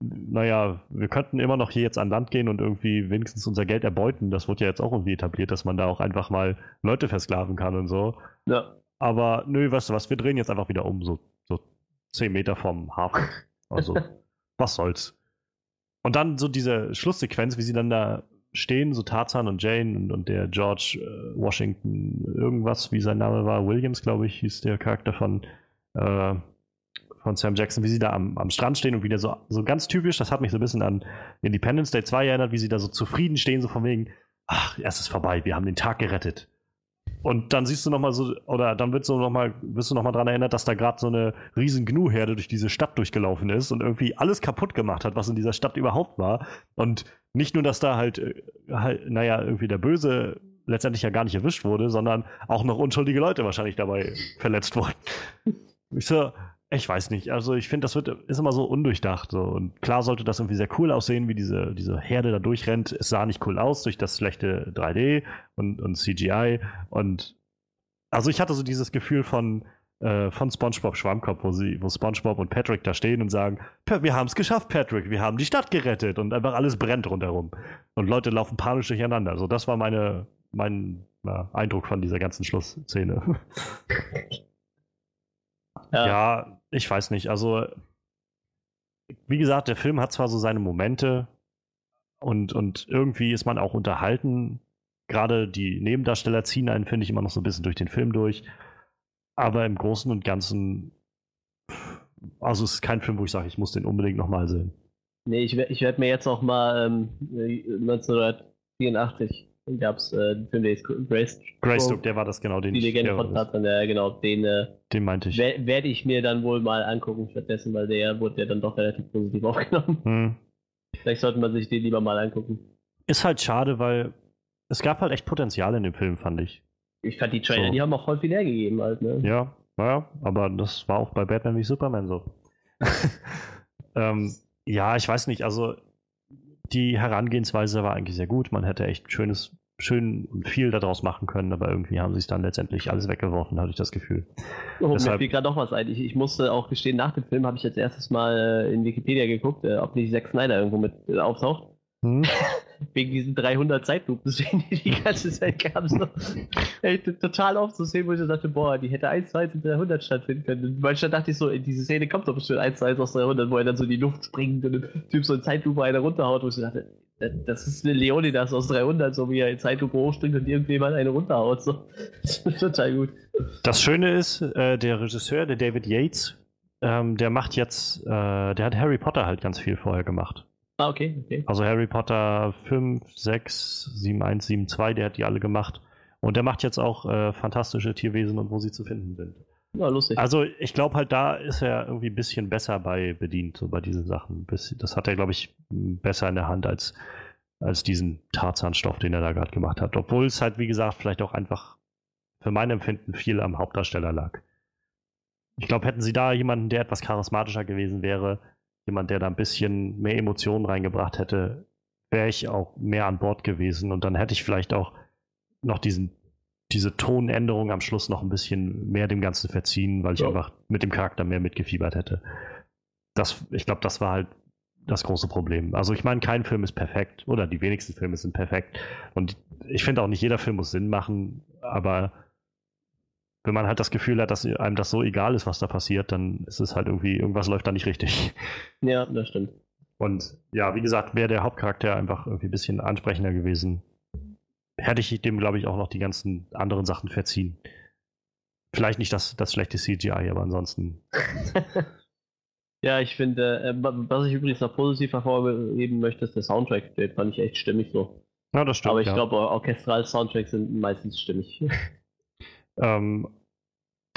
naja, 0.00 0.80
wir 0.90 1.08
könnten 1.08 1.40
immer 1.40 1.56
noch 1.56 1.70
hier 1.70 1.82
jetzt 1.82 1.98
an 1.98 2.08
Land 2.08 2.30
gehen 2.30 2.48
und 2.48 2.60
irgendwie 2.60 3.10
wenigstens 3.10 3.46
unser 3.46 3.66
Geld 3.66 3.84
erbeuten. 3.84 4.30
Das 4.30 4.46
wurde 4.46 4.64
ja 4.64 4.70
jetzt 4.70 4.80
auch 4.80 4.92
irgendwie 4.92 5.14
etabliert, 5.14 5.50
dass 5.50 5.64
man 5.64 5.76
da 5.76 5.86
auch 5.86 6.00
einfach 6.00 6.30
mal 6.30 6.56
Leute 6.82 7.08
versklaven 7.08 7.56
kann 7.56 7.74
und 7.74 7.88
so. 7.88 8.14
Ja. 8.46 8.76
Aber 9.00 9.44
nö, 9.46 9.70
weißt 9.70 9.90
du 9.90 9.94
was, 9.94 10.10
wir 10.10 10.16
drehen 10.16 10.36
jetzt 10.36 10.50
einfach 10.50 10.68
wieder 10.68 10.84
um, 10.84 11.02
so, 11.02 11.18
so 11.44 11.60
10 12.12 12.32
Meter 12.32 12.56
vom 12.56 12.96
Hafen. 12.96 13.22
Also, 13.70 13.98
was 14.56 14.76
soll's. 14.76 15.14
Und 16.02 16.16
dann 16.16 16.38
so 16.38 16.48
diese 16.48 16.94
Schlusssequenz, 16.94 17.58
wie 17.58 17.62
sie 17.62 17.74
dann 17.74 17.90
da 17.90 18.22
stehen, 18.54 18.94
so 18.94 19.02
Tarzan 19.02 19.46
und 19.46 19.62
Jane 19.62 19.94
und, 19.94 20.10
und 20.10 20.26
der 20.30 20.48
George 20.48 20.98
äh, 21.02 21.38
Washington, 21.38 22.24
irgendwas, 22.34 22.92
wie 22.92 23.02
sein 23.02 23.18
Name 23.18 23.44
war, 23.44 23.66
Williams, 23.66 24.00
glaube 24.00 24.24
ich, 24.24 24.40
hieß 24.40 24.62
der 24.62 24.78
Charakter 24.78 25.12
von 25.12 25.42
äh, 25.92 26.34
von 27.28 27.36
Sam 27.36 27.54
Jackson, 27.54 27.84
wie 27.84 27.88
sie 27.88 27.98
da 27.98 28.10
am, 28.10 28.38
am 28.38 28.48
Strand 28.48 28.78
stehen 28.78 28.94
und 28.94 29.02
wieder 29.02 29.18
so, 29.18 29.36
so 29.50 29.62
ganz 29.62 29.86
typisch, 29.86 30.16
das 30.16 30.32
hat 30.32 30.40
mich 30.40 30.50
so 30.50 30.56
ein 30.56 30.60
bisschen 30.60 30.80
an 30.80 31.04
Independence 31.42 31.90
Day 31.90 32.02
2 32.02 32.26
erinnert, 32.26 32.52
wie 32.52 32.58
sie 32.58 32.70
da 32.70 32.78
so 32.78 32.88
zufrieden 32.88 33.36
stehen, 33.36 33.60
so 33.60 33.68
von 33.68 33.84
wegen, 33.84 34.08
ach, 34.46 34.78
es 34.78 34.98
ist 34.98 35.08
vorbei, 35.08 35.44
wir 35.44 35.54
haben 35.54 35.66
den 35.66 35.76
Tag 35.76 35.98
gerettet. 35.98 36.48
Und 37.22 37.52
dann 37.52 37.66
siehst 37.66 37.84
du 37.84 37.90
nochmal 37.90 38.14
so, 38.14 38.34
oder 38.46 38.74
dann 38.74 38.94
wirst 38.94 39.10
du 39.10 39.18
nochmal 39.18 39.52
daran 40.12 40.28
erinnert, 40.28 40.54
dass 40.54 40.64
da 40.64 40.72
gerade 40.72 40.98
so 40.98 41.08
eine 41.08 41.34
riesen 41.54 41.84
Gnu-Herde 41.84 42.34
durch 42.34 42.48
diese 42.48 42.70
Stadt 42.70 42.96
durchgelaufen 42.96 43.50
ist 43.50 43.72
und 43.72 43.82
irgendwie 43.82 44.16
alles 44.16 44.40
kaputt 44.40 44.72
gemacht 44.72 45.04
hat, 45.04 45.14
was 45.14 45.28
in 45.28 45.36
dieser 45.36 45.52
Stadt 45.52 45.76
überhaupt 45.76 46.18
war. 46.18 46.46
Und 46.76 47.04
nicht 47.34 47.54
nur, 47.54 47.62
dass 47.62 47.78
da 47.78 47.96
halt, 47.96 48.18
äh, 48.18 48.42
halt 48.70 49.10
naja, 49.10 49.42
irgendwie 49.42 49.68
der 49.68 49.78
Böse 49.78 50.40
letztendlich 50.64 51.02
ja 51.02 51.10
gar 51.10 51.24
nicht 51.24 51.34
erwischt 51.34 51.64
wurde, 51.64 51.90
sondern 51.90 52.24
auch 52.46 52.64
noch 52.64 52.78
unschuldige 52.78 53.20
Leute 53.20 53.44
wahrscheinlich 53.44 53.76
dabei 53.76 54.14
verletzt 54.38 54.76
wurden. 54.76 54.94
Ich 55.90 56.06
so, 56.06 56.32
ich 56.70 56.88
weiß 56.88 57.10
nicht. 57.10 57.30
Also 57.30 57.54
ich 57.54 57.68
finde, 57.68 57.86
das 57.86 57.94
wird, 57.94 58.08
ist 58.08 58.38
immer 58.38 58.52
so 58.52 58.64
undurchdacht. 58.64 59.30
So. 59.30 59.42
Und 59.42 59.80
klar 59.80 60.02
sollte 60.02 60.24
das 60.24 60.38
irgendwie 60.38 60.56
sehr 60.56 60.68
cool 60.78 60.92
aussehen, 60.92 61.26
wie 61.26 61.34
diese, 61.34 61.74
diese 61.74 61.98
Herde 61.98 62.30
da 62.30 62.38
durchrennt. 62.38 62.92
Es 62.92 63.08
sah 63.08 63.24
nicht 63.24 63.44
cool 63.46 63.58
aus 63.58 63.82
durch 63.84 63.96
das 63.96 64.18
schlechte 64.18 64.70
3D 64.74 65.22
und, 65.54 65.80
und 65.80 65.94
CGI. 65.94 66.60
Und 66.90 67.36
also 68.10 68.28
ich 68.28 68.40
hatte 68.40 68.52
so 68.52 68.62
dieses 68.62 68.92
Gefühl 68.92 69.22
von, 69.22 69.64
äh, 70.00 70.30
von 70.30 70.50
SpongeBob 70.50 70.96
Schwammkopf, 70.96 71.42
wo, 71.42 71.52
sie, 71.52 71.80
wo 71.80 71.88
SpongeBob 71.88 72.38
und 72.38 72.50
Patrick 72.50 72.84
da 72.84 72.92
stehen 72.92 73.22
und 73.22 73.30
sagen, 73.30 73.60
wir 73.86 74.14
haben 74.14 74.26
es 74.26 74.34
geschafft, 74.34 74.68
Patrick, 74.68 75.08
wir 75.08 75.22
haben 75.22 75.38
die 75.38 75.46
Stadt 75.46 75.70
gerettet 75.70 76.18
und 76.18 76.34
einfach 76.34 76.52
alles 76.52 76.76
brennt 76.76 77.08
rundherum. 77.08 77.50
Und 77.94 78.08
Leute 78.08 78.28
laufen 78.28 78.58
panisch 78.58 78.88
durcheinander. 78.88 79.30
Also 79.30 79.46
das 79.46 79.68
war 79.68 79.78
meine, 79.78 80.26
mein 80.52 81.06
ja, 81.24 81.48
Eindruck 81.54 81.86
von 81.86 82.02
dieser 82.02 82.18
ganzen 82.18 82.44
Schlussszene. 82.44 83.40
Ja. 85.92 86.06
ja, 86.06 86.57
ich 86.70 86.90
weiß 86.90 87.10
nicht. 87.10 87.28
Also, 87.28 87.66
wie 89.26 89.38
gesagt, 89.38 89.68
der 89.68 89.76
Film 89.76 90.00
hat 90.00 90.12
zwar 90.12 90.28
so 90.28 90.38
seine 90.38 90.60
Momente 90.60 91.28
und, 92.20 92.52
und 92.52 92.86
irgendwie 92.88 93.32
ist 93.32 93.44
man 93.44 93.58
auch 93.58 93.74
unterhalten. 93.74 94.60
Gerade 95.08 95.48
die 95.48 95.80
Nebendarsteller 95.80 96.44
ziehen 96.44 96.68
einen, 96.68 96.84
finde 96.84 97.04
ich, 97.04 97.10
immer 97.10 97.22
noch 97.22 97.30
so 97.30 97.40
ein 97.40 97.44
bisschen 97.44 97.62
durch 97.62 97.76
den 97.76 97.88
Film 97.88 98.12
durch. 98.12 98.42
Aber 99.36 99.64
im 99.64 99.76
Großen 99.76 100.10
und 100.10 100.24
Ganzen, 100.24 100.92
also 102.40 102.64
es 102.64 102.74
ist 102.74 102.82
kein 102.82 103.00
Film, 103.00 103.18
wo 103.18 103.24
ich 103.24 103.30
sage, 103.30 103.48
ich 103.48 103.56
muss 103.56 103.72
den 103.72 103.86
unbedingt 103.86 104.18
nochmal 104.18 104.48
sehen. 104.48 104.74
Nee, 105.24 105.44
ich, 105.44 105.56
ich 105.56 105.80
werde 105.80 106.00
mir 106.00 106.08
jetzt 106.08 106.26
auch 106.26 106.42
mal 106.42 106.86
ähm, 106.86 107.08
1984 107.20 109.46
dann 109.57 109.57
gab 109.78 109.96
es 109.96 110.12
äh, 110.12 110.34
den 110.34 110.48
Film, 110.48 110.62
der 110.62 110.72
ist 110.72 110.84
Grace 110.84 111.40
Greystoke, 111.60 112.02
der 112.02 112.16
war 112.16 112.24
das 112.24 112.40
genau, 112.40 112.60
den 112.60 112.74
Die 112.74 112.80
Legende 112.80 113.14
von 113.14 113.34
Tarzan, 113.34 113.64
ja 113.64 113.84
genau, 113.86 114.10
den, 114.10 114.44
äh, 114.44 114.66
den 114.92 115.04
meinte 115.04 115.28
ich. 115.28 115.38
Werde 115.38 115.88
ich 115.88 116.04
mir 116.06 116.22
dann 116.22 116.42
wohl 116.42 116.60
mal 116.60 116.82
angucken 116.82 117.28
stattdessen, 117.30 117.74
weil 117.74 117.86
der 117.86 118.18
wurde 118.20 118.40
ja 118.40 118.46
dann 118.46 118.60
doch 118.60 118.76
relativ 118.76 119.10
positiv 119.12 119.44
aufgenommen. 119.44 119.98
Hm. 120.04 120.36
Vielleicht 121.02 121.20
sollte 121.20 121.38
man 121.38 121.52
sich 121.52 121.68
den 121.68 121.82
lieber 121.82 122.00
mal 122.00 122.18
angucken. 122.18 122.58
Ist 123.06 123.24
halt 123.24 123.40
schade, 123.40 123.78
weil 123.78 124.12
es 124.68 124.82
gab 124.82 125.00
halt 125.00 125.12
echt 125.12 125.26
Potenzial 125.26 125.74
in 125.74 125.82
dem 125.82 125.94
Film, 125.94 126.16
fand 126.16 126.40
ich. 126.40 126.62
Ich 127.02 127.18
fand 127.18 127.32
die 127.32 127.42
Trailer, 127.42 127.66
so. 127.66 127.72
die 127.72 127.80
haben 127.80 127.92
auch 127.92 128.04
voll 128.04 128.18
viel 128.18 128.30
hergegeben 128.30 128.82
halt, 128.82 129.02
ne? 129.02 129.20
Ja, 129.22 129.54
naja, 129.76 130.08
aber 130.22 130.50
das 130.50 130.88
war 130.88 130.98
auch 130.98 131.10
bei 131.10 131.24
Batman 131.24 131.56
wie 131.56 131.64
Superman 131.64 132.08
so. 132.08 132.24
ähm, 133.94 134.34
ja, 134.66 134.96
ich 134.96 135.08
weiß 135.08 135.28
nicht, 135.28 135.42
also 135.42 135.76
die 136.72 136.98
Herangehensweise 136.98 137.82
war 137.82 137.94
eigentlich 137.94 138.16
sehr 138.16 138.26
gut. 138.26 138.52
Man 138.52 138.64
hätte 138.64 138.86
echt 138.86 139.10
schönes, 139.10 139.56
schön 139.78 140.26
und 140.26 140.48
viel 140.48 140.70
daraus 140.70 141.02
machen 141.02 141.26
können, 141.26 141.52
aber 141.52 141.68
irgendwie 141.68 142.00
haben 142.00 142.12
sie 142.12 142.18
es 142.18 142.26
dann 142.26 142.42
letztendlich 142.42 142.90
alles 142.90 143.08
weggeworfen, 143.08 143.60
hatte 143.60 143.70
ich 143.70 143.76
das 143.76 143.92
Gefühl. 143.92 144.26
Oh, 144.80 144.92
Deshalb, 144.92 145.14
mir 145.14 145.18
fiel 145.18 145.28
gerade 145.28 145.48
noch 145.48 145.56
was 145.56 145.72
ein. 145.72 145.88
Ich, 145.88 146.00
ich, 146.00 146.16
musste 146.16 146.52
auch 146.52 146.68
gestehen, 146.68 146.96
nach 146.96 147.12
dem 147.12 147.24
Film 147.24 147.46
habe 147.46 147.56
ich 147.56 147.62
jetzt 147.62 147.78
erstes 147.78 148.10
Mal 148.10 148.66
äh, 148.66 148.74
in 148.74 148.84
Wikipedia 148.84 149.26
geguckt, 149.26 149.64
äh, 149.64 149.76
ob 149.76 149.94
nicht 149.94 150.12
Zack 150.12 150.28
Snyder 150.28 150.58
irgendwo 150.58 150.78
mit 150.78 150.94
äh, 151.08 151.18
auftaucht. 151.18 151.68
Hm? 152.02 152.24
Wegen 152.94 153.10
diesen 153.10 153.34
300 153.34 153.84
Zeitlupen-Szenen, 153.84 154.64
die 154.70 154.82
die 154.82 155.02
ganze 155.02 155.30
Zeit 155.30 155.62
gab. 155.62 155.88
So. 155.88 156.08
Ey, 156.82 156.98
total 156.98 157.56
oft 157.56 157.76
so 157.76 157.84
Szenen, 157.84 158.08
wo 158.08 158.12
ich 158.12 158.20
so 158.20 158.26
dachte, 158.26 158.48
boah, 158.48 158.78
die 158.78 158.88
hätte 158.88 159.08
1 159.08 159.30
2 159.30 159.44
in 159.44 159.62
300 159.62 160.02
stattfinden 160.02 160.44
können. 160.44 160.78
manchmal 160.80 161.10
dachte 161.10 161.32
ich 161.32 161.38
so, 161.38 161.50
diese 161.50 161.84
Szene 161.84 162.08
kommt 162.08 162.26
doch 162.28 162.34
bestimmt 162.34 162.60
1 162.60 162.78
2 162.78 162.96
aus 162.98 163.12
300, 163.12 163.50
wo 163.50 163.58
er 163.58 163.64
dann 163.64 163.76
so 163.76 163.84
in 163.84 163.90
die 163.90 163.96
Luft 163.96 164.24
springt 164.24 164.64
und 164.64 164.72
der 164.72 165.08
Typ 165.10 165.24
so 165.24 165.34
in 165.34 165.42
Zeitlupe 165.42 165.82
eine 165.82 165.98
runterhaut, 165.98 166.42
wo 166.42 166.48
ich 166.48 166.54
so 166.54 166.62
dachte, 166.62 166.86
das 167.18 167.66
ist 167.66 167.84
eine 167.84 167.94
Leonidas 167.94 168.52
aus 168.52 168.68
300, 168.68 169.14
so 169.14 169.28
wie 169.30 169.40
er 169.40 169.50
in 169.50 169.58
Zeitlupe 169.58 169.96
hochspringt 169.96 170.36
und 170.36 170.46
irgendjemand 170.46 170.94
eine 170.94 171.10
runterhaut. 171.10 171.62
So. 171.62 171.84
Das 172.22 172.38
ist 172.38 172.60
total 172.60 172.94
gut. 172.94 173.10
Das 173.62 173.82
Schöne 173.82 174.16
ist, 174.16 174.40
äh, 174.40 174.78
der 174.78 175.00
Regisseur, 175.00 175.46
der 175.46 175.56
David 175.56 175.86
Yates, 175.86 176.36
ähm, 176.80 177.16
der 177.16 177.30
macht 177.30 177.56
jetzt, 177.56 178.06
äh, 178.06 178.54
der 178.54 178.64
hat 178.64 178.76
Harry 178.76 178.98
Potter 178.98 179.26
halt 179.26 179.40
ganz 179.40 179.58
viel 179.58 179.76
vorher 179.76 180.04
gemacht. 180.04 180.46
Ah, 180.76 180.88
okay, 180.88 181.22
okay. 181.24 181.42
Also 181.46 181.64
Harry 181.64 181.88
Potter 181.88 182.54
5, 182.68 183.02
6, 183.16 183.90
7, 183.96 184.22
1, 184.22 184.46
7, 184.46 184.68
2, 184.68 184.94
der 184.94 185.06
hat 185.06 185.16
die 185.16 185.24
alle 185.24 185.40
gemacht. 185.40 185.80
Und 186.20 186.36
der 186.36 186.44
macht 186.44 186.62
jetzt 186.62 186.78
auch 186.78 187.04
äh, 187.04 187.32
fantastische 187.32 187.94
Tierwesen 187.94 188.38
und 188.38 188.50
wo 188.50 188.58
sie 188.58 188.70
zu 188.70 188.84
finden 188.84 189.16
sind. 189.16 189.34
Ja, 189.78 189.88
lustig. 189.88 190.18
Also 190.18 190.42
ich 190.42 190.74
glaube 190.74 190.96
halt, 190.96 191.12
da 191.12 191.34
ist 191.34 191.62
er 191.62 191.86
irgendwie 191.86 192.10
ein 192.10 192.14
bisschen 192.16 192.48
besser 192.48 192.80
bei 192.80 193.12
bedient, 193.12 193.56
so 193.56 193.68
bei 193.68 193.80
diesen 193.80 194.04
Sachen. 194.04 194.44
Das 194.48 194.96
hat 194.96 195.06
er, 195.06 195.14
glaube 195.14 195.30
ich, 195.30 195.54
besser 195.70 196.28
in 196.28 196.34
der 196.34 196.48
Hand 196.48 196.66
als, 196.66 196.94
als 197.60 197.84
diesen 197.84 198.20
Tarzanstoff, 198.32 198.98
den 198.98 199.14
er 199.14 199.20
da 199.20 199.32
gerade 199.32 199.52
gemacht 199.52 199.80
hat. 199.80 199.96
Obwohl 199.96 200.26
es 200.26 200.42
halt, 200.42 200.58
wie 200.58 200.66
gesagt, 200.66 200.94
vielleicht 200.94 201.22
auch 201.22 201.32
einfach 201.32 201.76
für 202.42 202.50
mein 202.50 202.70
Empfinden 202.70 203.14
viel 203.14 203.40
am 203.40 203.56
Hauptdarsteller 203.56 204.12
lag. 204.12 204.40
Ich 205.60 205.68
glaube, 205.68 205.86
hätten 205.86 206.02
sie 206.02 206.12
da 206.12 206.32
jemanden, 206.32 206.70
der 206.70 206.80
etwas 206.80 207.00
charismatischer 207.00 207.64
gewesen 207.64 208.02
wäre, 208.02 208.40
jemand, 208.86 209.10
der 209.10 209.20
da 209.20 209.28
ein 209.28 209.36
bisschen 209.36 210.00
mehr 210.00 210.16
Emotionen 210.16 210.66
reingebracht 210.66 211.20
hätte, 211.20 211.66
wäre 212.10 212.28
ich 212.28 212.48
auch 212.48 212.76
mehr 212.76 213.06
an 213.06 213.18
Bord 213.18 213.44
gewesen 213.44 213.92
und 213.92 214.02
dann 214.02 214.16
hätte 214.16 214.32
ich 214.32 214.42
vielleicht 214.42 214.72
auch 214.72 214.92
noch 215.62 215.78
diesen, 215.78 216.10
diese 216.72 216.96
Tonänderung 216.96 217.70
am 217.70 217.80
Schluss 217.80 218.08
noch 218.08 218.22
ein 218.22 218.28
bisschen 218.28 218.90
mehr 218.90 219.08
dem 219.08 219.20
Ganzen 219.20 219.48
verziehen, 219.48 220.04
weil 220.04 220.14
ich 220.14 220.20
ja. 220.20 220.28
einfach 220.28 220.52
mit 220.68 220.82
dem 220.82 220.90
Charakter 220.90 221.24
mehr 221.24 221.40
mitgefiebert 221.40 221.94
hätte. 221.94 222.22
Das, 223.14 223.46
ich 223.50 223.64
glaube, 223.64 223.80
das 223.80 224.00
war 224.00 224.12
halt 224.12 224.28
das 224.86 225.04
große 225.04 225.28
Problem. 225.28 225.74
Also 225.74 225.92
ich 225.92 226.04
meine, 226.04 226.20
kein 226.20 226.44
Film 226.44 226.64
ist 226.64 226.72
perfekt 226.72 227.26
oder 227.26 227.46
die 227.46 227.60
wenigsten 227.60 227.94
Filme 227.94 228.16
sind 228.16 228.32
perfekt 228.32 228.78
und 229.14 229.36
ich 229.66 229.84
finde 229.84 230.02
auch 230.02 230.06
nicht 230.08 230.22
jeder 230.22 230.38
Film 230.38 230.56
muss 230.56 230.70
Sinn 230.70 230.88
machen, 230.88 231.42
aber 231.60 232.12
wenn 233.44 233.54
man 233.54 233.66
halt 233.66 233.80
das 233.80 233.90
Gefühl 233.90 234.20
hat, 234.20 234.30
dass 234.30 234.44
einem 234.44 234.76
das 234.76 234.90
so 234.90 235.02
egal 235.02 235.34
ist, 235.34 235.46
was 235.46 235.58
da 235.58 235.66
passiert, 235.66 236.12
dann 236.12 236.44
ist 236.46 236.60
es 236.60 236.76
halt 236.76 236.86
irgendwie, 236.86 237.16
irgendwas 237.16 237.48
läuft 237.48 237.66
da 237.66 237.72
nicht 237.72 237.86
richtig. 237.86 238.34
Ja, 238.80 239.06
das 239.06 239.28
stimmt. 239.28 239.50
Und 239.96 240.36
ja, 240.52 240.74
wie 240.74 240.80
gesagt, 240.80 241.14
wäre 241.14 241.28
der 241.28 241.42
Hauptcharakter 241.42 241.96
einfach 241.96 242.26
irgendwie 242.26 242.46
ein 242.46 242.52
bisschen 242.52 242.80
ansprechender 242.80 243.32
gewesen, 243.32 243.82
hätte 244.78 245.00
ich 245.00 245.20
dem, 245.20 245.38
glaube 245.38 245.58
ich, 245.58 245.66
auch 245.66 245.76
noch 245.76 245.88
die 245.88 245.98
ganzen 245.98 246.46
anderen 246.52 246.86
Sachen 246.86 247.08
verziehen. 247.08 247.58
Vielleicht 248.74 248.98
nicht 248.98 249.12
das, 249.12 249.36
das 249.36 249.52
schlechte 249.52 249.78
CGI, 249.78 250.30
aber 250.30 250.42
ansonsten. 250.42 251.02
ja, 252.82 253.00
ich 253.00 253.16
finde, 253.16 253.60
äh, 253.62 253.74
was 253.76 254.26
ich 254.26 254.34
übrigens 254.34 254.60
noch 254.60 254.74
positiv 254.74 255.12
hervorheben 255.12 256.00
möchte, 256.00 256.24
ist 256.24 256.36
der 256.36 256.42
Soundtrack. 256.42 256.94
Den 256.94 257.12
fand 257.12 257.34
ich 257.34 257.40
echt 257.40 257.56
stimmig 257.56 257.90
so. 257.92 258.24
Ja, 258.54 258.64
das 258.64 258.78
stimmt. 258.78 258.90
Aber 258.92 259.00
ich 259.00 259.08
ja. 259.08 259.14
glaube, 259.14 259.36
orchestrale 259.36 260.04
Soundtracks 260.04 260.52
sind 260.52 260.78
meistens 260.80 261.20
stimmig. 261.20 261.62
Ähm, 262.80 263.26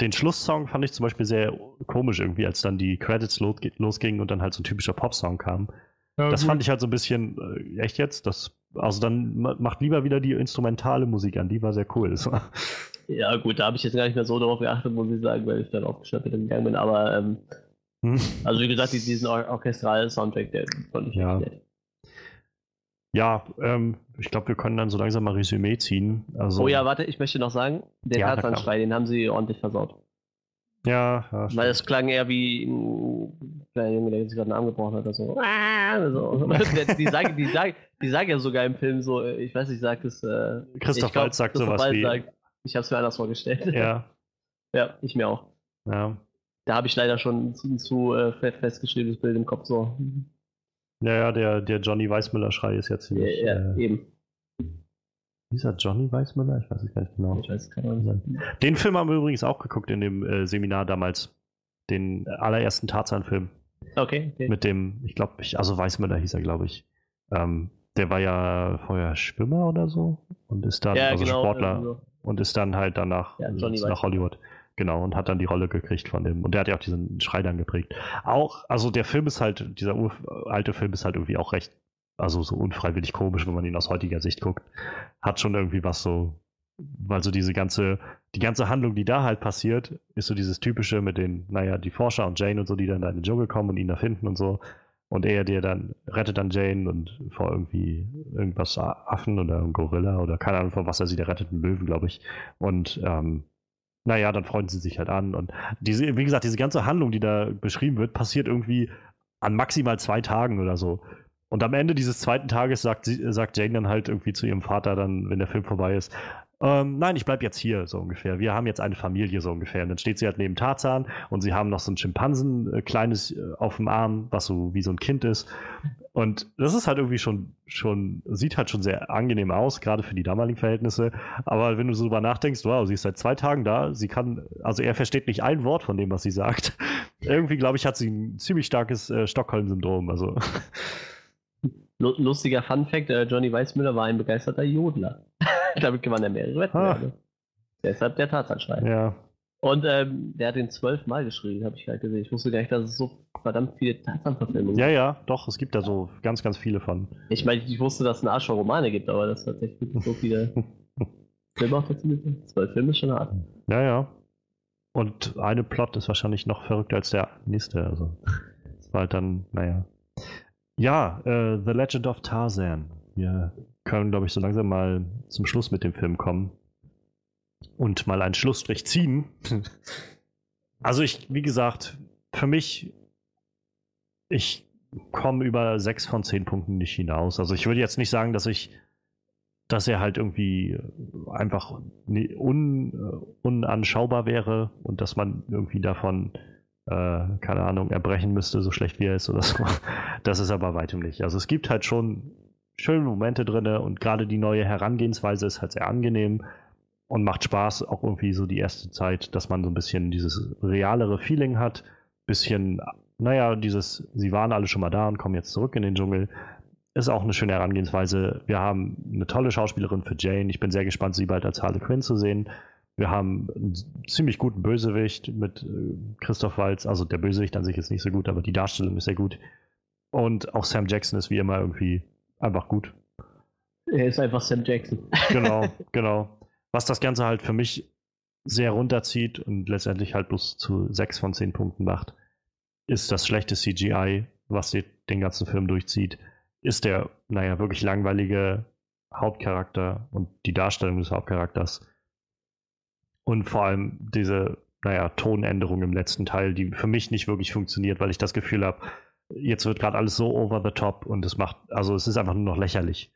den 0.00 0.12
Schlusssong 0.12 0.68
fand 0.68 0.84
ich 0.84 0.92
zum 0.92 1.04
Beispiel 1.04 1.26
sehr 1.26 1.52
komisch 1.86 2.20
irgendwie, 2.20 2.46
als 2.46 2.60
dann 2.60 2.78
die 2.78 2.96
Credits 2.96 3.40
losgingen 3.40 4.20
und 4.20 4.30
dann 4.30 4.40
halt 4.40 4.54
so 4.54 4.60
ein 4.60 4.64
typischer 4.64 4.92
Pop-Song 4.92 5.38
kam. 5.38 5.68
Ja, 6.16 6.30
das 6.30 6.42
gut. 6.42 6.48
fand 6.48 6.62
ich 6.62 6.68
halt 6.68 6.80
so 6.80 6.86
ein 6.86 6.90
bisschen, 6.90 7.36
äh, 7.76 7.80
echt 7.80 7.98
jetzt? 7.98 8.26
Das 8.26 8.56
Also 8.74 9.00
dann 9.00 9.38
macht 9.38 9.80
lieber 9.80 10.04
wieder 10.04 10.20
die 10.20 10.32
instrumentale 10.32 11.06
Musik 11.06 11.36
an, 11.36 11.48
die 11.48 11.62
war 11.62 11.72
sehr 11.72 11.86
cool. 11.96 12.14
Ja, 13.08 13.36
gut, 13.36 13.58
da 13.58 13.66
habe 13.66 13.76
ich 13.76 13.82
jetzt 13.82 13.96
gar 13.96 14.04
nicht 14.06 14.14
mehr 14.14 14.24
so 14.24 14.38
darauf 14.38 14.60
geachtet, 14.60 14.92
muss 14.94 15.10
ich 15.10 15.20
sagen, 15.20 15.44
weil 15.44 15.60
ich 15.60 15.70
dann 15.70 15.84
aufgestattet 15.84 16.32
gegangen 16.32 16.64
bin. 16.64 16.76
Aber 16.76 17.18
ähm, 17.18 17.36
hm. 18.04 18.16
also 18.44 18.60
wie 18.60 18.68
gesagt, 18.68 18.92
diesen 18.92 19.26
Or 19.26 19.44
orchestralen 19.48 20.08
Soundtrack, 20.08 20.52
der 20.52 20.66
fand 20.92 21.08
ich 21.08 21.16
ja. 21.16 21.38
nett. 21.38 21.60
Ja, 23.14 23.44
ähm, 23.60 23.96
ich 24.18 24.30
glaube, 24.30 24.48
wir 24.48 24.54
können 24.54 24.78
dann 24.78 24.88
so 24.88 24.96
langsam 24.96 25.24
mal 25.24 25.34
Resümee 25.34 25.76
ziehen. 25.76 26.24
Also, 26.38 26.62
oh 26.62 26.68
ja, 26.68 26.84
warte, 26.84 27.04
ich 27.04 27.18
möchte 27.18 27.38
noch 27.38 27.50
sagen, 27.50 27.82
der 28.02 28.20
ja, 28.20 28.34
Tarzanschrei, 28.34 28.78
den 28.78 28.94
haben 28.94 29.06
sie 29.06 29.28
ordentlich 29.28 29.58
versaut. 29.58 29.96
Ja, 30.86 31.24
ja 31.30 31.48
Weil 31.54 31.70
es 31.70 31.84
klang 31.84 32.08
eher 32.08 32.28
wie 32.28 32.64
ein 32.64 33.66
kleiner 33.72 33.90
Junge, 33.90 34.10
der 34.10 34.24
sich 34.24 34.34
gerade 34.34 34.50
einen 34.50 34.52
Arm 34.52 34.66
gebrochen 34.66 34.96
hat 34.96 35.04
oder 35.04 35.14
so. 35.14 35.34
so. 35.34 36.46
die, 36.98 37.06
sagen, 37.06 37.36
die, 37.36 37.46
sagen, 37.46 37.74
die 38.00 38.08
sagen 38.08 38.30
ja 38.30 38.38
sogar 38.38 38.64
im 38.64 38.74
Film 38.74 39.02
so, 39.02 39.24
ich 39.24 39.54
weiß 39.54 39.68
nicht, 39.68 39.80
sagt 39.80 40.04
es. 40.04 40.22
Äh, 40.22 40.62
Christoph 40.80 41.14
Waltz 41.14 41.36
sagt 41.36 41.54
Christoph 41.54 41.78
sowas 41.78 41.92
wie. 41.92 42.02
Sagt, 42.02 42.32
ich 42.64 42.74
habe 42.74 42.82
es 42.82 42.90
mir 42.90 42.96
anders 42.96 43.16
vorgestellt. 43.16 43.66
Ja. 43.66 44.04
ja, 44.74 44.94
ich 45.02 45.14
mir 45.14 45.28
auch. 45.28 45.46
Ja. 45.88 46.16
Da 46.64 46.74
habe 46.74 46.86
ich 46.86 46.96
leider 46.96 47.18
schon 47.18 47.50
ein 47.50 47.54
zu, 47.54 47.76
zu 47.76 48.14
äh, 48.14 48.32
festgeschriebenes 48.32 49.20
Bild 49.20 49.36
im 49.36 49.46
Kopf 49.46 49.66
so. 49.66 49.96
Ja, 51.00 51.14
ja, 51.14 51.32
der, 51.32 51.60
der 51.60 51.80
Johnny 51.80 52.08
Weissmüller-Schrei 52.08 52.76
ist 52.76 52.88
jetzt 52.88 53.06
ziemlich. 53.06 53.40
Ja, 53.40 53.54
ja 53.54 53.74
äh, 53.74 53.82
eben. 53.82 54.06
Dieser 55.52 55.76
Johnny 55.76 56.10
Weissmüller? 56.10 56.62
Ich 56.64 56.70
weiß 56.70 56.82
es 56.82 56.94
gar 56.94 57.02
nicht 57.02 57.16
genau. 57.16 57.38
Ich 57.42 57.48
weiß 57.48 57.70
keine 57.70 57.90
Ahnung. 57.90 58.22
Den 58.62 58.76
Film 58.76 58.96
haben 58.96 59.08
wir 59.08 59.16
übrigens 59.16 59.44
auch 59.44 59.58
geguckt 59.58 59.90
in 59.90 60.00
dem 60.00 60.24
äh, 60.24 60.46
Seminar 60.46 60.86
damals. 60.86 61.34
Den 61.90 62.26
allerersten 62.28 62.86
Tarzan-Film. 62.86 63.50
Okay, 63.96 64.32
okay. 64.34 64.48
Mit 64.48 64.64
dem, 64.64 65.00
ich 65.04 65.14
glaube, 65.14 65.42
also 65.54 65.76
Weissmüller 65.76 66.16
hieß 66.16 66.34
er, 66.34 66.40
glaube 66.40 66.64
ich. 66.66 66.86
Ähm, 67.30 67.70
der 67.96 68.08
war 68.08 68.20
ja 68.20 68.78
vorher 68.86 69.16
Schwimmer 69.16 69.68
oder 69.68 69.88
so 69.88 70.18
und 70.48 70.64
ist 70.64 70.84
dann, 70.84 70.96
ja, 70.96 71.08
also 71.08 71.24
genau, 71.24 71.42
Sportler 71.42 71.76
also. 71.76 72.00
und 72.22 72.40
ist 72.40 72.56
dann 72.56 72.76
halt 72.76 72.96
danach 72.96 73.38
ja, 73.38 73.50
nach 73.50 74.02
Hollywood. 74.02 74.38
Genau, 74.76 75.04
und 75.04 75.14
hat 75.14 75.28
dann 75.28 75.38
die 75.38 75.44
Rolle 75.44 75.68
gekriegt 75.68 76.08
von 76.08 76.24
dem. 76.24 76.42
Und 76.44 76.52
der 76.52 76.62
hat 76.62 76.68
ja 76.68 76.74
auch 76.76 76.80
diesen 76.80 77.20
Schrei 77.20 77.42
dann 77.42 77.58
geprägt. 77.58 77.94
Auch, 78.24 78.64
also 78.70 78.90
der 78.90 79.04
Film 79.04 79.26
ist 79.26 79.42
halt, 79.42 79.78
dieser 79.78 79.94
alte 80.46 80.72
Film 80.72 80.94
ist 80.94 81.04
halt 81.04 81.16
irgendwie 81.16 81.36
auch 81.36 81.52
recht, 81.52 81.72
also 82.16 82.42
so 82.42 82.56
unfreiwillig 82.56 83.12
komisch, 83.12 83.46
wenn 83.46 83.54
man 83.54 83.64
ihn 83.64 83.76
aus 83.76 83.88
heutiger 83.88 84.20
Sicht 84.20 84.40
guckt. 84.40 84.62
Hat 85.20 85.40
schon 85.40 85.54
irgendwie 85.54 85.84
was 85.84 86.02
so, 86.02 86.40
weil 86.78 87.22
so 87.22 87.30
diese 87.30 87.52
ganze, 87.52 87.98
die 88.34 88.40
ganze 88.40 88.68
Handlung, 88.68 88.94
die 88.94 89.04
da 89.04 89.22
halt 89.22 89.40
passiert, 89.40 89.98
ist 90.14 90.26
so 90.26 90.34
dieses 90.34 90.60
typische 90.60 91.00
mit 91.00 91.18
den, 91.18 91.46
naja, 91.48 91.78
die 91.78 91.90
Forscher 91.90 92.26
und 92.26 92.38
Jane 92.38 92.60
und 92.60 92.66
so, 92.66 92.76
die 92.76 92.86
dann 92.86 93.02
da 93.02 93.08
in 93.08 93.16
den 93.16 93.22
Dschungel 93.22 93.46
kommen 93.46 93.70
und 93.70 93.76
ihn 93.76 93.88
da 93.88 93.96
finden 93.96 94.26
und 94.26 94.36
so. 94.36 94.60
Und 95.08 95.26
er, 95.26 95.44
der 95.44 95.60
dann 95.60 95.94
rettet 96.06 96.38
dann 96.38 96.48
Jane 96.48 96.88
und 96.88 97.20
vor 97.32 97.50
irgendwie 97.50 98.08
irgendwas 98.34 98.78
Affen 98.78 99.38
oder 99.38 99.58
einem 99.58 99.74
Gorilla 99.74 100.18
oder 100.18 100.38
keine 100.38 100.58
Ahnung, 100.58 100.72
vor 100.72 100.86
was 100.86 101.00
er 101.00 101.06
sie 101.06 101.16
da 101.16 101.24
rettet, 101.24 101.50
einen 101.50 101.60
Löwen, 101.60 101.84
glaube 101.84 102.06
ich. 102.06 102.22
Und 102.56 102.98
ähm, 103.04 103.44
naja, 104.04 104.32
dann 104.32 104.44
freuen 104.44 104.68
sie 104.68 104.78
sich 104.78 104.98
halt 104.98 105.10
an. 105.10 105.34
Und 105.34 105.52
diese, 105.80 106.16
wie 106.16 106.24
gesagt, 106.24 106.44
diese 106.44 106.56
ganze 106.56 106.86
Handlung, 106.86 107.12
die 107.12 107.20
da 107.20 107.50
beschrieben 107.52 107.98
wird, 107.98 108.14
passiert 108.14 108.46
irgendwie 108.48 108.90
an 109.40 109.54
maximal 109.54 109.98
zwei 109.98 110.20
Tagen 110.20 110.60
oder 110.60 110.76
so. 110.76 111.00
Und 111.52 111.62
am 111.62 111.74
Ende 111.74 111.94
dieses 111.94 112.18
zweiten 112.18 112.48
Tages 112.48 112.80
sagt, 112.80 113.04
sie, 113.04 113.30
sagt 113.30 113.58
Jane 113.58 113.74
dann 113.74 113.86
halt 113.86 114.08
irgendwie 114.08 114.32
zu 114.32 114.46
ihrem 114.46 114.62
Vater 114.62 114.96
dann, 114.96 115.28
wenn 115.28 115.38
der 115.38 115.46
Film 115.46 115.64
vorbei 115.64 115.94
ist, 115.94 116.10
ähm, 116.62 116.98
nein, 116.98 117.14
ich 117.14 117.26
bleib 117.26 117.42
jetzt 117.42 117.58
hier, 117.58 117.86
so 117.86 117.98
ungefähr. 117.98 118.38
Wir 118.38 118.54
haben 118.54 118.66
jetzt 118.66 118.80
eine 118.80 118.94
Familie, 118.94 119.42
so 119.42 119.52
ungefähr. 119.52 119.82
Und 119.82 119.90
dann 119.90 119.98
steht 119.98 120.18
sie 120.18 120.24
halt 120.24 120.38
neben 120.38 120.56
Tarzan 120.56 121.04
und 121.28 121.42
sie 121.42 121.52
haben 121.52 121.68
noch 121.68 121.80
so 121.80 121.92
ein 121.92 121.98
Schimpansen, 121.98 122.72
äh, 122.72 122.80
kleines 122.80 123.32
äh, 123.32 123.52
auf 123.58 123.76
dem 123.76 123.88
Arm, 123.88 124.28
was 124.30 124.46
so 124.46 124.72
wie 124.72 124.80
so 124.80 124.90
ein 124.90 124.98
Kind 124.98 125.24
ist. 125.24 125.46
Und 126.14 126.50
das 126.56 126.72
ist 126.72 126.86
halt 126.86 126.96
irgendwie 126.96 127.18
schon, 127.18 127.52
schon, 127.66 128.22
sieht 128.24 128.56
halt 128.56 128.70
schon 128.70 128.80
sehr 128.82 129.10
angenehm 129.10 129.50
aus, 129.50 129.82
gerade 129.82 130.02
für 130.02 130.14
die 130.14 130.22
damaligen 130.22 130.56
Verhältnisse. 130.56 131.12
Aber 131.44 131.76
wenn 131.76 131.86
du 131.86 131.92
so 131.92 132.04
drüber 132.04 132.22
nachdenkst, 132.22 132.64
wow, 132.64 132.86
sie 132.86 132.94
ist 132.94 133.02
seit 133.02 133.18
zwei 133.18 133.34
Tagen 133.34 133.62
da, 133.62 133.92
sie 133.92 134.08
kann, 134.08 134.46
also 134.62 134.82
er 134.82 134.94
versteht 134.94 135.26
nicht 135.26 135.42
ein 135.42 135.64
Wort 135.64 135.82
von 135.82 135.98
dem, 135.98 136.08
was 136.08 136.22
sie 136.22 136.30
sagt. 136.30 136.78
irgendwie, 137.20 137.58
glaube 137.58 137.76
ich, 137.76 137.84
hat 137.84 137.98
sie 137.98 138.08
ein 138.08 138.38
ziemlich 138.38 138.64
starkes 138.64 139.10
äh, 139.10 139.26
Stockholm-Syndrom. 139.26 140.08
Also. 140.08 140.36
Lustiger 142.02 142.62
Fun-Fact: 142.62 143.10
äh, 143.10 143.22
Johnny 143.24 143.52
Weissmüller 143.52 143.94
war 143.94 144.04
ein 144.04 144.18
begeisterter 144.18 144.62
Jodler. 144.62 145.24
Damit 145.80 146.02
gewann 146.02 146.22
er 146.22 146.30
mehrere 146.30 146.60
Wettbewerbe. 146.60 147.12
Deshalb 147.82 148.16
der 148.16 148.28
Tarzanschrei. 148.28 148.82
Ja. 148.84 149.14
Und 149.60 149.84
ähm, 149.86 150.32
der 150.36 150.48
hat 150.48 150.56
den 150.56 150.70
zwölfmal 150.70 151.24
geschrieben, 151.24 151.64
habe 151.64 151.76
ich 151.76 151.84
gerade 151.84 152.00
gesehen. 152.00 152.22
Ich 152.22 152.32
wusste 152.32 152.50
gar 152.50 152.58
nicht, 152.58 152.72
dass 152.72 152.82
es 152.82 152.96
so 152.96 153.12
verdammt 153.42 153.74
viele 153.78 154.02
Tarzan-Verfilmungen 154.02 154.76
gibt. 154.76 154.80
Ja, 154.80 154.88
ja, 154.88 155.20
doch, 155.26 155.46
es 155.46 155.56
gibt 155.56 155.76
da 155.76 155.82
so 155.82 156.08
ganz, 156.22 156.42
ganz 156.42 156.58
viele 156.58 156.80
von. 156.80 157.06
Ich 157.28 157.44
meine, 157.44 157.62
ich 157.62 157.78
wusste, 157.78 158.02
dass 158.02 158.18
es 158.18 158.22
eine 158.24 158.32
Arsch 158.32 158.50
Romane 158.50 158.90
gibt, 158.90 159.08
aber 159.08 159.28
das 159.28 159.44
tatsächlich 159.44 159.88
so 160.02 160.14
viele 160.14 160.52
Filme 161.56 161.76
auch 161.76 161.86
dazu 161.86 162.08
gibt. 162.08 162.48
Zwölf 162.50 162.72
Filme 162.72 162.90
ist 162.90 162.98
schon 162.98 163.12
hart. 163.12 163.32
Ja, 163.68 163.82
ja. 163.82 164.08
Und 164.92 165.38
eine 165.38 165.62
Plot 165.62 165.96
ist 165.96 166.08
wahrscheinlich 166.08 166.46
noch 166.46 166.64
verrückter 166.64 166.96
als 166.96 167.10
der 167.10 167.28
nächste. 167.46 167.86
Also, 167.86 168.16
das 168.78 168.92
war 168.92 169.02
halt 169.02 169.14
dann, 169.14 169.46
naja. 169.52 169.86
Ja, 170.76 171.20
äh, 171.24 171.58
The 171.64 171.72
Legend 171.72 172.06
of 172.06 172.20
Tarzan. 172.20 172.90
Wir 173.14 173.52
können, 173.84 174.10
glaube 174.10 174.26
ich, 174.26 174.32
so 174.32 174.40
langsam 174.40 174.68
mal 174.68 175.04
zum 175.28 175.46
Schluss 175.46 175.70
mit 175.70 175.84
dem 175.84 175.92
Film 175.92 176.16
kommen 176.16 176.50
und 177.76 178.06
mal 178.06 178.22
einen 178.22 178.34
Schlussstrich 178.34 178.86
ziehen. 178.86 179.24
also 180.82 181.02
ich, 181.02 181.26
wie 181.32 181.42
gesagt, 181.42 181.98
für 182.32 182.46
mich, 182.46 182.92
ich 184.28 184.66
komme 185.10 185.44
über 185.44 185.78
sechs 185.78 186.06
von 186.06 186.22
zehn 186.22 186.44
Punkten 186.44 186.78
nicht 186.78 186.94
hinaus. 186.94 187.38
Also 187.38 187.54
ich 187.54 187.66
würde 187.66 187.80
jetzt 187.80 187.98
nicht 187.98 188.10
sagen, 188.10 188.32
dass 188.32 188.46
ich, 188.46 188.70
dass 189.68 189.88
er 189.88 190.00
halt 190.00 190.16
irgendwie 190.18 190.78
einfach 191.30 191.78
un, 192.06 193.34
unanschaubar 193.42 194.26
wäre 194.26 194.70
und 194.82 195.00
dass 195.00 195.16
man 195.16 195.42
irgendwie 195.48 195.80
davon, 195.80 196.32
äh, 196.34 196.38
keine 196.86 197.62
Ahnung, 197.62 197.90
erbrechen 197.90 198.32
müsste, 198.32 198.60
so 198.60 198.72
schlecht 198.72 198.98
wie 198.98 199.06
er 199.06 199.16
ist 199.16 199.30
oder 199.30 199.42
so. 199.42 199.64
Das 200.24 200.38
ist 200.38 200.50
aber 200.50 200.74
weitem 200.74 201.00
nicht. 201.00 201.22
Also 201.22 201.36
es 201.36 201.46
gibt 201.46 201.70
halt 201.70 201.84
schon 201.84 202.32
schöne 202.76 203.04
Momente 203.04 203.44
drin 203.44 203.66
und 203.66 204.00
gerade 204.00 204.26
die 204.26 204.38
neue 204.38 204.64
Herangehensweise 204.64 205.46
ist 205.46 205.60
halt 205.60 205.72
sehr 205.72 205.86
angenehm 205.86 206.44
und 207.06 207.24
macht 207.24 207.44
Spaß, 207.44 207.82
auch 207.82 208.02
irgendwie 208.02 208.32
so 208.32 208.46
die 208.46 208.58
erste 208.58 208.90
Zeit, 208.90 209.34
dass 209.34 209.48
man 209.48 209.62
so 209.62 209.70
ein 209.70 209.74
bisschen 209.74 210.10
dieses 210.10 210.56
realere 210.62 211.18
Feeling 211.18 211.58
hat. 211.58 211.84
Bisschen, 212.26 212.80
naja, 213.18 213.54
dieses, 213.54 214.08
sie 214.14 214.32
waren 214.32 214.52
alle 214.52 214.66
schon 214.66 214.80
mal 214.80 214.90
da 214.90 215.08
und 215.08 215.18
kommen 215.18 215.34
jetzt 215.34 215.52
zurück 215.52 215.76
in 215.76 215.82
den 215.82 215.94
Dschungel. 215.94 216.28
Ist 216.94 217.08
auch 217.08 217.22
eine 217.22 217.32
schöne 217.32 217.52
Herangehensweise. 217.52 218.42
Wir 218.46 218.58
haben 218.58 218.96
eine 219.12 219.26
tolle 219.26 219.50
Schauspielerin 219.50 220.02
für 220.02 220.16
Jane. 220.18 220.50
Ich 220.50 220.60
bin 220.60 220.70
sehr 220.70 220.84
gespannt, 220.84 221.14
sie 221.14 221.26
bald 221.26 221.44
als 221.44 221.62
Harley 221.62 221.80
Quinn 221.80 222.02
zu 222.02 222.16
sehen. 222.16 222.48
Wir 222.96 223.10
haben 223.10 223.48
einen 223.54 223.74
ziemlich 224.06 224.38
guten 224.38 224.62
Bösewicht 224.62 225.28
mit 225.28 225.62
äh, 225.62 225.96
Christoph 226.20 226.58
Waltz. 226.58 226.86
Also 226.86 227.04
der 227.04 227.18
Bösewicht 227.18 227.56
an 227.56 227.64
sich 227.64 227.78
ist 227.78 227.90
nicht 227.90 228.02
so 228.02 228.10
gut, 228.10 228.28
aber 228.28 228.42
die 228.42 228.52
Darstellung 228.52 228.96
ist 228.96 229.04
sehr 229.04 229.14
gut. 229.14 229.38
Und 230.10 230.54
auch 230.54 230.64
Sam 230.64 230.86
Jackson 230.86 231.18
ist 231.18 231.30
wie 231.30 231.38
immer 231.38 231.58
irgendwie 231.58 232.02
einfach 232.38 232.68
gut. 232.68 232.92
Er 233.86 234.06
ist 234.06 234.20
einfach 234.20 234.40
Sam 234.40 234.64
Jackson. 234.64 234.98
Genau, 235.30 235.68
genau. 235.92 236.28
Was 236.70 236.84
das 236.84 237.00
Ganze 237.00 237.24
halt 237.24 237.42
für 237.42 237.52
mich 237.52 237.90
sehr 238.44 238.72
runterzieht 238.72 239.38
und 239.38 239.68
letztendlich 239.68 240.14
halt 240.14 240.28
bloß 240.28 240.58
zu 240.58 240.92
sechs 240.92 241.18
von 241.18 241.32
zehn 241.32 241.52
Punkten 241.52 241.84
macht, 241.84 242.14
ist 242.86 243.12
das 243.12 243.26
schlechte 243.26 243.54
CGI, 243.54 244.26
was 244.48 244.70
den 244.70 245.20
ganzen 245.20 245.46
Film 245.46 245.66
durchzieht, 245.66 246.18
ist 246.60 246.84
der, 246.84 247.10
naja, 247.28 247.58
wirklich 247.58 247.82
langweilige 247.82 248.64
Hauptcharakter 249.14 250.08
und 250.10 250.28
die 250.46 250.54
Darstellung 250.54 250.98
des 250.98 251.10
Hauptcharakters. 251.10 251.86
Und 253.24 253.44
vor 253.44 253.64
allem 253.64 253.98
diese, 254.00 254.58
naja, 254.84 255.08
Tonänderung 255.10 255.82
im 255.82 255.92
letzten 255.92 256.26
Teil, 256.26 256.54
die 256.54 256.70
für 256.72 256.86
mich 256.86 257.10
nicht 257.10 257.28
wirklich 257.28 257.52
funktioniert, 257.52 258.00
weil 258.00 258.10
ich 258.10 258.18
das 258.18 258.34
Gefühl 258.34 258.64
habe, 258.64 258.80
jetzt 259.30 259.64
wird 259.64 259.78
gerade 259.78 259.96
alles 259.96 260.16
so 260.16 260.34
over 260.34 260.60
the 260.64 260.72
top 260.72 261.06
und 261.06 261.24
es 261.24 261.38
macht, 261.38 261.56
also 261.70 261.94
es 261.94 262.06
ist 262.06 262.16
einfach 262.16 262.34
nur 262.34 262.44
noch 262.44 262.56
lächerlich 262.56 263.12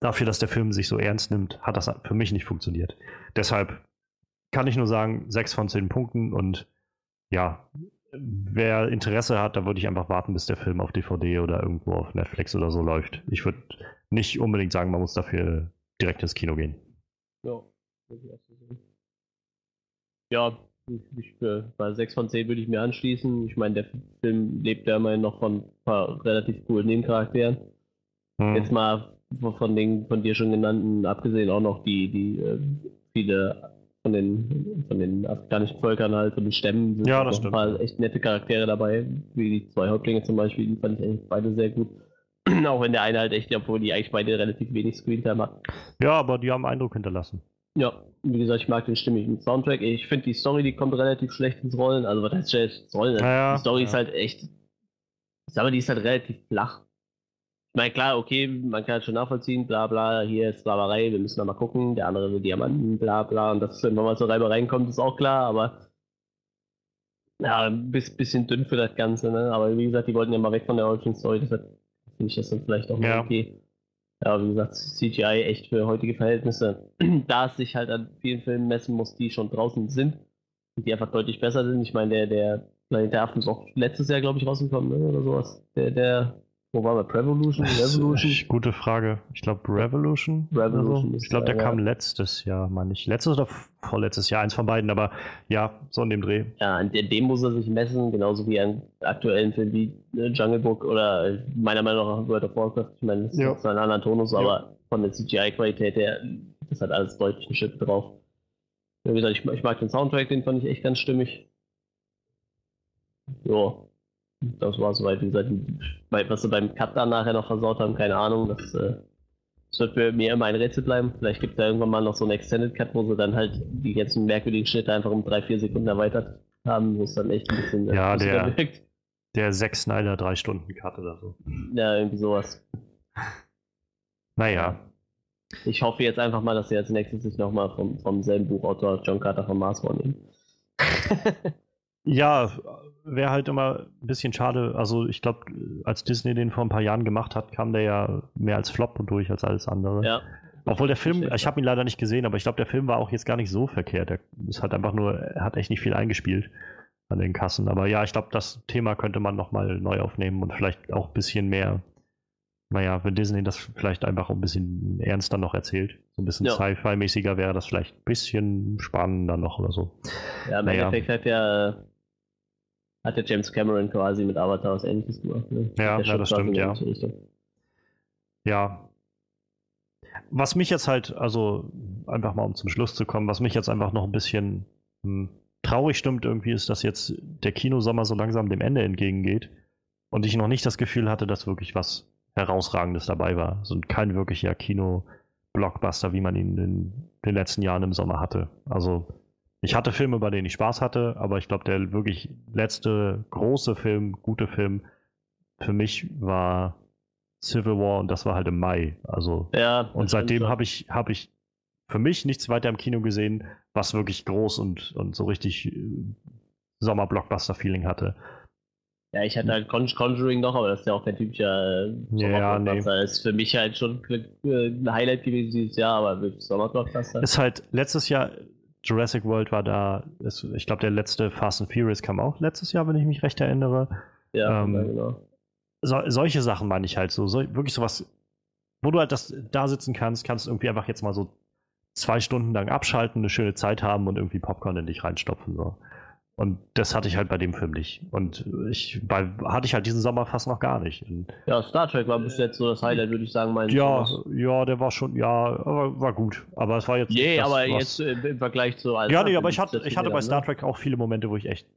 dafür, 0.00 0.26
dass 0.26 0.38
der 0.38 0.48
Film 0.48 0.72
sich 0.72 0.88
so 0.88 0.98
ernst 0.98 1.30
nimmt, 1.30 1.60
hat 1.62 1.76
das 1.76 1.90
für 2.04 2.14
mich 2.14 2.32
nicht 2.32 2.46
funktioniert. 2.46 2.96
Deshalb 3.36 3.84
kann 4.50 4.66
ich 4.66 4.76
nur 4.76 4.86
sagen, 4.86 5.26
sechs 5.30 5.54
von 5.54 5.68
zehn 5.68 5.88
Punkten 5.88 6.32
und 6.32 6.66
ja, 7.30 7.68
wer 8.12 8.88
Interesse 8.88 9.38
hat, 9.38 9.54
da 9.54 9.66
würde 9.66 9.78
ich 9.78 9.86
einfach 9.86 10.08
warten, 10.08 10.32
bis 10.32 10.46
der 10.46 10.56
Film 10.56 10.80
auf 10.80 10.90
DVD 10.90 11.38
oder 11.38 11.62
irgendwo 11.62 11.92
auf 11.92 12.14
Netflix 12.14 12.56
oder 12.56 12.70
so 12.70 12.82
läuft. 12.82 13.22
Ich 13.30 13.44
würde 13.44 13.62
nicht 14.08 14.40
unbedingt 14.40 14.72
sagen, 14.72 14.90
man 14.90 15.00
muss 15.00 15.14
dafür 15.14 15.70
direkt 16.00 16.22
ins 16.22 16.34
Kino 16.34 16.56
gehen. 16.56 16.74
Ja, 17.44 17.62
ja 20.30 20.56
ich, 21.16 21.42
äh, 21.42 21.62
bei 21.76 21.92
6 21.92 22.14
von 22.14 22.28
10 22.28 22.48
würde 22.48 22.60
ich 22.60 22.68
mir 22.68 22.82
anschließen. 22.82 23.46
Ich 23.46 23.56
meine, 23.56 23.74
der 23.74 23.86
Film 24.20 24.62
lebt 24.62 24.86
ja 24.86 24.96
immerhin 24.96 25.20
noch 25.20 25.38
von 25.38 25.58
ein 25.58 25.64
paar 25.84 26.24
relativ 26.24 26.64
coolen 26.66 26.86
Nebencharakteren. 26.86 27.58
Hm. 28.40 28.56
Jetzt 28.56 28.72
mal 28.72 29.12
von 29.58 29.76
den 29.76 30.06
von 30.06 30.22
dir 30.22 30.34
schon 30.34 30.50
genannten, 30.50 31.06
abgesehen 31.06 31.50
auch 31.50 31.60
noch 31.60 31.84
die, 31.84 32.10
die 32.10 32.40
äh, 32.40 32.58
viele 33.12 33.70
von 34.02 34.12
den 34.12 34.84
von 34.88 34.98
den 34.98 35.26
afghanischen 35.26 35.78
Völkern 35.78 36.14
halt 36.14 36.36
und 36.36 36.44
den 36.44 36.52
Stämmen 36.52 36.96
sind 36.96 37.06
ja, 37.06 37.22
das 37.22 37.44
ein 37.44 37.50
paar 37.50 37.78
echt 37.80 38.00
nette 38.00 38.18
Charaktere 38.18 38.66
dabei, 38.66 39.06
wie 39.34 39.60
die 39.60 39.68
zwei 39.68 39.88
Häuptlinge 39.88 40.22
zum 40.22 40.36
Beispiel, 40.36 40.66
die 40.66 40.76
fand 40.76 40.98
ich 40.98 41.06
eigentlich 41.06 41.28
beide 41.28 41.54
sehr 41.54 41.70
gut. 41.70 41.88
Auch 42.66 42.80
wenn 42.80 42.92
der 42.92 43.02
eine 43.02 43.20
halt 43.20 43.32
echt, 43.32 43.54
obwohl 43.54 43.78
die 43.78 43.92
eigentlich 43.92 44.10
beide 44.10 44.36
relativ 44.38 44.72
wenig 44.72 44.96
Screentime 44.96 45.42
hat. 45.42 45.62
Ja, 46.02 46.12
aber 46.12 46.38
die 46.38 46.50
haben 46.50 46.64
Eindruck 46.64 46.94
hinterlassen. 46.94 47.42
Ja, 47.76 47.92
wie 48.22 48.38
gesagt, 48.38 48.62
ich 48.62 48.68
mag 48.68 48.84
den 48.86 48.96
stimmigen 48.96 49.40
Soundtrack. 49.40 49.80
Ich 49.80 50.06
finde 50.06 50.24
die 50.26 50.34
Story, 50.34 50.62
die 50.62 50.74
kommt 50.74 50.94
relativ 50.94 51.32
schlecht 51.32 51.62
ins 51.62 51.76
Rollen. 51.76 52.04
Also 52.04 52.22
was 52.22 52.32
heißt 52.32 52.50
schlecht 52.50 52.82
ins 52.82 52.94
Rollen? 52.94 53.16
Naja, 53.16 53.54
die 53.54 53.60
Story 53.60 53.82
ja. 53.82 53.88
ist 53.88 53.94
halt 53.94 54.12
echt, 54.12 54.42
ich 54.42 55.54
sag 55.54 55.62
mal, 55.62 55.70
die 55.70 55.78
ist 55.78 55.88
halt 55.88 56.04
relativ 56.04 56.36
flach. 56.48 56.80
Ich 57.72 57.78
meine, 57.78 57.92
klar, 57.92 58.18
okay, 58.18 58.48
man 58.48 58.84
kann 58.84 58.98
es 58.98 59.04
schon 59.04 59.14
nachvollziehen, 59.14 59.68
bla 59.68 59.86
bla, 59.86 60.22
hier 60.22 60.50
ist 60.50 60.60
Sklaverei, 60.60 61.12
wir 61.12 61.20
müssen 61.20 61.38
da 61.38 61.44
mal 61.44 61.54
gucken, 61.54 61.94
der 61.94 62.08
andere 62.08 62.32
will 62.32 62.40
Diamanten, 62.40 62.98
bla 62.98 63.22
bla, 63.22 63.52
und 63.52 63.60
dass 63.60 63.84
irgendwann 63.84 64.06
mal 64.06 64.16
zur 64.16 64.28
Reibereien 64.28 64.66
kommt, 64.66 64.88
ist 64.88 64.98
auch 64.98 65.16
klar, 65.16 65.46
aber 65.46 65.78
ja, 67.38 67.62
ein 67.68 67.92
bis- 67.92 68.14
bisschen 68.16 68.48
dünn 68.48 68.66
für 68.66 68.76
das 68.76 68.96
Ganze, 68.96 69.30
ne? 69.30 69.52
Aber 69.52 69.76
wie 69.76 69.84
gesagt, 69.84 70.08
die 70.08 70.14
wollten 70.14 70.32
ja 70.32 70.40
mal 70.40 70.50
weg 70.50 70.66
von 70.66 70.76
der 70.78 70.86
Origin 70.88 71.14
Story, 71.14 71.38
deshalb 71.38 71.62
finde 72.16 72.30
ich 72.30 72.34
das 72.34 72.50
dann 72.50 72.64
vielleicht 72.64 72.90
auch 72.90 72.98
mal 72.98 73.08
Ja. 73.08 73.20
okay. 73.20 73.54
Ja, 74.24 74.42
wie 74.42 74.48
gesagt, 74.48 74.74
CGI 74.76 75.44
echt 75.44 75.68
für 75.68 75.86
heutige 75.86 76.14
Verhältnisse. 76.14 76.90
da 77.26 77.46
es 77.46 77.56
sich 77.56 77.74
halt 77.76 77.88
an 77.90 78.10
vielen 78.20 78.42
Filmen 78.42 78.68
messen 78.68 78.94
muss, 78.94 79.14
die 79.16 79.30
schon 79.30 79.50
draußen 79.50 79.88
sind 79.88 80.18
und 80.76 80.86
die 80.86 80.92
einfach 80.92 81.10
deutlich 81.10 81.40
besser 81.40 81.64
sind. 81.64 81.80
Ich 81.82 81.94
meine, 81.94 82.10
der, 82.10 82.26
der 82.26 82.70
Planet 82.90 83.12
der 83.14 83.22
Affen 83.22 83.38
ist 83.38 83.48
auch 83.48 83.66
letztes 83.74 84.08
Jahr, 84.08 84.20
glaube 84.20 84.38
ich, 84.38 84.46
rausgekommen, 84.46 84.90
ne? 84.90 85.08
Oder 85.08 85.22
sowas. 85.22 85.64
Der, 85.74 85.90
der, 85.90 86.42
wo 86.72 86.84
war 86.84 86.94
wir? 86.96 87.14
Revolution? 87.14 87.66
Revolution? 87.66 88.30
Äh, 88.30 88.44
Gute 88.46 88.72
Frage. 88.72 89.18
Ich 89.34 89.40
glaube 89.42 89.60
Revolution. 89.68 90.48
Revolution 90.52 91.10
so. 91.12 91.16
Ich 91.16 91.28
glaube, 91.28 91.46
der 91.46 91.56
ja. 91.56 91.62
kam 91.62 91.78
letztes 91.78 92.44
Jahr, 92.44 92.68
meine 92.68 92.92
ich. 92.92 93.06
Letztes 93.06 93.32
oder 93.32 93.48
vorletztes 93.82 94.30
Jahr, 94.30 94.42
eins 94.42 94.54
von 94.54 94.66
beiden, 94.66 94.88
aber 94.90 95.10
ja, 95.48 95.80
so 95.90 96.02
in 96.02 96.10
dem 96.10 96.20
Dreh. 96.22 96.44
Ja, 96.60 96.76
an 96.76 96.92
der- 96.92 97.02
dem 97.04 97.24
muss 97.24 97.42
er 97.42 97.52
sich 97.52 97.66
messen, 97.68 98.12
genauso 98.12 98.46
wie 98.46 98.60
an 98.60 98.82
aktuellen 99.00 99.52
Filmen 99.52 99.72
wie 99.72 99.92
äh, 100.16 100.26
Jungle 100.28 100.60
Book 100.60 100.84
oder 100.84 101.28
äh, 101.28 101.38
meiner 101.56 101.82
Meinung 101.82 102.06
nach 102.06 102.28
World 102.28 102.44
of 102.44 102.54
Warcraft. 102.54 102.92
Ich 102.96 103.02
meine, 103.02 103.24
das 103.28 103.36
Ja. 103.38 103.52
ist 103.52 103.66
ein 103.66 103.76
anderer 103.78 104.00
Tonus, 104.00 104.32
Ja. 104.32 104.38
aber 104.38 104.76
von 104.88 105.02
der 105.02 105.12
CGI-Qualität 105.12 105.96
her, 105.96 106.20
das 106.68 106.80
hat 106.80 106.92
alles 106.92 107.18
deutlich 107.18 107.46
einen 107.48 107.54
Chip 107.56 107.78
drauf. 107.80 108.12
Wie 109.04 109.14
gesagt, 109.14 109.38
ich, 109.38 109.44
ich 109.44 109.62
mag 109.62 109.78
den 109.80 109.88
Soundtrack, 109.88 110.28
den 110.28 110.44
fand 110.44 110.62
ich 110.62 110.68
echt 110.70 110.82
ganz 110.84 110.98
stimmig. 110.98 111.48
Ja, 113.44 113.74
das 114.40 114.78
war 114.78 114.94
soweit. 114.94 115.20
Wie 115.20 115.26
gesagt, 115.26 115.50
was 116.10 116.42
sie 116.42 116.48
beim 116.48 116.74
Cut 116.74 116.96
dann 116.96 117.10
nachher 117.10 117.32
noch 117.32 117.46
versaut 117.46 117.78
haben, 117.78 117.94
keine 117.94 118.16
Ahnung. 118.16 118.48
Das, 118.48 118.74
äh, 118.74 118.96
das 119.70 119.80
wird 119.80 119.94
für 119.94 120.12
mir 120.12 120.32
immer 120.32 120.46
ein 120.46 120.56
Rätsel 120.56 120.82
bleiben. 120.82 121.12
Vielleicht 121.18 121.40
gibt 121.40 121.52
es 121.52 121.56
da 121.58 121.66
irgendwann 121.66 121.90
mal 121.90 122.02
noch 122.02 122.14
so 122.16 122.24
einen 122.24 122.32
Extended 122.32 122.74
Cut, 122.74 122.94
wo 122.94 123.02
sie 123.04 123.16
dann 123.16 123.34
halt 123.34 123.60
die 123.64 123.94
ganzen 123.94 124.24
merkwürdigen 124.26 124.66
Schnitte 124.66 124.92
einfach 124.92 125.10
um 125.10 125.24
drei, 125.24 125.42
vier 125.42 125.60
Sekunden 125.60 125.88
erweitert 125.88 126.40
haben, 126.66 126.98
wo 126.98 127.04
es 127.04 127.14
dann 127.14 127.30
echt 127.30 127.50
ein 127.50 127.56
bisschen 127.56 127.88
äh, 127.90 127.94
Ja, 127.94 128.16
der- 128.16 128.56
wirkt. 128.56 128.82
Der 129.36 129.52
Zack 129.52 129.76
Snyder 129.76 130.16
drei 130.16 130.34
Stunden 130.34 130.74
Cut 130.74 130.98
oder 130.98 131.16
so. 131.20 131.36
Ja, 131.74 131.96
irgendwie 131.96 132.16
sowas. 132.16 132.66
Naja. 134.36 134.80
Ich 135.64 135.82
hoffe 135.82 136.02
jetzt 136.02 136.18
einfach 136.18 136.42
mal, 136.42 136.54
dass 136.54 136.68
sie 136.68 136.76
als 136.76 136.90
nächstes 136.90 137.22
sich 137.22 137.38
nochmal 137.38 137.70
vom, 137.76 137.98
vom 138.00 138.22
selben 138.24 138.48
Buchautor 138.48 139.02
John 139.04 139.20
Carter 139.20 139.44
von 139.44 139.58
Mars 139.58 139.80
vornehmen. 139.80 140.16
Ja, 142.04 142.50
wäre 143.04 143.30
halt 143.30 143.48
immer 143.48 143.86
ein 144.02 144.06
bisschen 144.06 144.32
schade. 144.32 144.74
Also 144.76 145.06
ich 145.06 145.22
glaube, 145.22 145.40
als 145.84 146.04
Disney 146.04 146.34
den 146.34 146.50
vor 146.50 146.64
ein 146.64 146.68
paar 146.70 146.80
Jahren 146.80 147.04
gemacht 147.04 147.36
hat, 147.36 147.52
kam 147.52 147.72
der 147.72 147.82
ja 147.82 148.22
mehr 148.34 148.56
als 148.56 148.70
Flop 148.70 148.98
durch 149.06 149.30
als 149.30 149.44
alles 149.44 149.68
andere. 149.68 150.04
ja, 150.04 150.20
Obwohl 150.64 150.86
der 150.86 150.96
Film, 150.96 151.28
ich 151.34 151.46
habe 151.46 151.60
ihn 151.60 151.64
leider 151.64 151.84
nicht 151.84 151.98
gesehen, 151.98 152.26
aber 152.26 152.36
ich 152.36 152.42
glaube, 152.42 152.56
der 152.56 152.66
Film 152.66 152.86
war 152.86 152.98
auch 152.98 153.10
jetzt 153.10 153.26
gar 153.26 153.36
nicht 153.36 153.50
so 153.50 153.66
verkehrt. 153.66 154.10
Er 154.10 154.18
ist 154.48 154.62
halt 154.62 154.74
einfach 154.74 154.92
nur, 154.92 155.14
er 155.18 155.44
hat 155.44 155.56
echt 155.56 155.70
nicht 155.70 155.80
viel 155.80 155.94
eingespielt 155.94 156.50
an 157.08 157.18
den 157.18 157.32
Kassen. 157.32 157.68
Aber 157.68 157.86
ja, 157.86 158.04
ich 158.04 158.12
glaube, 158.12 158.28
das 158.30 158.64
Thema 158.66 158.94
könnte 158.94 159.20
man 159.20 159.36
nochmal 159.36 159.78
neu 159.80 160.00
aufnehmen 160.00 160.42
und 160.42 160.52
vielleicht 160.54 160.92
auch 160.92 161.08
ein 161.08 161.12
bisschen 161.14 161.48
mehr, 161.48 161.80
naja, 162.72 163.02
wenn 163.02 163.14
Disney 163.16 163.42
das 163.42 163.56
vielleicht 163.74 164.04
einfach 164.04 164.30
ein 164.30 164.40
bisschen 164.40 165.00
ernster 165.00 165.36
noch 165.36 165.54
erzählt, 165.54 165.98
so 166.16 166.22
ein 166.22 166.24
bisschen 166.24 166.46
Ja. 166.46 166.52
Sci-Fi-mäßiger 166.52 167.36
wäre 167.36 167.52
das 167.52 167.66
vielleicht 167.66 167.96
ein 167.96 168.04
bisschen 168.04 168.76
spannender 168.80 169.36
noch 169.36 169.58
oder 169.58 169.72
so. 169.72 169.90
ja 170.48 170.60
im 170.60 170.66
Naja. 170.66 170.84
Endeffekt 170.84 171.08
hat 171.08 171.24
ja, 171.24 171.74
hat 173.04 173.16
ja 173.16 173.22
James 173.24 173.52
Cameron 173.52 173.90
quasi 173.90 174.24
mit 174.24 174.36
Avatar 174.36 174.74
was 174.74 174.84
ähnliches 174.84 175.22
gemacht. 175.22 175.50
Ne? 175.50 175.70
Ja, 175.78 175.96
Der 175.96 176.06
ja, 176.06 176.18
das 176.18 176.28
stimmt, 176.28 176.56
ja. 176.56 176.74
Ja. 178.44 178.88
Was 180.30 180.54
mich 180.54 180.70
jetzt 180.70 180.88
halt, 180.88 181.14
also 181.16 181.70
einfach 182.06 182.34
mal 182.34 182.44
um 182.44 182.54
zum 182.54 182.68
Schluss 182.68 182.94
zu 182.94 183.04
kommen, 183.04 183.28
was 183.28 183.40
mich 183.40 183.54
jetzt 183.54 183.68
einfach 183.68 183.92
noch 183.92 184.04
ein 184.04 184.12
bisschen 184.12 184.66
hm, 185.02 185.28
traurig 185.62 185.98
stimmt 185.98 186.24
irgendwie, 186.24 186.52
ist, 186.52 186.68
dass 186.68 186.82
jetzt 186.82 187.14
der 187.20 187.52
Kinosommer 187.52 188.04
so 188.04 188.14
langsam 188.14 188.48
dem 188.48 188.60
Ende 188.60 188.82
entgegengeht 188.82 189.50
und 190.10 190.26
ich 190.26 190.36
noch 190.36 190.48
nicht 190.48 190.66
das 190.66 190.78
Gefühl 190.78 191.08
hatte, 191.10 191.26
dass 191.26 191.46
wirklich 191.46 191.74
was 191.74 192.06
Herausragendes 192.34 193.06
dabei 193.06 193.36
war. 193.36 193.58
Also 193.58 193.78
kein 193.86 194.14
wirklicher 194.14 194.54
Kino-Blockbuster, 194.54 196.12
wie 196.12 196.20
man 196.20 196.36
ihn 196.36 196.58
in 196.58 196.92
den 197.24 197.34
letzten 197.34 197.62
Jahren 197.62 197.82
im 197.82 197.92
Sommer 197.92 198.20
hatte. 198.20 198.48
Also 198.68 199.06
ich 199.62 199.74
hatte 199.74 199.92
Filme, 199.92 200.18
bei 200.18 200.30
denen 200.30 200.46
ich 200.46 200.54
Spaß 200.54 200.80
hatte, 200.80 201.16
aber 201.18 201.38
ich 201.38 201.48
glaube, 201.48 201.64
der 201.64 201.92
wirklich 201.92 202.30
letzte 202.52 203.24
große 203.30 203.76
Film, 203.76 204.12
gute 204.22 204.46
Film 204.46 204.82
für 205.58 205.72
mich 205.72 206.08
war 206.18 206.76
Civil 207.42 207.78
War 207.78 208.00
und 208.00 208.08
das 208.10 208.24
war 208.26 208.34
halt 208.34 208.48
im 208.48 208.58
Mai. 208.58 208.96
Also 209.02 209.48
Ja, 209.54 209.90
und 209.92 210.08
seitdem 210.08 210.48
habe 210.48 210.62
ich 210.62 210.86
habe 210.88 211.12
ich 211.12 211.30
für 211.88 211.98
mich 211.98 212.24
nichts 212.24 212.48
weiter 212.48 212.68
im 212.68 212.76
Kino 212.76 213.00
gesehen, 213.00 213.44
was 213.74 213.94
wirklich 213.94 214.24
groß 214.24 214.58
und 214.58 214.92
und 214.96 215.14
so 215.14 215.24
richtig 215.24 215.66
äh, 215.66 216.04
Sommer-Blockbuster-Feeling 216.80 217.86
hatte. 217.86 218.14
Ja, 219.12 219.24
ich 219.24 219.36
hatte 219.36 219.50
halt 219.50 219.68
Con 219.68 219.86
Conjuring 219.86 220.40
noch, 220.40 220.54
aber 220.54 220.68
das 220.68 220.80
ist 220.80 220.86
ja 220.86 220.94
auch 220.94 221.04
kein 221.04 221.16
typischer 221.16 221.88
äh, 221.88 221.94
Ja, 222.12 222.54
Sommerblockbuster. 222.56 223.00
Das 223.00 223.12
ist 223.12 223.22
für 223.22 223.32
mich 223.32 223.56
halt 223.56 223.76
schon 223.76 224.02
äh, 224.08 224.68
ein 224.68 224.90
Highlight 224.90 225.24
gewesen 225.24 225.50
dieses 225.50 225.76
Jahr, 225.76 225.96
aber 225.96 226.22
wirklich 226.22 226.46
Sommerblockbuster. 226.46 227.22
Ist 227.22 227.36
halt 227.36 227.64
letztes 227.72 228.08
Jahr 228.08 228.30
Jurassic 228.84 229.24
World 229.24 229.52
war 229.52 229.62
da. 229.62 230.04
Ist, 230.20 230.44
ich 230.44 230.66
glaube, 230.66 230.80
der 230.80 230.90
letzte 230.90 231.30
Fast 231.30 231.60
and 231.60 231.72
Furious 231.72 232.02
kam 232.02 232.20
auch 232.20 232.40
letztes 232.40 232.72
Jahr, 232.72 232.86
wenn 232.88 232.96
ich 232.96 233.06
mich 233.06 233.22
recht 233.22 233.40
erinnere. 233.40 233.88
Ja, 234.32 234.62
ähm, 234.62 234.72
genau. 234.72 235.20
so, 235.82 236.00
solche 236.06 236.42
Sachen 236.42 236.68
meine 236.68 236.86
ich 236.86 236.96
halt 236.96 237.10
so, 237.10 237.26
so 237.26 237.40
wirklich 237.54 237.74
sowas, 237.74 238.08
wo 238.82 238.90
du 238.90 238.98
halt 238.98 239.12
das 239.12 239.34
da 239.50 239.68
sitzen 239.68 239.92
kannst, 239.92 240.24
kannst 240.24 240.46
irgendwie 240.46 240.68
einfach 240.68 240.88
jetzt 240.88 241.02
mal 241.02 241.12
so 241.12 241.28
zwei 241.94 242.20
Stunden 242.20 242.52
lang 242.54 242.68
abschalten, 242.68 243.20
eine 243.20 243.28
schöne 243.28 243.54
Zeit 243.54 243.82
haben 243.82 244.06
und 244.06 244.16
irgendwie 244.16 244.38
Popcorn 244.38 244.76
in 244.76 244.86
dich 244.86 245.04
reinstopfen 245.04 245.56
so. 245.56 245.76
Und 246.40 246.56
das 246.72 246.94
hatte 246.94 247.06
ich 247.06 247.18
halt 247.18 247.28
bei 247.28 247.36
dem 247.36 247.52
Film 247.52 247.72
nicht. 247.72 248.00
Und 248.12 248.46
ich 248.70 248.98
bei, 249.06 249.28
hatte 249.44 249.66
ich 249.66 249.74
halt 249.74 249.84
diesen 249.84 250.00
Sommer 250.00 250.24
fast 250.24 250.48
noch 250.48 250.58
gar 250.58 250.80
nicht. 250.80 251.02
Und 251.02 251.26
Ja, 251.44 251.62
Star 251.62 251.86
Trek 251.86 252.08
war 252.08 252.18
bis 252.18 252.38
jetzt 252.38 252.56
so 252.56 252.66
das 252.66 252.82
Highlight, 252.82 253.10
würde 253.10 253.24
ich 253.24 253.32
sagen. 253.32 253.52
Mein 253.52 253.68
ja, 253.68 254.06
ja, 254.34 254.64
der 254.64 254.80
war 254.80 254.90
schon, 254.90 255.14
ja, 255.16 255.28
aber 255.28 256.00
war 256.00 256.14
gut. 256.14 256.46
Aber 256.56 256.78
es 256.78 256.88
war 256.88 256.96
jetzt. 256.96 257.10
Nee, 257.10 257.36
das, 257.36 257.44
aber 257.44 257.56
was- 257.56 257.98
jetzt 257.98 258.00
äh, 258.00 258.12
im 258.30 258.38
Vergleich 258.38 258.78
zu 258.78 258.94
Ja, 259.10 259.22
nee, 259.22 259.36
aber 259.36 259.50
ich 259.50 259.58
hatte, 259.58 259.82
ich 259.84 259.98
hatte 259.98 260.08
bei 260.08 260.16
ne? 260.16 260.22
Star 260.22 260.42
Trek 260.42 260.62
auch 260.62 260.78
viele 260.78 260.96
Momente, 260.96 261.28
wo 261.28 261.36
ich 261.36 261.44
echt 261.44 261.68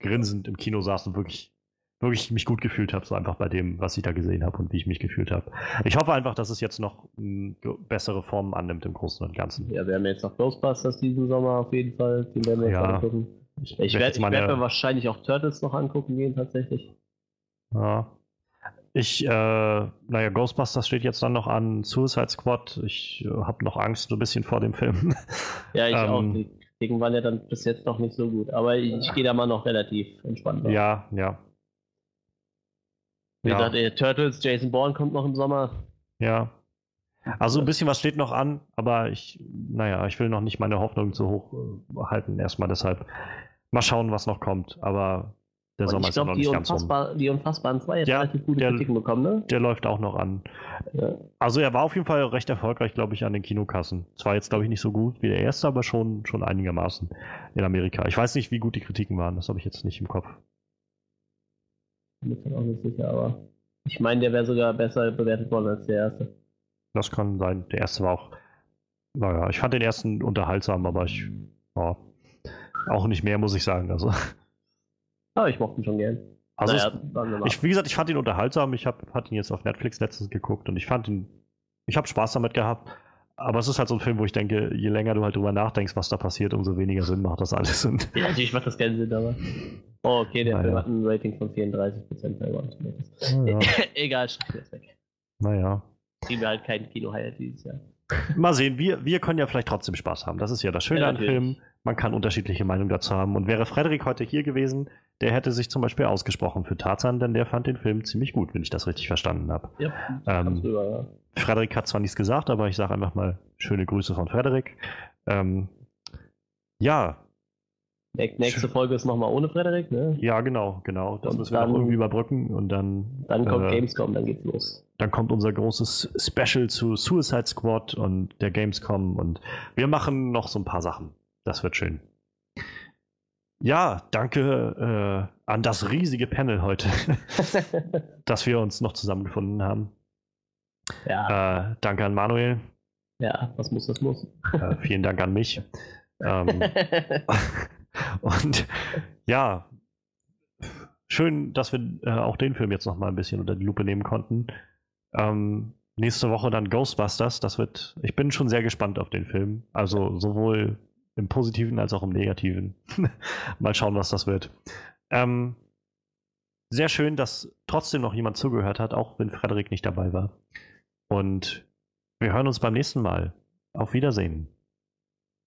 grinsend 0.00 0.48
im 0.48 0.56
Kino 0.56 0.80
saß 0.80 1.06
und 1.06 1.14
wirklich, 1.14 1.52
wirklich 2.00 2.32
mich 2.32 2.44
gut 2.44 2.60
gefühlt 2.60 2.92
habe, 2.92 3.06
so 3.06 3.14
einfach 3.14 3.36
bei 3.36 3.48
dem, 3.48 3.78
was 3.78 3.96
ich 3.96 4.02
da 4.02 4.10
gesehen 4.10 4.44
habe 4.44 4.58
und 4.58 4.72
wie 4.72 4.78
ich 4.78 4.86
mich 4.88 4.98
gefühlt 4.98 5.30
habe. 5.30 5.52
Ich 5.84 5.94
hoffe 5.94 6.12
einfach, 6.12 6.34
dass 6.34 6.50
es 6.50 6.58
jetzt 6.60 6.80
noch 6.80 7.04
mh, 7.18 7.54
bessere 7.88 8.24
Formen 8.24 8.52
annimmt 8.52 8.84
im 8.84 8.94
Großen 8.94 9.24
und 9.24 9.36
Ganzen. 9.36 9.72
Ja, 9.72 9.86
wir 9.86 9.94
haben 9.94 10.06
jetzt 10.06 10.24
noch 10.24 10.36
Ghostbusters 10.36 10.98
diesen 10.98 11.28
Sommer 11.28 11.50
auf 11.58 11.72
jeden 11.72 11.96
Fall. 11.96 12.24
Den 12.34 12.44
werden 12.46 12.60
wir 12.62 12.68
jetzt 12.70 12.74
Ja. 12.80 12.94
angucken. 12.96 13.28
Ich, 13.62 13.78
Ich 13.78 13.94
werd 13.94 14.18
werde 14.20 14.32
werd 14.32 14.48
mir 14.50 14.60
wahrscheinlich 14.60 15.08
auch 15.08 15.18
Turtles 15.22 15.62
noch 15.62 15.74
angucken 15.74 16.16
gehen, 16.16 16.34
tatsächlich. 16.34 16.94
Ja. 17.74 18.06
Ich, 18.94 19.24
äh, 19.24 19.28
naja, 19.28 20.28
Ghostbusters 20.30 20.86
steht 20.86 21.04
jetzt 21.04 21.22
dann 21.22 21.32
noch 21.34 21.46
an, 21.46 21.84
Suicide 21.84 22.28
Squad. 22.30 22.80
Ich 22.84 23.24
äh, 23.24 23.28
habe 23.28 23.64
noch 23.64 23.76
Angst 23.76 24.08
so 24.08 24.16
ein 24.16 24.18
bisschen 24.18 24.44
vor 24.44 24.60
dem 24.60 24.74
Film. 24.74 25.14
Ja, 25.74 25.86
ich 25.88 25.94
Ähm. 25.94 26.10
auch. 26.10 26.22
Die 26.22 26.50
Kritiken 26.78 27.00
waren 27.00 27.12
ja 27.14 27.20
dann 27.20 27.46
bis 27.48 27.64
jetzt 27.64 27.84
noch 27.86 27.98
nicht 27.98 28.14
so 28.14 28.30
gut. 28.30 28.50
Aber 28.50 28.76
ich, 28.76 28.92
ich 28.94 29.12
gehe 29.14 29.24
da 29.24 29.34
mal 29.34 29.46
noch 29.46 29.66
relativ 29.66 30.22
entspannt. 30.24 30.64
drauf. 30.64 30.72
ja, 30.72 31.06
ja, 31.12 31.38
Wie 33.42 33.50
ja. 33.50 33.56
gesagt, 33.56 33.74
äh, 33.74 33.90
Turtles, 33.94 34.42
Jason 34.42 34.70
Bourne 34.70 34.94
kommt 34.94 35.12
noch 35.12 35.24
im 35.24 35.34
Sommer. 35.34 35.70
ja. 36.18 36.50
Also 37.40 37.58
ein 37.60 37.66
bisschen 37.66 37.86
was 37.86 37.98
steht 37.98 38.16
noch 38.16 38.32
an, 38.32 38.60
aber 38.74 39.10
ich, 39.10 39.38
naja, 39.68 40.06
ich 40.06 40.18
will 40.18 40.30
noch 40.30 40.40
nicht 40.40 40.60
meine 40.60 40.78
Hoffnung 40.78 41.12
zu 41.12 41.28
hoch 41.28 41.52
äh, 41.52 42.04
halten. 42.04 42.38
Erstmal 42.38 42.68
deshalb 42.68 43.04
mal 43.72 43.82
schauen, 43.82 44.10
was 44.10 44.26
noch 44.26 44.40
kommt. 44.40 44.78
Aber 44.82 45.34
der 45.78 45.86
Und 45.86 45.90
Sommer 45.92 46.02
ich 46.04 46.08
ist 46.10 46.16
ja 46.16 46.24
noch 46.24 46.34
nicht 46.34 46.50
ganz 46.52 46.70
rum. 46.72 46.88
Die 47.18 47.28
Unfassbaren 47.28 47.80
2 47.80 48.00
hat 48.00 48.08
Ja, 48.08 48.20
relativ 48.20 48.46
gute 48.46 48.58
der- 48.58 48.70
Kritiken 48.70 48.94
bekommen, 48.94 49.22
ne? 49.22 49.44
Der 49.48 49.60
läuft 49.60 49.86
auch 49.86 49.98
noch 50.00 50.16
an. 50.16 50.42
Ja. 50.92 51.14
Also 51.38 51.60
er 51.60 51.72
war 51.72 51.84
auf 51.84 51.94
jeden 51.94 52.06
Fall 52.06 52.24
recht 52.24 52.50
erfolgreich, 52.50 52.94
glaube 52.94 53.14
ich, 53.14 53.24
an 53.24 53.32
den 53.32 53.42
Kinokassen. 53.42 54.06
Zwar 54.16 54.34
jetzt, 54.34 54.50
glaube 54.50 54.64
ich, 54.64 54.70
nicht 54.70 54.80
so 54.80 54.90
gut 54.90 55.22
wie 55.22 55.28
der 55.28 55.38
erste, 55.40 55.68
aber 55.68 55.82
schon, 55.84 56.26
schon 56.26 56.42
einigermaßen 56.42 57.08
in 57.54 57.64
Amerika. 57.64 58.06
Ich 58.08 58.16
weiß 58.16 58.34
nicht, 58.34 58.50
wie 58.50 58.58
gut 58.58 58.74
die 58.74 58.80
Kritiken 58.80 59.16
waren, 59.18 59.36
das 59.36 59.48
habe 59.48 59.58
ich 59.58 59.64
jetzt 59.64 59.84
nicht 59.84 60.00
im 60.00 60.08
Kopf. 60.08 60.26
Bin 62.20 62.36
mir 62.50 62.56
auch 62.56 62.62
nicht 62.62 62.82
sicher, 62.82 63.08
aber 63.10 63.38
ich 63.86 64.00
meine, 64.00 64.20
der 64.20 64.32
wäre 64.32 64.44
sogar 64.44 64.74
besser 64.74 65.12
bewertet 65.12 65.50
worden 65.52 65.68
als 65.68 65.86
der 65.86 65.96
erste. 65.96 66.34
Das 66.94 67.10
kann 67.10 67.38
sein. 67.38 67.64
Der 67.70 67.80
erste 67.80 68.02
war 68.02 68.14
auch, 68.14 68.30
naja, 69.14 69.48
ich 69.48 69.60
fand 69.60 69.74
den 69.74 69.82
ersten 69.82 70.22
unterhaltsam, 70.22 70.84
aber 70.86 71.04
ich, 71.04 71.30
ja, 71.76 71.96
auch 72.90 73.06
nicht 73.06 73.22
mehr, 73.22 73.38
muss 73.38 73.54
ich 73.54 73.64
sagen. 73.64 73.90
Also, 73.90 74.12
Aber 75.34 75.48
ich 75.48 75.58
mochte 75.58 75.80
ihn 75.80 75.84
schon 75.84 75.98
gern. 75.98 76.18
Also 76.56 76.74
naja, 76.74 77.40
es, 77.44 77.54
ich, 77.54 77.62
wie 77.62 77.68
gesagt, 77.68 77.86
ich 77.86 77.94
fand 77.94 78.10
ihn 78.10 78.16
unterhaltsam. 78.16 78.74
Ich 78.74 78.84
habe 78.86 79.04
ihn 79.30 79.36
jetzt 79.36 79.52
auf 79.52 79.62
Netflix 79.62 80.00
letztens 80.00 80.28
geguckt 80.28 80.68
und 80.68 80.76
ich 80.76 80.86
fand 80.86 81.06
ihn, 81.06 81.28
ich 81.86 81.96
habe 81.96 82.08
Spaß 82.08 82.32
damit 82.32 82.54
gehabt. 82.54 82.90
Aber 83.36 83.60
es 83.60 83.68
ist 83.68 83.78
halt 83.78 83.88
so 83.88 83.94
ein 83.94 84.00
Film, 84.00 84.18
wo 84.18 84.24
ich 84.24 84.32
denke, 84.32 84.74
je 84.74 84.88
länger 84.88 85.14
du 85.14 85.22
halt 85.22 85.36
drüber 85.36 85.52
nachdenkst, 85.52 85.94
was 85.94 86.08
da 86.08 86.16
passiert, 86.16 86.54
umso 86.54 86.76
weniger 86.76 87.04
Sinn 87.04 87.22
macht 87.22 87.40
das 87.40 87.52
alles. 87.52 87.84
Und 87.84 88.10
ja, 88.16 88.26
natürlich 88.28 88.52
macht 88.52 88.66
das 88.66 88.76
keinen 88.76 88.96
Sinn, 88.96 89.12
aber. 89.12 89.36
Oh, 90.02 90.24
okay, 90.26 90.42
der 90.42 90.56
naja. 90.56 90.64
Film 90.64 90.76
hat 90.76 90.86
ein 90.88 91.06
Rating 91.06 91.38
von 91.38 91.54
34% 91.54 92.38
bei 92.40 92.50
Rotten 92.50 92.94
ja. 93.46 93.58
Egal, 93.94 94.28
schreib 94.28 94.56
jetzt 94.56 94.72
weg. 94.72 94.96
Naja. 95.38 95.82
Kriegen 96.22 96.40
wir 96.40 96.48
halt 96.48 96.64
kein 96.64 96.90
Kino-Highlight 96.90 97.38
dieses 97.38 97.62
Jahr. 97.62 97.78
Mal 98.36 98.54
sehen, 98.54 98.76
wir, 98.78 99.04
wir 99.04 99.20
können 99.20 99.38
ja 99.38 99.46
vielleicht 99.46 99.68
trotzdem 99.68 99.94
Spaß 99.94 100.26
haben. 100.26 100.38
Das 100.38 100.50
ist 100.50 100.64
ja 100.64 100.72
das 100.72 100.82
Schöne 100.82 101.02
ja, 101.02 101.08
an 101.08 101.18
Filmen. 101.18 101.58
Man 101.84 101.96
kann 101.96 102.14
unterschiedliche 102.14 102.64
Meinungen 102.64 102.88
dazu 102.88 103.14
haben. 103.14 103.36
Und 103.36 103.46
wäre 103.46 103.64
Frederik 103.66 104.04
heute 104.04 104.24
hier 104.24 104.42
gewesen, 104.42 104.90
der 105.20 105.32
hätte 105.32 105.52
sich 105.52 105.70
zum 105.70 105.82
Beispiel 105.82 106.04
ausgesprochen 106.04 106.64
für 106.64 106.76
Tarzan, 106.76 107.18
denn 107.18 107.34
der 107.34 107.46
fand 107.46 107.66
den 107.66 107.76
Film 107.76 108.04
ziemlich 108.04 108.32
gut, 108.32 108.54
wenn 108.54 108.62
ich 108.62 108.70
das 108.70 108.86
richtig 108.86 109.08
verstanden 109.08 109.50
habe. 109.50 109.70
Ja, 109.78 109.92
ähm, 110.26 110.60
ja. 110.62 111.06
Frederik 111.36 111.74
hat 111.76 111.86
zwar 111.86 112.00
nichts 112.00 112.16
gesagt, 112.16 112.50
aber 112.50 112.68
ich 112.68 112.76
sage 112.76 112.94
einfach 112.94 113.14
mal 113.14 113.38
schöne 113.56 113.86
Grüße 113.86 114.14
von 114.14 114.28
Frederik. 114.28 114.76
Ähm, 115.26 115.68
ja. 116.78 117.16
Nächste 118.14 118.68
Folge 118.68 118.94
ist 118.94 119.04
nochmal 119.04 119.30
ohne 119.32 119.48
Frederik, 119.48 119.92
ne? 119.92 120.16
Ja, 120.20 120.40
genau, 120.40 120.80
genau. 120.82 121.18
Das 121.18 121.32
und 121.32 121.38
müssen 121.38 121.52
wir 121.52 121.60
dann, 121.60 121.70
noch 121.70 121.78
irgendwie 121.78 121.94
überbrücken 121.94 122.48
und 122.48 122.68
dann. 122.68 123.24
Dann 123.28 123.46
kommt 123.46 123.66
äh, 123.66 123.76
Gamescom, 123.76 124.12
dann 124.12 124.24
geht's 124.24 124.44
los. 124.44 124.84
Dann 124.98 125.10
kommt 125.10 125.30
unser 125.30 125.52
großes 125.52 126.14
Special 126.16 126.68
zu 126.68 126.96
Suicide 126.96 127.46
Squad 127.46 127.94
und 127.94 128.34
der 128.40 128.50
Gamescom 128.50 129.16
und 129.16 129.40
wir 129.76 129.86
machen 129.86 130.32
noch 130.32 130.48
so 130.48 130.58
ein 130.58 130.64
paar 130.64 130.82
Sachen. 130.82 131.10
Das 131.44 131.62
wird 131.62 131.76
schön. 131.76 132.00
Ja, 133.60 134.06
danke 134.12 135.28
äh, 135.28 135.40
an 135.46 135.62
das 135.62 135.90
riesige 135.90 136.26
Panel 136.26 136.62
heute, 136.62 136.88
dass 138.24 138.46
wir 138.46 138.60
uns 138.60 138.80
noch 138.80 138.92
zusammengefunden 138.92 139.62
haben. 139.62 139.90
Ja. 141.06 141.70
Äh, 141.72 141.76
danke 141.80 142.04
an 142.04 142.14
Manuel. 142.14 142.60
Ja, 143.20 143.52
was 143.56 143.72
muss, 143.72 143.86
das 143.88 144.00
muss. 144.00 144.26
Äh, 144.52 144.76
vielen 144.76 145.02
Dank 145.02 145.20
an 145.20 145.32
mich. 145.32 145.60
Ähm, 146.22 146.48
und 148.20 148.66
ja, 149.26 149.68
schön, 151.08 151.52
dass 151.52 151.72
wir 151.72 151.80
äh, 152.02 152.10
auch 152.10 152.36
den 152.36 152.54
Film 152.54 152.70
jetzt 152.70 152.86
noch 152.86 152.96
mal 152.96 153.08
ein 153.08 153.16
bisschen 153.16 153.40
unter 153.40 153.56
die 153.56 153.64
Lupe 153.64 153.82
nehmen 153.82 154.04
konnten. 154.04 154.46
Ähm, 155.14 155.74
nächste 155.96 156.30
Woche 156.30 156.50
dann 156.50 156.70
Ghostbusters. 156.70 157.40
Das 157.40 157.58
wird, 157.58 157.96
ich 158.02 158.14
bin 158.14 158.30
schon 158.30 158.48
sehr 158.48 158.62
gespannt 158.62 159.00
auf 159.00 159.10
den 159.10 159.26
Film. 159.26 159.64
Also 159.72 160.18
sowohl 160.20 160.78
im 161.18 161.28
Positiven 161.28 161.78
als 161.78 161.92
auch 161.92 162.02
im 162.02 162.10
Negativen. 162.10 162.74
Mal 163.58 163.74
schauen, 163.74 163.96
was 163.96 164.08
das 164.10 164.26
wird. 164.26 164.50
Ähm, 165.10 165.56
sehr 166.70 166.88
schön, 166.88 167.16
dass 167.16 167.54
trotzdem 167.66 168.02
noch 168.02 168.14
jemand 168.14 168.36
zugehört 168.36 168.78
hat, 168.78 168.94
auch 168.94 169.18
wenn 169.18 169.30
Frederik 169.30 169.70
nicht 169.70 169.84
dabei 169.84 170.12
war. 170.12 170.30
Und 171.08 171.66
wir 172.20 172.32
hören 172.32 172.46
uns 172.46 172.60
beim 172.60 172.74
nächsten 172.74 173.02
Mal. 173.02 173.32
Auf 173.72 173.92
Wiedersehen. 173.92 174.48